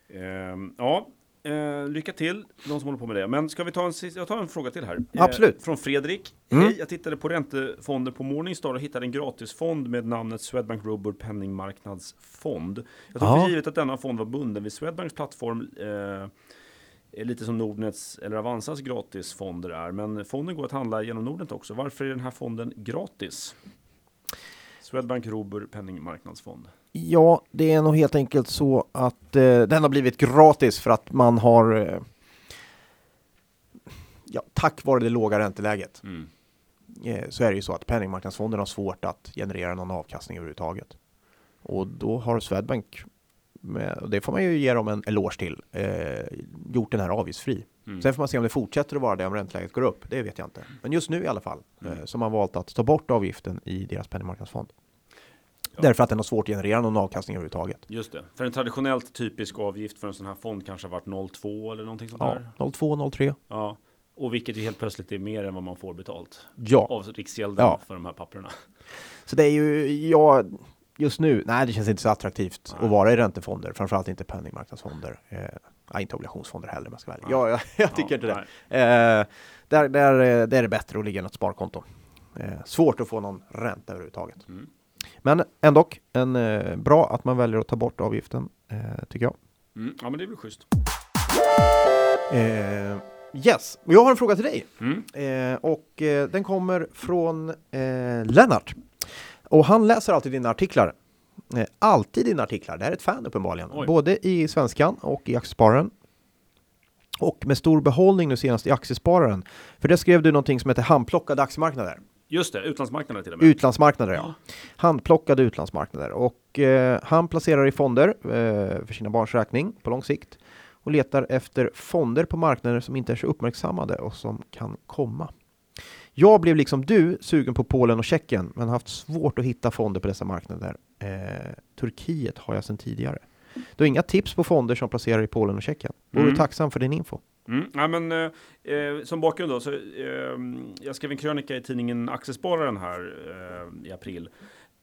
Ehm, 0.10 0.76
ja, 0.78 1.08
eh, 1.46 1.88
lycka 1.88 2.14
till 2.14 2.46
de 2.68 2.80
som 2.80 2.84
håller 2.88 2.98
på 3.00 3.08
med 3.08 3.16
det. 3.16 3.28
Men 3.28 3.50
ska 3.50 3.64
vi 3.64 3.72
ta 3.72 3.86
en, 3.86 3.94
jag 4.16 4.28
tar 4.28 4.38
en 4.38 4.48
fråga 4.48 4.72
till 4.72 4.84
här. 4.86 4.98
Eh, 5.14 5.24
Absolut. 5.24 5.64
från 5.64 5.78
Fredrik. 5.78 6.36
Mm. 6.50 6.64
Hej, 6.64 6.76
jag 6.80 6.90
tittade 6.90 7.18
på 7.18 7.30
räntefonder 7.30 8.12
på 8.12 8.24
Morningstar 8.24 8.74
och 8.74 8.80
hittade 8.80 9.06
en 9.06 9.12
gratisfond 9.12 9.90
med 9.90 10.06
namnet 10.06 10.42
Swedbank 10.42 10.86
Robur 10.86 11.12
Penningmarknadsfond. 11.12 12.78
Jag 13.14 13.20
tog 13.22 13.30
Ja. 13.30 13.42
för 13.44 13.50
givet 13.50 13.68
att 13.68 13.76
denna 13.76 13.98
fond 13.98 14.20
var 14.20 14.26
bunden 14.26 14.64
vid 14.64 14.74
Swedbanks 14.74 15.14
plattform. 15.16 15.70
Eh, 15.78 16.30
lite 17.26 17.46
som 17.46 17.58
Nordnets 17.58 18.20
eller 18.20 18.36
Avanzas 18.38 18.80
gratisfonder 18.82 19.70
är. 19.70 19.92
Men 19.92 20.26
fonden 20.26 20.56
går 20.56 20.66
att 20.66 20.72
handla 20.72 21.04
genom 21.04 21.26
Nordnet 21.26 21.52
också. 21.52 21.74
Varför 21.74 22.06
är 22.06 22.10
den 22.10 22.20
här 22.20 22.32
fonden 22.32 22.74
gratis? 22.76 23.56
Swedbank 24.82 25.26
Robur 25.28 25.68
Penningmarknadsfond. 25.72 26.68
Ja, 26.98 27.42
det 27.52 27.72
är 27.72 27.82
nog 27.82 27.98
helt 27.98 28.16
enkelt 28.16 28.48
så 28.48 28.86
att 28.92 29.36
eh, 29.36 29.62
den 29.62 29.82
har 29.84 29.90
blivit 29.90 30.18
gratis 30.18 30.80
för 30.80 30.90
att 30.92 31.12
man 31.12 31.38
har 31.38 31.76
eh, 31.76 32.00
ja, 34.26 34.42
tack 34.54 34.86
vare 34.86 35.00
det 35.00 35.10
låga 35.10 35.40
ränteläget 35.40 36.02
Mm. 36.04 36.28
eh, 37.04 37.30
så 37.30 37.44
är 37.44 37.50
det 37.50 37.56
ju 37.56 37.62
så 37.62 37.74
att 37.74 37.86
penningmarknadsfonden 37.86 38.60
har 38.60 38.66
svårt 38.66 39.06
att 39.06 39.32
generera 39.36 39.76
någon 39.76 39.92
avkastning 39.92 40.38
överhuvudtaget. 40.38 40.98
Och 41.62 41.88
då 41.88 42.18
har 42.18 42.40
Swedbank, 42.40 43.04
med, 43.62 43.98
och 43.98 44.10
det 44.10 44.22
får 44.22 44.32
man 44.32 44.44
ju 44.44 44.58
ge 44.58 44.74
dem 44.74 44.88
en 44.88 45.04
eloge 45.08 45.38
till, 45.40 45.62
eh, 45.72 46.26
gjort 46.74 46.92
den 46.92 47.00
här 47.00 47.10
avgiftsfri. 47.10 47.66
Mm. 47.88 48.02
Sen 48.02 48.14
får 48.14 48.22
man 48.22 48.28
se 48.28 48.38
om 48.38 48.44
det 48.44 48.50
fortsätter 48.50 48.96
att 48.96 49.02
vara 49.02 49.16
det 49.16 49.26
om 49.26 49.34
ränteläget 49.34 49.72
går 49.74 49.82
upp. 49.82 50.10
Det 50.10 50.22
vet 50.24 50.38
jag 50.38 50.48
inte. 50.48 50.64
Men 50.82 50.92
just 50.92 51.10
nu 51.10 51.24
i 51.24 51.28
alla 51.28 51.42
fall 51.42 51.60
Mm. 51.82 51.94
eh, 51.94 52.06
så 52.06 52.18
har 52.18 52.20
man 52.20 52.32
valt 52.32 52.56
att 52.56 52.76
ta 52.76 52.84
bort 52.84 53.12
avgiften 53.12 53.60
i 53.66 53.86
deras 53.86 54.08
penningmarknadsfond. 54.08 54.74
Ja. 55.76 55.82
Därför 55.82 56.04
att 56.04 56.10
den 56.10 56.18
har 56.18 56.24
svårt 56.24 56.50
att 56.50 56.56
generera 56.56 56.82
någon 56.82 56.98
avkastning 56.98 57.36
överhuvudtaget. 57.38 57.80
Just 57.88 58.12
det. 58.12 58.24
För 58.36 58.46
en 58.46 58.52
traditionellt 58.52 59.14
typisk 59.14 59.60
avgift 59.60 60.00
för 60.00 60.08
en 60.08 60.14
sån 60.14 60.26
här 60.28 60.36
fond 60.36 60.66
kanske 60.66 60.88
har 60.88 60.92
varit 60.92 61.06
0,2 61.06 61.72
eller 61.72 61.84
någonting 61.84 62.10
sånt 62.10 62.22
Ja, 62.22 62.38
där. 62.66 62.72
02, 62.72 63.10
03. 63.10 63.34
Ja. 63.48 63.78
Och 64.18 64.34
vilket 64.34 64.58
ju 64.58 64.62
helt 64.62 64.80
plötsligt 64.80 65.12
är 65.12 65.20
mer 65.20 65.44
än 65.44 65.54
vad 65.54 65.64
man 65.64 65.76
får 65.76 65.94
betalt 65.94 66.46
Ja, 66.56 66.88
av 66.90 67.04
Riksgälden 67.04 67.66
Ja. 67.66 67.80
för 67.88 67.94
de 67.94 68.06
här 68.06 68.14
papperna. 68.14 68.50
så 69.26 69.36
det 69.36 69.44
är 69.44 69.52
ju, 69.52 69.88
ja, 70.10 70.44
just 70.98 71.20
nu, 71.20 71.44
nej 71.46 71.68
det 71.68 71.74
känns 71.74 71.88
inte 71.90 72.02
så 72.02 72.10
attraktivt 72.10 72.74
Nej. 72.76 72.86
att 72.86 72.92
vara 72.92 73.14
i 73.14 73.18
räntefonder, 73.18 73.74
framförallt 73.74 74.08
inte 74.08 74.24
penningmarknadsfonder. 74.24 75.20
Eh, 75.30 75.40
nej, 75.94 76.02
inte 76.02 76.16
obligationsfonder 76.16 76.70
heller 76.70 76.88
om 76.88 76.94
jag 76.94 77.02
ska 77.02 77.12
vara. 77.12 77.20
Nej. 77.22 77.32
Ja, 77.32 77.50
jag, 77.50 77.60
jag 77.78 77.96
tycker 77.96 78.16
inte 78.16 78.28
det. 78.28 78.80
Eh, 78.80 79.26
där, 79.68 79.90
där, 79.90 80.14
eh, 80.20 80.48
där 80.48 80.58
är 80.58 80.62
det 80.62 80.68
bättre 80.70 81.00
att 81.00 81.06
ligga 81.06 81.20
i 81.20 81.24
något 81.24 81.34
sparkonto. 81.34 81.84
Eh, 82.40 82.64
svårt 82.66 83.00
att 83.00 83.08
få 83.08 83.20
någon 83.20 83.44
ränta 83.50 83.94
överhuvudtaget. 83.94 84.48
Mm. 84.48 84.68
Men 85.22 85.44
ändå, 85.62 85.88
en, 86.14 86.36
eh, 86.36 86.76
bra 86.76 87.14
att 87.14 87.24
man 87.26 87.38
väljer 87.38 87.60
att 87.60 87.68
ta 87.68 87.76
bort 87.76 88.02
avgiften, 88.02 88.50
eh, 88.72 89.06
tycker 89.10 89.26
jag. 89.26 89.36
Mm. 89.76 89.96
Ja, 90.02 90.10
men 90.10 90.20
det 90.20 90.28
blir 90.28 90.38
schysst. 90.38 90.68
Eh, 92.32 92.98
yes, 93.48 93.78
och 93.84 93.94
jag 93.94 94.04
har 94.04 94.12
en 94.12 94.18
fråga 94.18 94.36
till 94.36 94.44
dig. 94.44 94.66
Mm. 94.80 95.04
Eh, 95.54 95.60
och 95.62 96.02
eh, 96.02 96.30
den 96.30 96.44
kommer 96.44 96.88
från 96.94 97.50
eh, 97.50 98.26
Lennart. 98.26 98.76
Och 99.44 99.66
han 99.66 99.88
läser 99.88 100.14
alltid 100.14 100.32
dina 100.32 100.50
artiklar. 100.50 100.94
Alltid 101.80 102.26
dina 102.26 102.44
artiklar. 102.44 102.78
Det 102.78 102.84
här 102.84 102.92
är 102.92 102.96
ett 102.96 103.02
fan 103.02 103.26
uppenbarligen. 103.26 103.70
Oj. 103.74 103.88
Både 103.88 104.28
i 104.28 104.48
Svenskan 104.48 104.96
och 105.02 105.30
i 105.30 105.36
Aktiespararen. 105.36 105.90
Och 107.20 107.46
med 107.46 107.58
stor 107.58 107.82
behållning 107.82 108.30
nu 108.30 108.38
senast 108.38 108.68
i 108.68 108.72
Aktiespararen. 108.72 109.44
För 109.80 109.88
det 109.88 109.98
skrev 109.98 110.22
du 110.22 110.32
någonting 110.32 110.60
som 110.60 110.70
heter 110.70 110.82
handplockade 110.82 111.42
aktiemarknader. 111.42 112.00
Just 112.36 112.54
det, 112.54 112.62
utlandsmarknaden 112.62 113.24
till 113.24 113.34
och 113.34 113.40
med. 113.40 113.48
Utlandsmarknader, 113.48 114.14
ja. 114.14 114.34
Handplockade 114.76 115.44
utlandsmarknader. 115.44 116.12
Och 116.12 116.60
eh, 116.60 117.00
han 117.04 117.28
placerar 117.28 117.68
i 117.68 117.72
fonder 117.72 118.08
eh, 118.24 118.86
för 118.86 118.94
sina 118.94 119.10
barns 119.10 119.34
räkning 119.36 119.74
på 119.84 119.90
lång 119.90 120.04
sikt. 120.04 120.38
Och 120.84 120.92
letar 120.92 121.28
efter 121.30 121.72
fonder 121.74 122.26
på 122.26 122.38
marknader 122.38 122.80
som 122.80 122.96
inte 122.96 123.12
är 123.12 123.16
så 123.16 123.28
uppmärksammade 123.28 123.96
och 123.96 124.14
som 124.14 124.42
kan 124.52 124.78
komma. 124.88 125.34
Jag 126.14 126.42
blev 126.42 126.56
liksom 126.56 126.86
du 126.86 127.18
sugen 127.22 127.54
på 127.54 127.64
Polen 127.64 128.00
och 128.00 128.06
Tjeckien, 128.06 128.54
men 128.56 128.70
haft 128.70 128.88
svårt 128.88 129.40
att 129.40 129.46
hitta 129.46 129.72
fonder 129.72 130.00
på 130.02 130.08
dessa 130.08 130.26
marknader. 130.26 130.76
Eh, 131.00 131.52
Turkiet 131.80 132.38
har 132.38 132.56
jag 132.56 132.64
sedan 132.64 132.78
tidigare. 132.78 133.18
Du 133.76 133.84
har 133.84 133.88
inga 133.88 134.02
tips 134.02 134.34
på 134.34 134.44
fonder 134.44 134.76
som 134.76 134.90
placerar 134.90 135.22
i 135.24 135.28
Polen 135.28 135.56
och 135.56 135.64
Tjeckien. 135.64 135.94
Vore 136.12 136.24
Mm. 136.24 136.36
tacksam 136.36 136.72
för 136.72 136.80
din 136.80 136.94
info. 136.94 137.20
Mm. 137.48 137.72
Ja, 137.74 137.88
men, 137.88 138.12
eh, 138.12 138.32
eh, 138.74 139.04
som 139.04 139.22
bakgrund 139.22 139.52
då, 139.52 139.60
så, 139.60 139.72
eh, 139.74 140.38
jag 140.82 140.96
skrev 140.96 141.12
en 141.12 141.18
krönika 141.18 141.56
i 141.56 141.62
tidningen 141.62 142.10
Aktiespararen 142.10 142.78
här 142.78 143.16
eh, 143.30 143.88
i 143.88 143.92
april. 143.92 144.30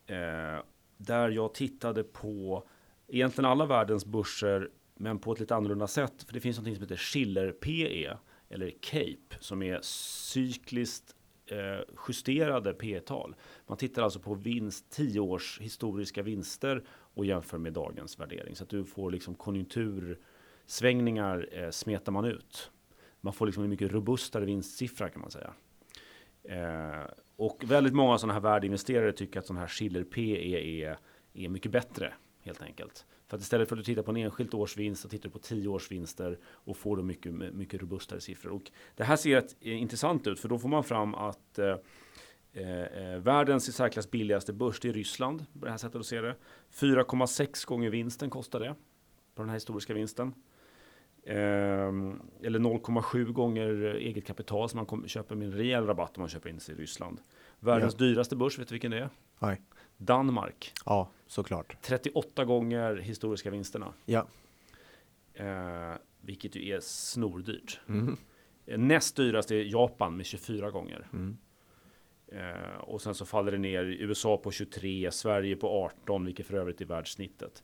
Eh, 0.07 0.65
där 0.97 1.29
jag 1.29 1.55
tittade 1.55 2.05
på 2.05 2.65
egentligen 3.09 3.51
alla 3.51 3.67
världens 3.67 4.07
börser, 4.07 4.71
men 4.95 5.19
på 5.19 5.33
ett 5.33 5.41
lite 5.41 5.55
annorlunda 5.55 5.87
sätt. 5.87 6.23
För 6.23 6.35
det 6.35 6.41
finns 6.41 6.57
något 6.57 6.65
som 6.65 6.83
heter 6.83 6.97
Schiller 6.97 7.53
PE, 7.53 8.17
eller 8.49 8.71
CAPE, 8.81 9.37
som 9.41 9.63
är 9.63 9.79
cykliskt 9.83 11.15
eh, 11.47 11.95
justerade 12.09 12.73
P-tal. 12.73 13.35
Man 13.67 13.79
tittar 13.79 14.03
alltså 14.03 14.21
på 14.21 14.35
vinst, 14.35 14.91
10 14.91 15.21
års 15.21 15.61
historiska 15.61 16.23
vinster 16.23 16.85
och 16.89 17.27
jämför 17.27 17.59
med 17.59 17.73
dagens 17.73 18.21
värdering. 18.21 18.57
Så 18.57 18.65
att 18.65 18.71
du 18.71 18.85
får 18.85 19.11
liksom 19.11 19.35
konjunktur 19.35 20.19
Svängningar 20.67 21.49
eh, 21.53 21.71
smetar 21.71 22.13
man 22.13 22.25
ut. 22.25 22.71
Man 23.21 23.33
får 23.33 23.47
liksom 23.47 23.65
en 23.65 23.71
mycket 23.71 23.93
robustare 23.93 24.45
vinstsiffra 24.45 25.09
kan 25.09 25.21
man 25.21 25.31
säga. 25.31 25.55
Eh, 26.45 27.11
och 27.37 27.65
väldigt 27.67 27.95
många 27.95 28.19
sådana 28.19 28.33
här 28.33 28.41
värdeinvesterare 28.41 29.13
tycker 29.13 29.39
att 29.39 29.47
sådana 29.47 29.61
här 29.61 29.69
Schiller 29.69 30.05
PE 30.05 30.61
är, 30.83 30.99
är 31.33 31.49
mycket 31.49 31.73
bättre 31.73 32.15
helt 32.41 32.63
enkelt. 32.63 33.07
För 33.29 33.37
att 33.37 33.43
istället 33.43 33.69
för 33.69 33.77
att 33.77 33.85
titta 33.85 34.03
på 34.03 34.11
en 34.11 34.17
enskilt 34.17 34.55
års 34.55 34.77
vinst 34.77 35.03
så 35.03 35.09
tittar 35.09 35.29
du 35.29 35.33
på 35.33 35.39
tio 35.39 35.69
års 35.69 35.91
vinster 35.91 36.39
och 36.45 36.77
får 36.77 36.97
då 36.97 37.03
mycket, 37.03 37.35
mycket 37.35 37.81
robustare 37.81 38.21
siffror. 38.21 38.53
Och 38.53 38.71
det 38.95 39.05
här 39.05 39.17
ser 39.17 39.37
eh, 39.37 39.83
intressant 39.83 40.27
ut 40.27 40.41
för 40.41 40.49
då 40.49 40.59
får 40.59 40.69
man 40.69 40.85
fram 40.85 41.15
att 41.15 41.59
eh, 41.59 41.77
Eh, 42.55 43.19
världens 43.19 43.69
i 43.69 43.73
särklass 43.73 44.11
billigaste 44.11 44.53
börs 44.53 44.81
det 44.81 44.89
är 44.89 44.93
Ryssland 44.93 45.47
på 45.61 45.65
det 45.65 45.71
här 45.71 45.79
sättet 45.79 46.01
att 46.01 46.07
se 46.07 46.21
det. 46.21 46.37
4,6 46.73 47.67
gånger 47.67 47.91
vinsten 47.91 48.31
kostar 48.31 48.61
det 48.61 48.75
på 49.35 49.43
den 49.43 49.49
här 49.49 49.57
historiska 49.57 49.95
vinsten. 49.95 50.35
Eh, 51.25 51.37
eller 52.43 52.59
0,7 52.59 53.33
gånger 53.33 53.95
eget 53.95 54.27
kapital 54.27 54.69
som 54.69 54.77
man 54.77 54.87
kom, 54.87 55.09
köper 55.09 55.35
med 55.35 55.47
en 55.49 55.55
rejäl 55.55 55.87
rabatt 55.87 56.17
om 56.17 56.21
man 56.21 56.29
köper 56.29 56.51
in 56.51 56.61
sig 56.61 56.75
i 56.75 56.79
Ryssland. 56.79 57.21
Världens 57.61 57.95
Ja. 57.99 57.99
dyraste 58.07 58.37
börs, 58.37 58.59
vet 58.59 58.69
du 58.69 58.75
vilken 58.75 58.91
det 58.91 58.99
är? 58.99 59.09
Nej. 59.39 59.61
Danmark. 59.97 60.73
Ja, 60.87 61.09
såklart. 61.27 61.77
38 61.83 62.45
gånger 62.45 62.97
historiska 62.97 63.51
vinsterna. 63.51 63.93
Ja. 64.05 64.27
Eh, 65.35 65.95
vilket 66.21 66.55
ju 66.57 66.75
är 66.75 66.81
snordyrt. 66.81 67.81
Mm. 67.89 68.17
Eh, 68.67 68.79
Näst 68.79 69.17
dyrast 69.17 69.51
är 69.51 69.63
Japan 69.65 70.17
med 70.17 70.27
24 70.27 70.71
gånger. 70.71 71.07
Mm. 71.13 71.37
Eh, 72.33 72.77
och 72.81 73.03
sen 73.03 73.15
så 73.15 73.27
faller 73.27 73.53
det 73.53 73.59
ner 73.59 73.85
USA 73.85 74.37
på 74.37 74.51
23, 74.51 75.11
Sverige 75.13 75.57
på 75.57 75.69
18, 75.69 76.25
vilket 76.25 76.47
för 76.47 76.55
övrigt 76.57 76.81
är 76.81 76.85
världssnittet. 76.85 77.63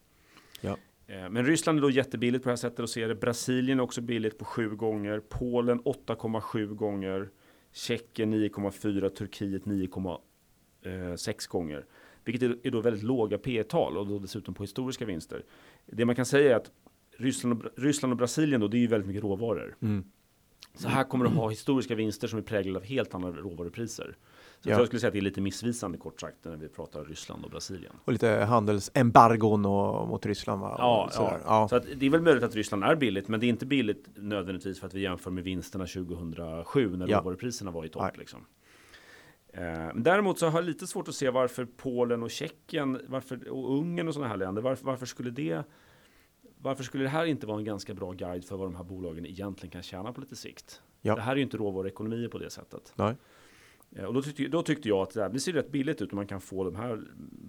Ja. 0.60 0.76
Eh, 1.08 1.28
men 1.30 1.46
Ryssland 1.46 1.78
är 1.78 1.82
då 1.82 1.90
jättebilligt 1.90 2.42
på 2.44 2.48
det 2.48 2.52
här 2.52 2.56
sättet 2.56 2.80
att 2.80 2.90
se 2.90 3.06
det. 3.06 3.14
Brasilien 3.14 3.78
är 3.78 3.82
också 3.82 4.00
billigt 4.00 4.38
på 4.38 4.44
7 4.44 4.76
gånger. 4.76 5.20
Polen 5.28 5.80
8,7 5.80 6.74
gånger. 6.74 7.30
Tjeckien 7.72 8.34
9,4. 8.34 9.08
Turkiet 9.08 9.64
9,6 9.64 11.48
gånger. 11.48 11.86
vilket 12.24 12.64
är, 12.66 12.70
då 12.70 12.80
väldigt 12.80 13.02
låga 13.02 13.38
P 13.38 13.62
tal 13.62 13.96
och 13.96 14.06
då 14.06 14.18
dessutom 14.18 14.54
på 14.54 14.62
historiska 14.62 15.04
vinster. 15.04 15.44
Det 15.86 16.04
man 16.04 16.14
kan 16.14 16.26
säga 16.26 16.50
är 16.50 16.56
att 16.56 16.70
Ryssland 17.16 17.62
och, 17.62 17.72
Ryssland 17.76 18.12
och 18.12 18.18
Brasilien 18.18 18.60
då, 18.60 18.68
det 18.68 18.76
är 18.76 18.80
ju 18.80 18.86
väldigt 18.86 19.08
mycket 19.08 19.22
råvaror. 19.22 19.76
Mm. 19.82 20.04
Så 20.74 20.88
här 20.88 21.04
kommer 21.04 21.24
du 21.24 21.30
ha 21.30 21.50
historiska 21.50 21.94
vinster 21.94 22.28
som 22.28 22.38
är 22.38 22.42
präglade 22.42 22.78
av 22.78 22.84
helt 22.84 23.14
andra 23.14 23.30
råvarupriser. 23.30 24.16
Så 24.60 24.70
Ja. 24.70 24.78
jag 24.78 24.86
skulle 24.86 25.00
säga 25.00 25.08
att 25.08 25.12
det 25.12 25.18
är 25.18 25.22
lite 25.22 25.40
missvisande 25.40 25.98
kort 25.98 26.20
sagt 26.20 26.36
när 26.44 26.56
vi 26.56 26.68
pratar 26.68 27.04
Ryssland 27.04 27.44
och 27.44 27.50
Brasilien. 27.50 27.92
Och 28.04 28.12
lite 28.12 28.28
handelsembargon 28.28 29.66
och, 29.66 30.08
mot 30.08 30.26
Ryssland 30.26 30.60
va? 30.60 30.74
Ja, 30.78 31.08
sådär. 31.12 31.40
ja. 31.44 31.68
Så 31.68 31.76
att 31.76 31.84
det 31.96 32.06
är 32.06 32.10
väl 32.10 32.22
möjligt 32.22 32.42
att 32.44 32.54
Ryssland 32.54 32.84
är 32.84 32.96
billigt, 32.96 33.28
men 33.28 33.40
det 33.40 33.46
är 33.46 33.48
inte 33.48 33.66
billigt 33.66 34.08
nödvändigtvis 34.16 34.80
för 34.80 34.86
att 34.86 34.94
vi 34.94 35.00
jämför 35.00 35.30
med 35.30 35.44
vinsterna 35.44 35.86
2007 35.86 36.96
när 36.96 37.08
Ja. 37.08 37.18
råvarupriserna 37.18 37.70
var 37.70 37.84
i 37.84 37.88
topp. 37.88 38.16
Liksom. 38.18 38.46
Eh, 39.52 39.88
däremot 39.94 40.38
så 40.38 40.46
har 40.48 40.58
jag 40.58 40.66
lite 40.66 40.86
svårt 40.86 41.08
att 41.08 41.14
se 41.14 41.30
varför 41.30 41.64
Polen 41.76 42.22
och 42.22 42.30
Tjeckien 42.30 43.00
varför, 43.08 43.48
och 43.48 43.78
Ungern 43.78 44.08
och 44.08 44.14
sådana 44.14 44.28
här 44.28 44.36
länder, 44.36 44.62
varför, 44.62 44.84
varför 44.86 45.06
skulle 45.06 45.30
det 45.30 45.62
varför 46.60 46.84
skulle 46.84 47.04
det 47.04 47.10
här 47.10 47.24
inte 47.26 47.46
vara 47.46 47.58
en 47.58 47.64
ganska 47.64 47.94
bra 47.94 48.12
guide 48.12 48.44
för 48.44 48.56
vad 48.56 48.66
de 48.66 48.76
här 48.76 48.84
bolagen 48.84 49.26
egentligen 49.26 49.70
kan 49.70 49.82
tjäna 49.82 50.12
på 50.12 50.20
lite 50.20 50.36
sikt? 50.36 50.82
Ja. 51.02 51.14
Det 51.14 51.20
här 51.20 51.32
är 51.32 51.36
ju 51.36 51.42
inte 51.42 51.56
råvaruekonomier 51.56 52.28
på 52.28 52.38
det 52.38 52.50
sättet. 52.50 52.92
Nej. 52.96 53.14
Eh, 53.96 54.04
Och 54.04 54.14
då 54.14 54.22
tyckte, 54.22 54.48
då 54.48 54.62
tyckte 54.62 54.88
jag 54.88 54.98
att 54.98 55.10
det, 55.14 55.22
här, 55.22 55.28
det 55.28 55.40
ser 55.40 55.52
rätt 55.52 55.70
billigt 55.70 56.02
ut 56.02 56.12
om 56.12 56.16
man 56.16 56.26
kan 56.26 56.40
få 56.40 56.64
de 56.64 56.76
här 56.76 57.02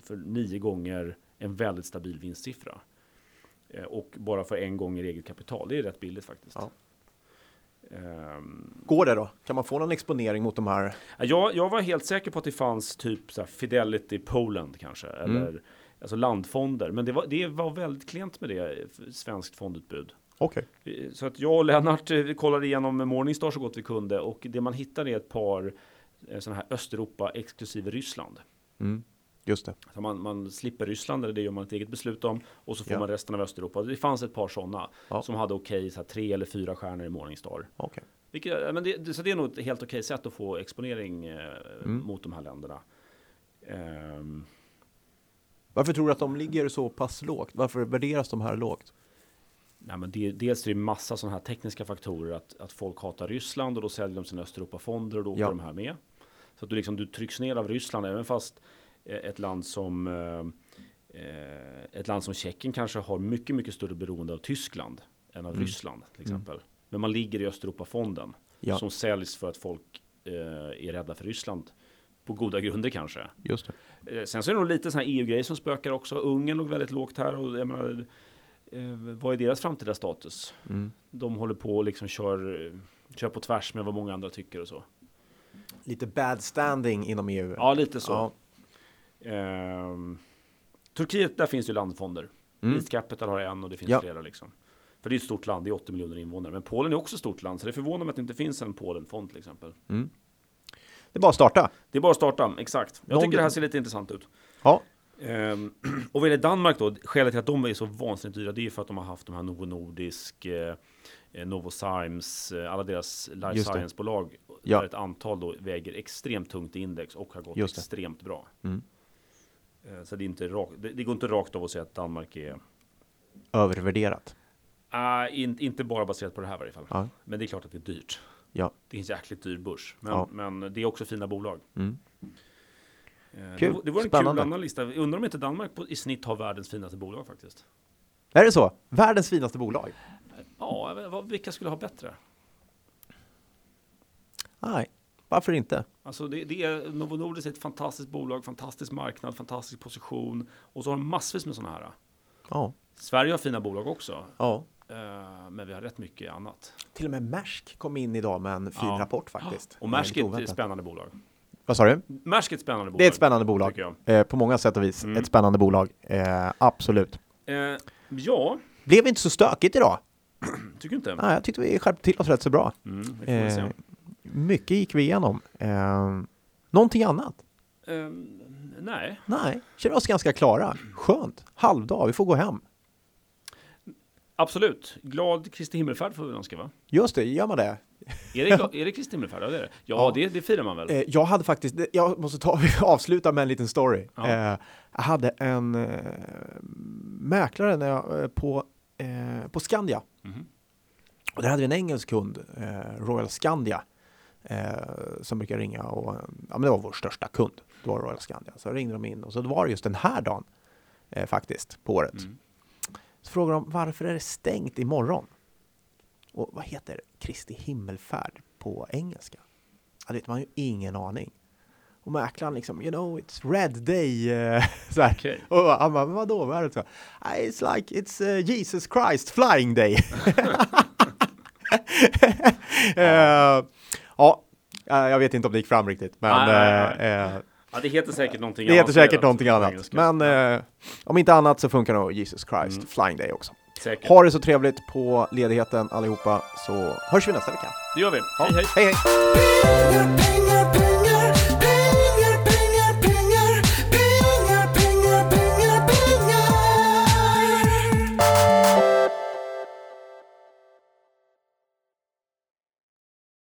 för 0.04 0.16
nio 0.16 0.60
gånger 0.60 1.18
en 1.38 1.56
väldigt 1.56 1.86
stabil 1.86 2.20
vinstsiffra. 2.20 2.82
Eh, 3.70 3.84
Och 3.84 4.16
bara 4.18 4.44
för 4.44 4.56
en 4.58 4.78
gång 4.78 5.00
i 5.00 5.02
eget 5.02 5.26
kapital. 5.26 5.70
Det 5.70 5.78
är 5.78 5.84
rätt 5.84 6.00
billigt 6.00 6.26
faktiskt. 6.26 6.56
Ja. 6.60 6.72
Ehm, 7.92 8.74
Går 8.86 9.06
det 9.06 9.16
då? 9.16 9.30
Kan 9.46 9.56
man 9.56 9.64
få 9.64 9.80
någon 9.80 9.92
exponering 9.92 10.44
mot 10.44 10.56
de 10.56 10.68
här? 10.68 10.96
ja, 11.18 11.26
jag, 11.26 11.56
jag 11.56 11.70
var 11.70 11.82
helt 11.82 12.06
säker 12.06 12.32
på 12.32 12.40
att 12.40 12.46
det 12.46 12.52
fanns 12.52 12.96
typ 12.96 13.32
så 13.32 13.46
Fidelity 13.46 14.20
Poland 14.20 14.78
kanske. 14.80 15.08
Mm. 15.08 15.38
Eller 15.38 15.62
alltså 16.02 16.16
landfonder. 16.16 16.92
Men 16.92 17.06
det 17.06 17.12
var, 17.12 17.26
det 17.30 17.48
var 17.48 17.72
väldigt 17.76 18.10
klent 18.10 18.42
med 18.42 18.50
det, 18.50 18.80
eh, 18.82 18.88
svenskt 19.12 19.56
fondutbud. 19.56 20.14
Eh, 20.84 21.12
Så 21.14 21.26
att 21.26 21.40
jag 21.40 21.54
och 21.58 21.66
Lennart 21.66 22.12
kollade 22.38 22.66
igenom 22.66 22.98
Morningstar 22.98 23.52
så 23.52 23.60
gott 23.60 23.78
vi 23.78 23.84
kunde. 23.84 24.20
Och 24.20 24.48
det 24.50 24.62
man 24.62 24.74
hittar 24.74 25.08
är 25.08 25.18
ett 25.18 25.30
par 25.30 25.74
sådana 26.40 26.56
här 26.56 26.68
Östeuropa 26.74 27.30
exklusive 27.30 27.92
Ryssland. 27.92 28.40
Mm. 28.80 29.04
Just 29.46 29.66
det. 29.66 29.74
Så 29.94 30.02
man, 30.02 30.22
man 30.22 30.52
slipper 30.52 30.86
Ryssland, 30.86 31.24
eller 31.26 31.34
det 31.34 31.42
gör 31.42 31.52
man 31.52 31.64
ett 31.64 31.72
eget 31.72 31.90
beslut 31.90 32.24
om. 32.24 32.42
Och 32.50 32.78
så 32.78 32.84
får 32.84 32.94
Ja. 32.94 33.00
man 33.00 33.08
resten 33.08 33.36
av 33.36 33.42
Östeuropa. 33.42 33.82
Det 33.84 33.96
fanns 33.96 34.24
ett 34.24 34.34
par 34.34 34.48
sådana 34.48 34.90
Ja. 35.10 35.22
som 35.22 35.36
hade 35.36 35.54
okej, 35.54 35.90
så 35.92 36.00
här, 36.00 36.04
tre 36.08 36.34
eller 36.34 36.46
fyra 36.46 36.76
stjärnor 36.76 37.06
i 37.06 37.10
Morningstar. 37.10 37.70
Okej. 37.78 38.04
Vilket, 38.32 38.74
men 38.74 38.84
det, 38.84 39.14
så 39.14 39.22
det 39.22 39.32
är 39.32 39.36
nog 39.36 39.52
ett 39.52 39.66
helt 39.66 39.84
okej 39.84 40.04
sätt 40.04 40.26
att 40.26 40.34
få 40.34 40.58
exponering 40.58 41.26
eh, 41.26 41.50
Mm. 41.84 42.04
mot 42.06 42.24
de 42.24 42.34
här 42.34 42.42
länderna. 42.42 42.82
Ehm, 43.68 44.46
Varför 45.74 45.94
tror 45.94 46.06
du 46.06 46.12
att 46.12 46.20
de 46.20 46.36
ligger 46.36 46.68
så 46.68 46.90
pass 46.90 47.22
lågt? 47.22 47.50
Varför 47.54 47.86
värderas 47.86 48.30
de 48.30 48.42
här 48.42 48.58
lågt? 48.58 48.94
nej, 49.82 49.98
men 49.98 50.12
det, 50.12 50.32
dels 50.32 50.68
är 50.68 50.72
det 50.74 50.80
massa 50.80 51.18
sådana 51.18 51.38
här 51.38 51.44
tekniska 51.44 51.86
faktorer. 51.86 52.34
Att, 52.36 52.56
att 52.60 52.72
folk 52.72 53.00
hatar 53.02 53.28
Ryssland 53.28 53.78
och 53.78 53.82
då 53.82 53.90
säljer 53.90 54.16
de 54.16 54.26
sina 54.26 54.42
Östeuropa-fonder 54.42 55.18
och 55.18 55.24
då 55.24 55.32
åker 55.32 55.42
Ja. 55.42 55.50
de 55.50 55.60
här 55.60 55.74
med. 55.74 55.96
Så 56.60 56.66
att 56.66 56.70
du, 56.70 56.76
liksom, 56.76 56.96
du 56.96 57.06
trycks 57.06 57.40
ner 57.40 57.56
av 57.56 57.68
Ryssland 57.68 58.06
även 58.06 58.26
fast 58.26 58.62
eh, 59.06 59.18
ett 59.18 59.40
land 59.40 59.66
som 59.66 60.08
eh, 60.08 61.20
eh, 61.22 61.84
ett 61.92 62.08
land 62.08 62.24
som 62.24 62.34
Tjeckien 62.34 62.74
kanske 62.74 63.00
har 63.00 63.20
mycket, 63.20 63.56
mycket 63.56 63.74
större 63.74 63.96
beroende 63.96 64.34
av 64.34 64.38
Tyskland 64.38 65.02
än 65.34 65.46
av 65.46 65.52
Mm. 65.54 65.66
Ryssland 65.66 66.02
till 66.14 66.22
exempel. 66.22 66.60
Men 66.90 67.02
man 67.02 67.12
ligger 67.12 67.42
i 67.42 67.46
Östeuropa-fonden 67.48 68.34
Ja. 68.60 68.78
som 68.80 68.92
säljs 68.92 69.36
för 69.38 69.50
att 69.50 69.58
folk 69.58 70.04
är 70.24 70.92
rädda 70.92 71.16
för 71.16 71.26
Ryssland. 71.26 71.72
På 72.26 72.34
goda 72.34 72.60
grunder 72.60 72.90
kanske. 72.90 73.28
Just 73.44 73.70
det. 74.04 74.28
Sen 74.28 74.44
så 74.44 74.52
är 74.52 74.56
det 74.56 74.60
nog 74.62 74.70
lite 74.70 74.92
sådana 74.92 75.06
här 75.06 75.14
EU-grejer 75.20 75.44
som 75.44 75.56
spökar 75.56 75.92
också. 75.92 76.16
Ungern 76.16 76.58
låg 76.58 76.70
väldigt 76.70 76.92
lågt 76.92 77.18
här 77.18 77.36
och 77.36 77.60
jag 77.60 77.68
menar, 77.68 78.06
vad 79.16 79.34
är 79.34 79.38
deras 79.38 79.62
framtida 79.62 79.94
status? 79.94 80.54
Mm. 80.70 80.92
De 81.12 81.36
håller 81.36 81.54
på 81.56 81.78
och 81.78 81.84
liksom 81.84 82.08
kör, 82.08 82.72
kör 83.16 83.30
på 83.30 83.40
tvärs 83.40 83.74
med 83.74 83.86
vad 83.86 83.94
många 83.94 84.14
andra 84.14 84.30
tycker 84.30 84.62
och 84.62 84.68
så. 84.68 84.84
Lite 85.90 86.08
bad 86.08 86.42
standing 86.44 87.06
inom 87.06 87.30
EU. 87.30 87.54
Ja, 87.58 87.74
lite 87.74 88.00
så. 88.00 88.12
Ja. 89.20 89.30
Ehm, 89.32 90.18
Turkiet, 90.94 91.38
där 91.38 91.46
finns 91.46 91.70
ju 91.70 91.74
landfonder. 91.74 92.30
Mm. 92.62 92.76
East 92.76 92.90
Capital 92.90 93.30
har 93.30 93.40
en 93.40 93.64
och 93.64 93.70
det 93.70 93.78
finns 93.78 93.92
Ja. 93.92 94.02
flera 94.02 94.22
liksom. 94.22 94.52
För 95.02 95.10
det 95.10 95.16
är 95.16 95.18
ett 95.18 95.24
stort 95.24 95.48
land, 95.48 95.66
det 95.66 95.70
är 95.70 95.74
80 95.74 95.92
miljoner 95.92 96.18
invånare. 96.18 96.54
Men 96.54 96.62
Polen 96.62 96.92
är 96.94 96.96
också 96.98 97.16
ett 97.16 97.20
stort 97.20 97.42
land, 97.44 97.60
så 97.60 97.68
det 97.68 97.74
förvånar 97.74 98.06
mig 98.06 98.10
att 98.10 98.16
det 98.16 98.22
inte 98.22 98.34
finns 98.34 98.62
en 98.62 98.74
Polen-fond 98.74 99.30
till 99.30 99.38
exempel. 99.38 99.74
Mm. 99.90 100.10
Det 101.12 101.18
är 101.18 101.22
bara 101.22 101.30
att 101.30 101.36
starta. 101.36 101.70
Det 101.92 101.98
är 101.98 102.02
bara 102.02 102.12
att 102.12 102.16
starta, 102.18 102.54
exakt. 102.58 103.02
Jag 103.06 103.16
Någon- 103.16 103.24
tycker 103.24 103.38
det 103.38 103.44
här 103.44 103.50
ser 103.50 103.62
lite 103.62 103.78
intressant 103.78 104.12
ut. 104.12 104.28
Ja. 104.64 104.82
Ehm, 105.22 105.74
och 106.12 106.22
vad 106.22 106.30
gäller 106.30 106.44
Danmark 106.44 106.80
då, 106.80 106.96
skälet 107.04 107.32
till 107.34 107.40
att 107.40 107.46
de 107.46 107.66
är 107.66 107.74
så 107.74 107.86
vansinnigt 107.86 108.36
dyra, 108.38 108.52
det 108.52 108.62
är 108.62 108.64
ju 108.64 108.70
för 108.70 108.82
att 108.82 108.88
de 108.88 108.98
har 108.98 109.06
haft 109.06 109.26
de 109.26 109.36
här 109.36 109.44
Novo 109.44 109.66
Nordisk, 109.66 110.46
eh, 110.46 110.76
eh, 111.32 111.46
Novozymes, 111.48 112.52
eh, 112.52 112.74
alla 112.74 112.84
deras 112.84 113.30
life 113.34 113.64
science-bolag. 113.64 114.36
Ja. 114.64 114.78
Där 114.80 114.86
ett 114.86 114.94
antal 114.94 115.40
då 115.40 115.56
väger 115.60 115.94
extremt 115.94 116.50
tungt 116.50 116.76
i 116.76 116.80
index 116.80 117.16
och 117.16 117.34
har 117.34 117.42
gått 117.42 117.58
extremt 117.58 118.22
bra. 118.24 118.48
Mm. 118.64 118.82
Eh, 119.84 120.04
Så 120.04 120.16
det, 120.16 120.24
är 120.24 120.26
inte 120.26 120.48
rak, 120.50 120.70
det, 120.78 120.90
det 120.94 121.04
går 121.04 121.14
inte 121.14 121.28
rakt 121.28 121.56
av 121.56 121.64
att 121.64 121.72
säga 121.72 121.82
att 121.82 121.94
Danmark 121.96 122.36
är, 122.36 122.60
Övervärderat. 123.54 124.36
uh, 124.94 125.40
in, 125.40 125.60
inte 125.60 125.84
bara 125.84 126.06
baserat 126.06 126.36
på 126.36 126.42
det 126.42 126.48
här 126.48 126.56
i 126.56 126.60
varje 126.60 126.72
fall. 126.72 126.86
Ja. 126.90 127.10
Men 127.24 127.40
det 127.40 127.46
är 127.46 127.48
klart 127.48 127.66
att 127.66 127.72
det 127.72 127.78
är 127.78 127.94
dyrt. 127.94 128.20
Ja. 128.52 128.72
Det 128.88 128.98
är 128.98 129.00
en 129.00 129.06
jäkligt 129.06 129.44
dyr 129.44 129.58
börs. 129.58 129.96
Men, 130.00 130.14
Ja. 130.14 130.28
men 130.32 130.60
det 130.74 130.82
är 130.82 130.86
också 130.86 131.06
fina 131.06 131.28
bolag. 131.28 131.60
Mm. 131.76 131.98
Eh, 133.32 133.58
Kul. 133.58 133.74
Det, 133.74 133.82
det 133.86 133.92
var 133.92 134.02
en 134.02 134.08
Spännande. 134.08 134.42
kul 134.42 134.48
annan 134.48 134.62
lista. 134.62 134.84
Jag 134.84 134.98
Undrar 134.98 135.18
om 135.20 135.26
inte 135.26 135.38
Danmark 135.38 135.76
på, 135.76 135.88
i 135.88 135.96
snitt 135.96 136.26
har 136.26 136.36
världens 136.36 136.70
finaste 136.70 136.98
bolag 136.98 137.28
faktiskt. 137.28 137.66
Är 138.34 138.44
det 138.46 138.52
så? 138.52 138.72
Världens 138.90 139.30
finaste 139.30 139.58
bolag? 139.58 139.92
Ja, 140.60 141.08
vad- 141.12 141.30
vilka 141.30 141.52
skulle 141.52 141.70
ha 141.70 141.78
bättre? 141.78 142.14
Nej, 144.60 144.86
varför 145.30 145.54
inte? 145.54 145.84
Alltså 146.04 146.28
det, 146.28 146.44
det 146.44 146.64
är, 146.64 146.92
Novo 146.92 147.16
Nordisk 147.18 147.48
är 147.48 147.52
ett 147.52 147.58
fantastiskt 147.62 148.10
bolag, 148.10 148.46
fantastisk 148.46 148.92
marknad, 148.92 149.36
fantastisk 149.36 149.80
position. 149.80 150.48
Och 150.54 150.84
så 150.84 150.90
har 150.90 150.98
de 150.98 151.08
massvis 151.08 151.46
med 151.46 151.56
sådana 151.56 151.74
här. 151.74 151.90
Ja. 152.50 152.74
Sverige 152.96 153.32
har 153.34 153.38
fina 153.38 153.62
bolag 153.62 153.88
också. 153.88 154.26
ja. 154.38 154.64
eh, 154.90 155.50
men 155.50 155.68
vi 155.68 155.74
har 155.74 155.82
rätt 155.82 155.98
mycket 155.98 156.32
annat. 156.34 156.74
Till 156.94 157.06
och 157.06 157.12
med 157.12 157.24
Maersk 157.24 157.78
kom 157.78 157.98
in 157.98 158.16
idag 158.16 158.42
med 158.42 158.54
en 158.56 158.72
fin 158.72 158.90
Ja. 158.90 158.98
rapport 159.00 159.30
faktiskt. 159.30 159.78
Och 159.82 159.90
Maersk 159.90 160.18
är 160.18 160.40
ett 160.42 160.50
spännande 160.50 160.84
bolag. 160.84 161.10
Vad 161.66 161.78
sa 161.78 161.86
du? 161.86 162.02
Maersk 162.26 162.52
är 162.52 162.56
ett 162.56 162.62
spännande 162.62 162.92
bolag. 162.92 163.00
Det 163.00 163.06
är 163.06 163.10
ett 163.10 163.16
spännande 163.16 163.46
bolag. 163.46 163.80
Eh, 164.06 164.24
på 164.24 164.36
många 164.38 164.58
sätt 164.58 164.78
och 164.78 164.84
vis. 164.84 165.04
Mm. 165.04 165.18
Ett 165.18 165.26
spännande 165.26 165.60
bolag. 165.60 165.90
Eh, 166.02 166.52
absolut. 166.58 167.20
Eh, 167.46 167.56
ja, 168.10 168.58
Blev 168.84 169.08
inte 169.08 169.22
så 169.22 169.30
stökigt 169.30 169.76
idag. 169.76 170.00
tycker 170.80 170.90
du 170.90 170.96
inte? 170.96 171.16
Nej, 171.16 171.34
jag 171.34 171.44
tyckte 171.44 171.62
vi 171.62 171.80
skärpte 171.80 172.04
till 172.04 172.16
oss 172.20 172.28
rätt 172.28 172.42
så 172.42 172.50
bra. 172.50 172.74
Mm, 172.86 173.18
mycket 174.32 174.78
gick 174.78 174.96
vi 174.96 175.02
igenom. 175.04 175.42
Eh, 175.60 176.22
någonting 176.70 177.04
annat? 177.04 177.36
Eh, 177.88 178.10
nej, 178.82 179.20
Nej, 179.26 179.62
känner 179.78 179.96
oss 179.96 180.08
ganska 180.08 180.34
klara. 180.34 180.78
Skönt. 180.94 181.46
Halvdag, 181.56 182.08
vi 182.08 182.14
får 182.14 182.26
gå 182.26 182.36
hem. 182.36 182.62
absolut. 184.36 184.98
Glad 185.04 185.54
Kristi 185.54 185.78
himmelfärd 185.78 186.14
får 186.14 186.26
vi 186.26 186.34
önska 186.34 186.58
va? 186.58 186.70
Just 186.88 187.16
det, 187.16 187.24
gör 187.24 187.48
man 187.48 187.58
det? 187.58 187.78
Är 188.34 188.46
det, 188.46 188.82
är 188.82 188.86
det 188.86 188.92
Kristi 188.92 189.12
himmelfärd? 189.16 189.44
Ja, 189.44 189.48
det 189.50 189.58
är 189.58 189.62
det. 189.62 189.70
Ja, 189.86 189.96
Ja. 189.96 190.12
Det, 190.16 190.28
det 190.28 190.42
firar 190.42 190.64
man 190.64 190.78
väl? 190.78 190.90
Eh, 190.90 191.04
jag 191.08 191.26
hade 191.26 191.44
faktiskt, 191.44 191.76
jag 191.94 192.20
måste 192.20 192.40
ta, 192.40 192.60
avsluta 192.82 193.32
med 193.32 193.42
en 193.42 193.48
liten 193.48 193.68
story. 193.68 194.08
Ja. 194.16 194.28
Eh, 194.28 194.58
jag 194.96 195.04
hade 195.04 195.30
en 195.30 195.76
eh, 195.76 196.00
mäklare 197.20 197.78
när 197.78 197.88
jag, 197.88 198.36
på, 198.36 198.64
på 199.52 199.60
Skandia. 199.60 200.02
Mhm. 200.24 200.46
Och 201.36 201.42
där 201.42 201.50
hade 201.50 201.60
vi 201.60 201.66
en 201.66 201.72
engelsk 201.72 202.10
kund, 202.10 202.46
Royal 202.98 203.30
Skandia, 203.30 203.84
som 205.22 205.38
brukar 205.40 205.58
ringa 205.58 205.84
och 205.84 206.16
ja, 206.16 206.58
men 206.58 206.62
det 206.62 206.70
var 206.70 206.78
vår 206.78 206.92
största 206.92 207.28
kund. 207.28 207.62
Det 207.84 207.90
var 207.90 208.00
Royal 208.00 208.20
Skandia. 208.20 208.54
Så 208.58 208.72
ringde 208.72 208.94
de 208.94 209.06
in 209.06 209.24
och 209.24 209.34
så 209.34 209.42
var 209.42 209.66
det 209.66 209.72
just 209.72 209.84
den 209.84 209.96
här 209.96 210.22
dagen 210.22 210.44
eh, 211.10 211.26
faktiskt 211.26 211.84
på 211.84 211.94
året. 211.96 212.14
Mm. 212.14 212.38
Så 213.22 213.32
frågade 213.32 213.56
de 213.60 213.70
varför 213.70 214.06
är 214.06 214.14
det 214.14 214.20
stängt 214.20 214.80
imorgon? 214.80 215.28
Och 216.34 216.50
vad 216.54 216.66
heter 216.66 217.02
Kristi 217.20 217.54
himmelfärd 217.54 218.42
på 218.60 218.88
engelska? 218.90 219.40
Ja, 220.08 220.14
det 220.14 220.28
man 220.28 220.40
ju 220.40 220.46
ingen 220.56 220.96
aning. 220.96 221.32
Och 222.04 222.12
mäklaren 222.12 222.54
liksom, 222.54 222.82
you 222.82 222.92
know, 222.92 223.20
it's 223.20 223.52
red 223.52 223.84
day. 223.84 224.30
eh, 224.56 224.64
så 224.90 225.02
här. 225.02 225.12
Okej. 225.18 225.44
Och 225.48 225.66
han 225.66 225.94
bara, 225.94 226.06
vadå, 226.06 226.46
vad 226.46 226.58
är 226.58 226.64
det? 226.64 226.72
Så, 226.74 226.84
"Ah, 227.20 227.34
It's 227.34 227.76
like, 227.76 227.96
it's 228.02 228.28
eh, 228.28 228.46
Jesus 228.46 228.90
Christ 228.94 229.30
flying 229.30 229.74
day. 229.74 229.98
Eh, 232.96 233.64
ja, 234.20 234.42
eh, 234.90 234.98
jag 234.98 235.20
vet 235.20 235.34
inte 235.34 235.48
om 235.48 235.52
det 235.52 235.58
gick 235.60 235.68
fram 235.68 235.88
riktigt, 235.88 236.14
men 236.20 236.32
Nej, 236.38 236.48
nej, 236.48 236.96
nej. 237.00 237.08
eh, 237.08 237.36
eh, 237.36 237.42
Ja, 237.72 237.80
det 237.82 237.88
heter 237.90 238.12
säkert 238.12 238.40
någonting 238.40 238.68
det 238.68 238.74
heter 238.74 238.94
säkert 238.94 239.22
någonting 239.22 239.48
annat. 239.48 239.74
Men 239.92 240.22
eh, 240.22 240.60
om 241.04 241.18
inte 241.18 241.34
annat 241.34 241.60
så 241.60 241.70
funkar 241.70 241.94
nog 241.94 242.12
Jesus 242.12 242.46
Christ 242.50 242.78
Mm. 242.78 242.88
flying 242.88 243.18
day 243.18 243.32
också. 243.32 243.54
Säkert. 243.82 244.10
Ha 244.10 244.24
det 244.24 244.32
så 244.32 244.40
trevligt 244.40 244.88
på 244.94 245.28
ledigheten 245.32 245.90
allihopa 245.92 246.42
så 246.68 246.96
hörs 247.12 247.28
vi 247.28 247.32
nästa 247.32 247.52
vecka. 247.52 247.68
Det 247.96 248.02
gör 248.02 248.12
vi. 248.12 248.18
Ja, 248.40 248.48
Hej, 248.52 248.66
hej. 248.76 248.86
hej. 248.86 248.94
hej. 250.20 250.39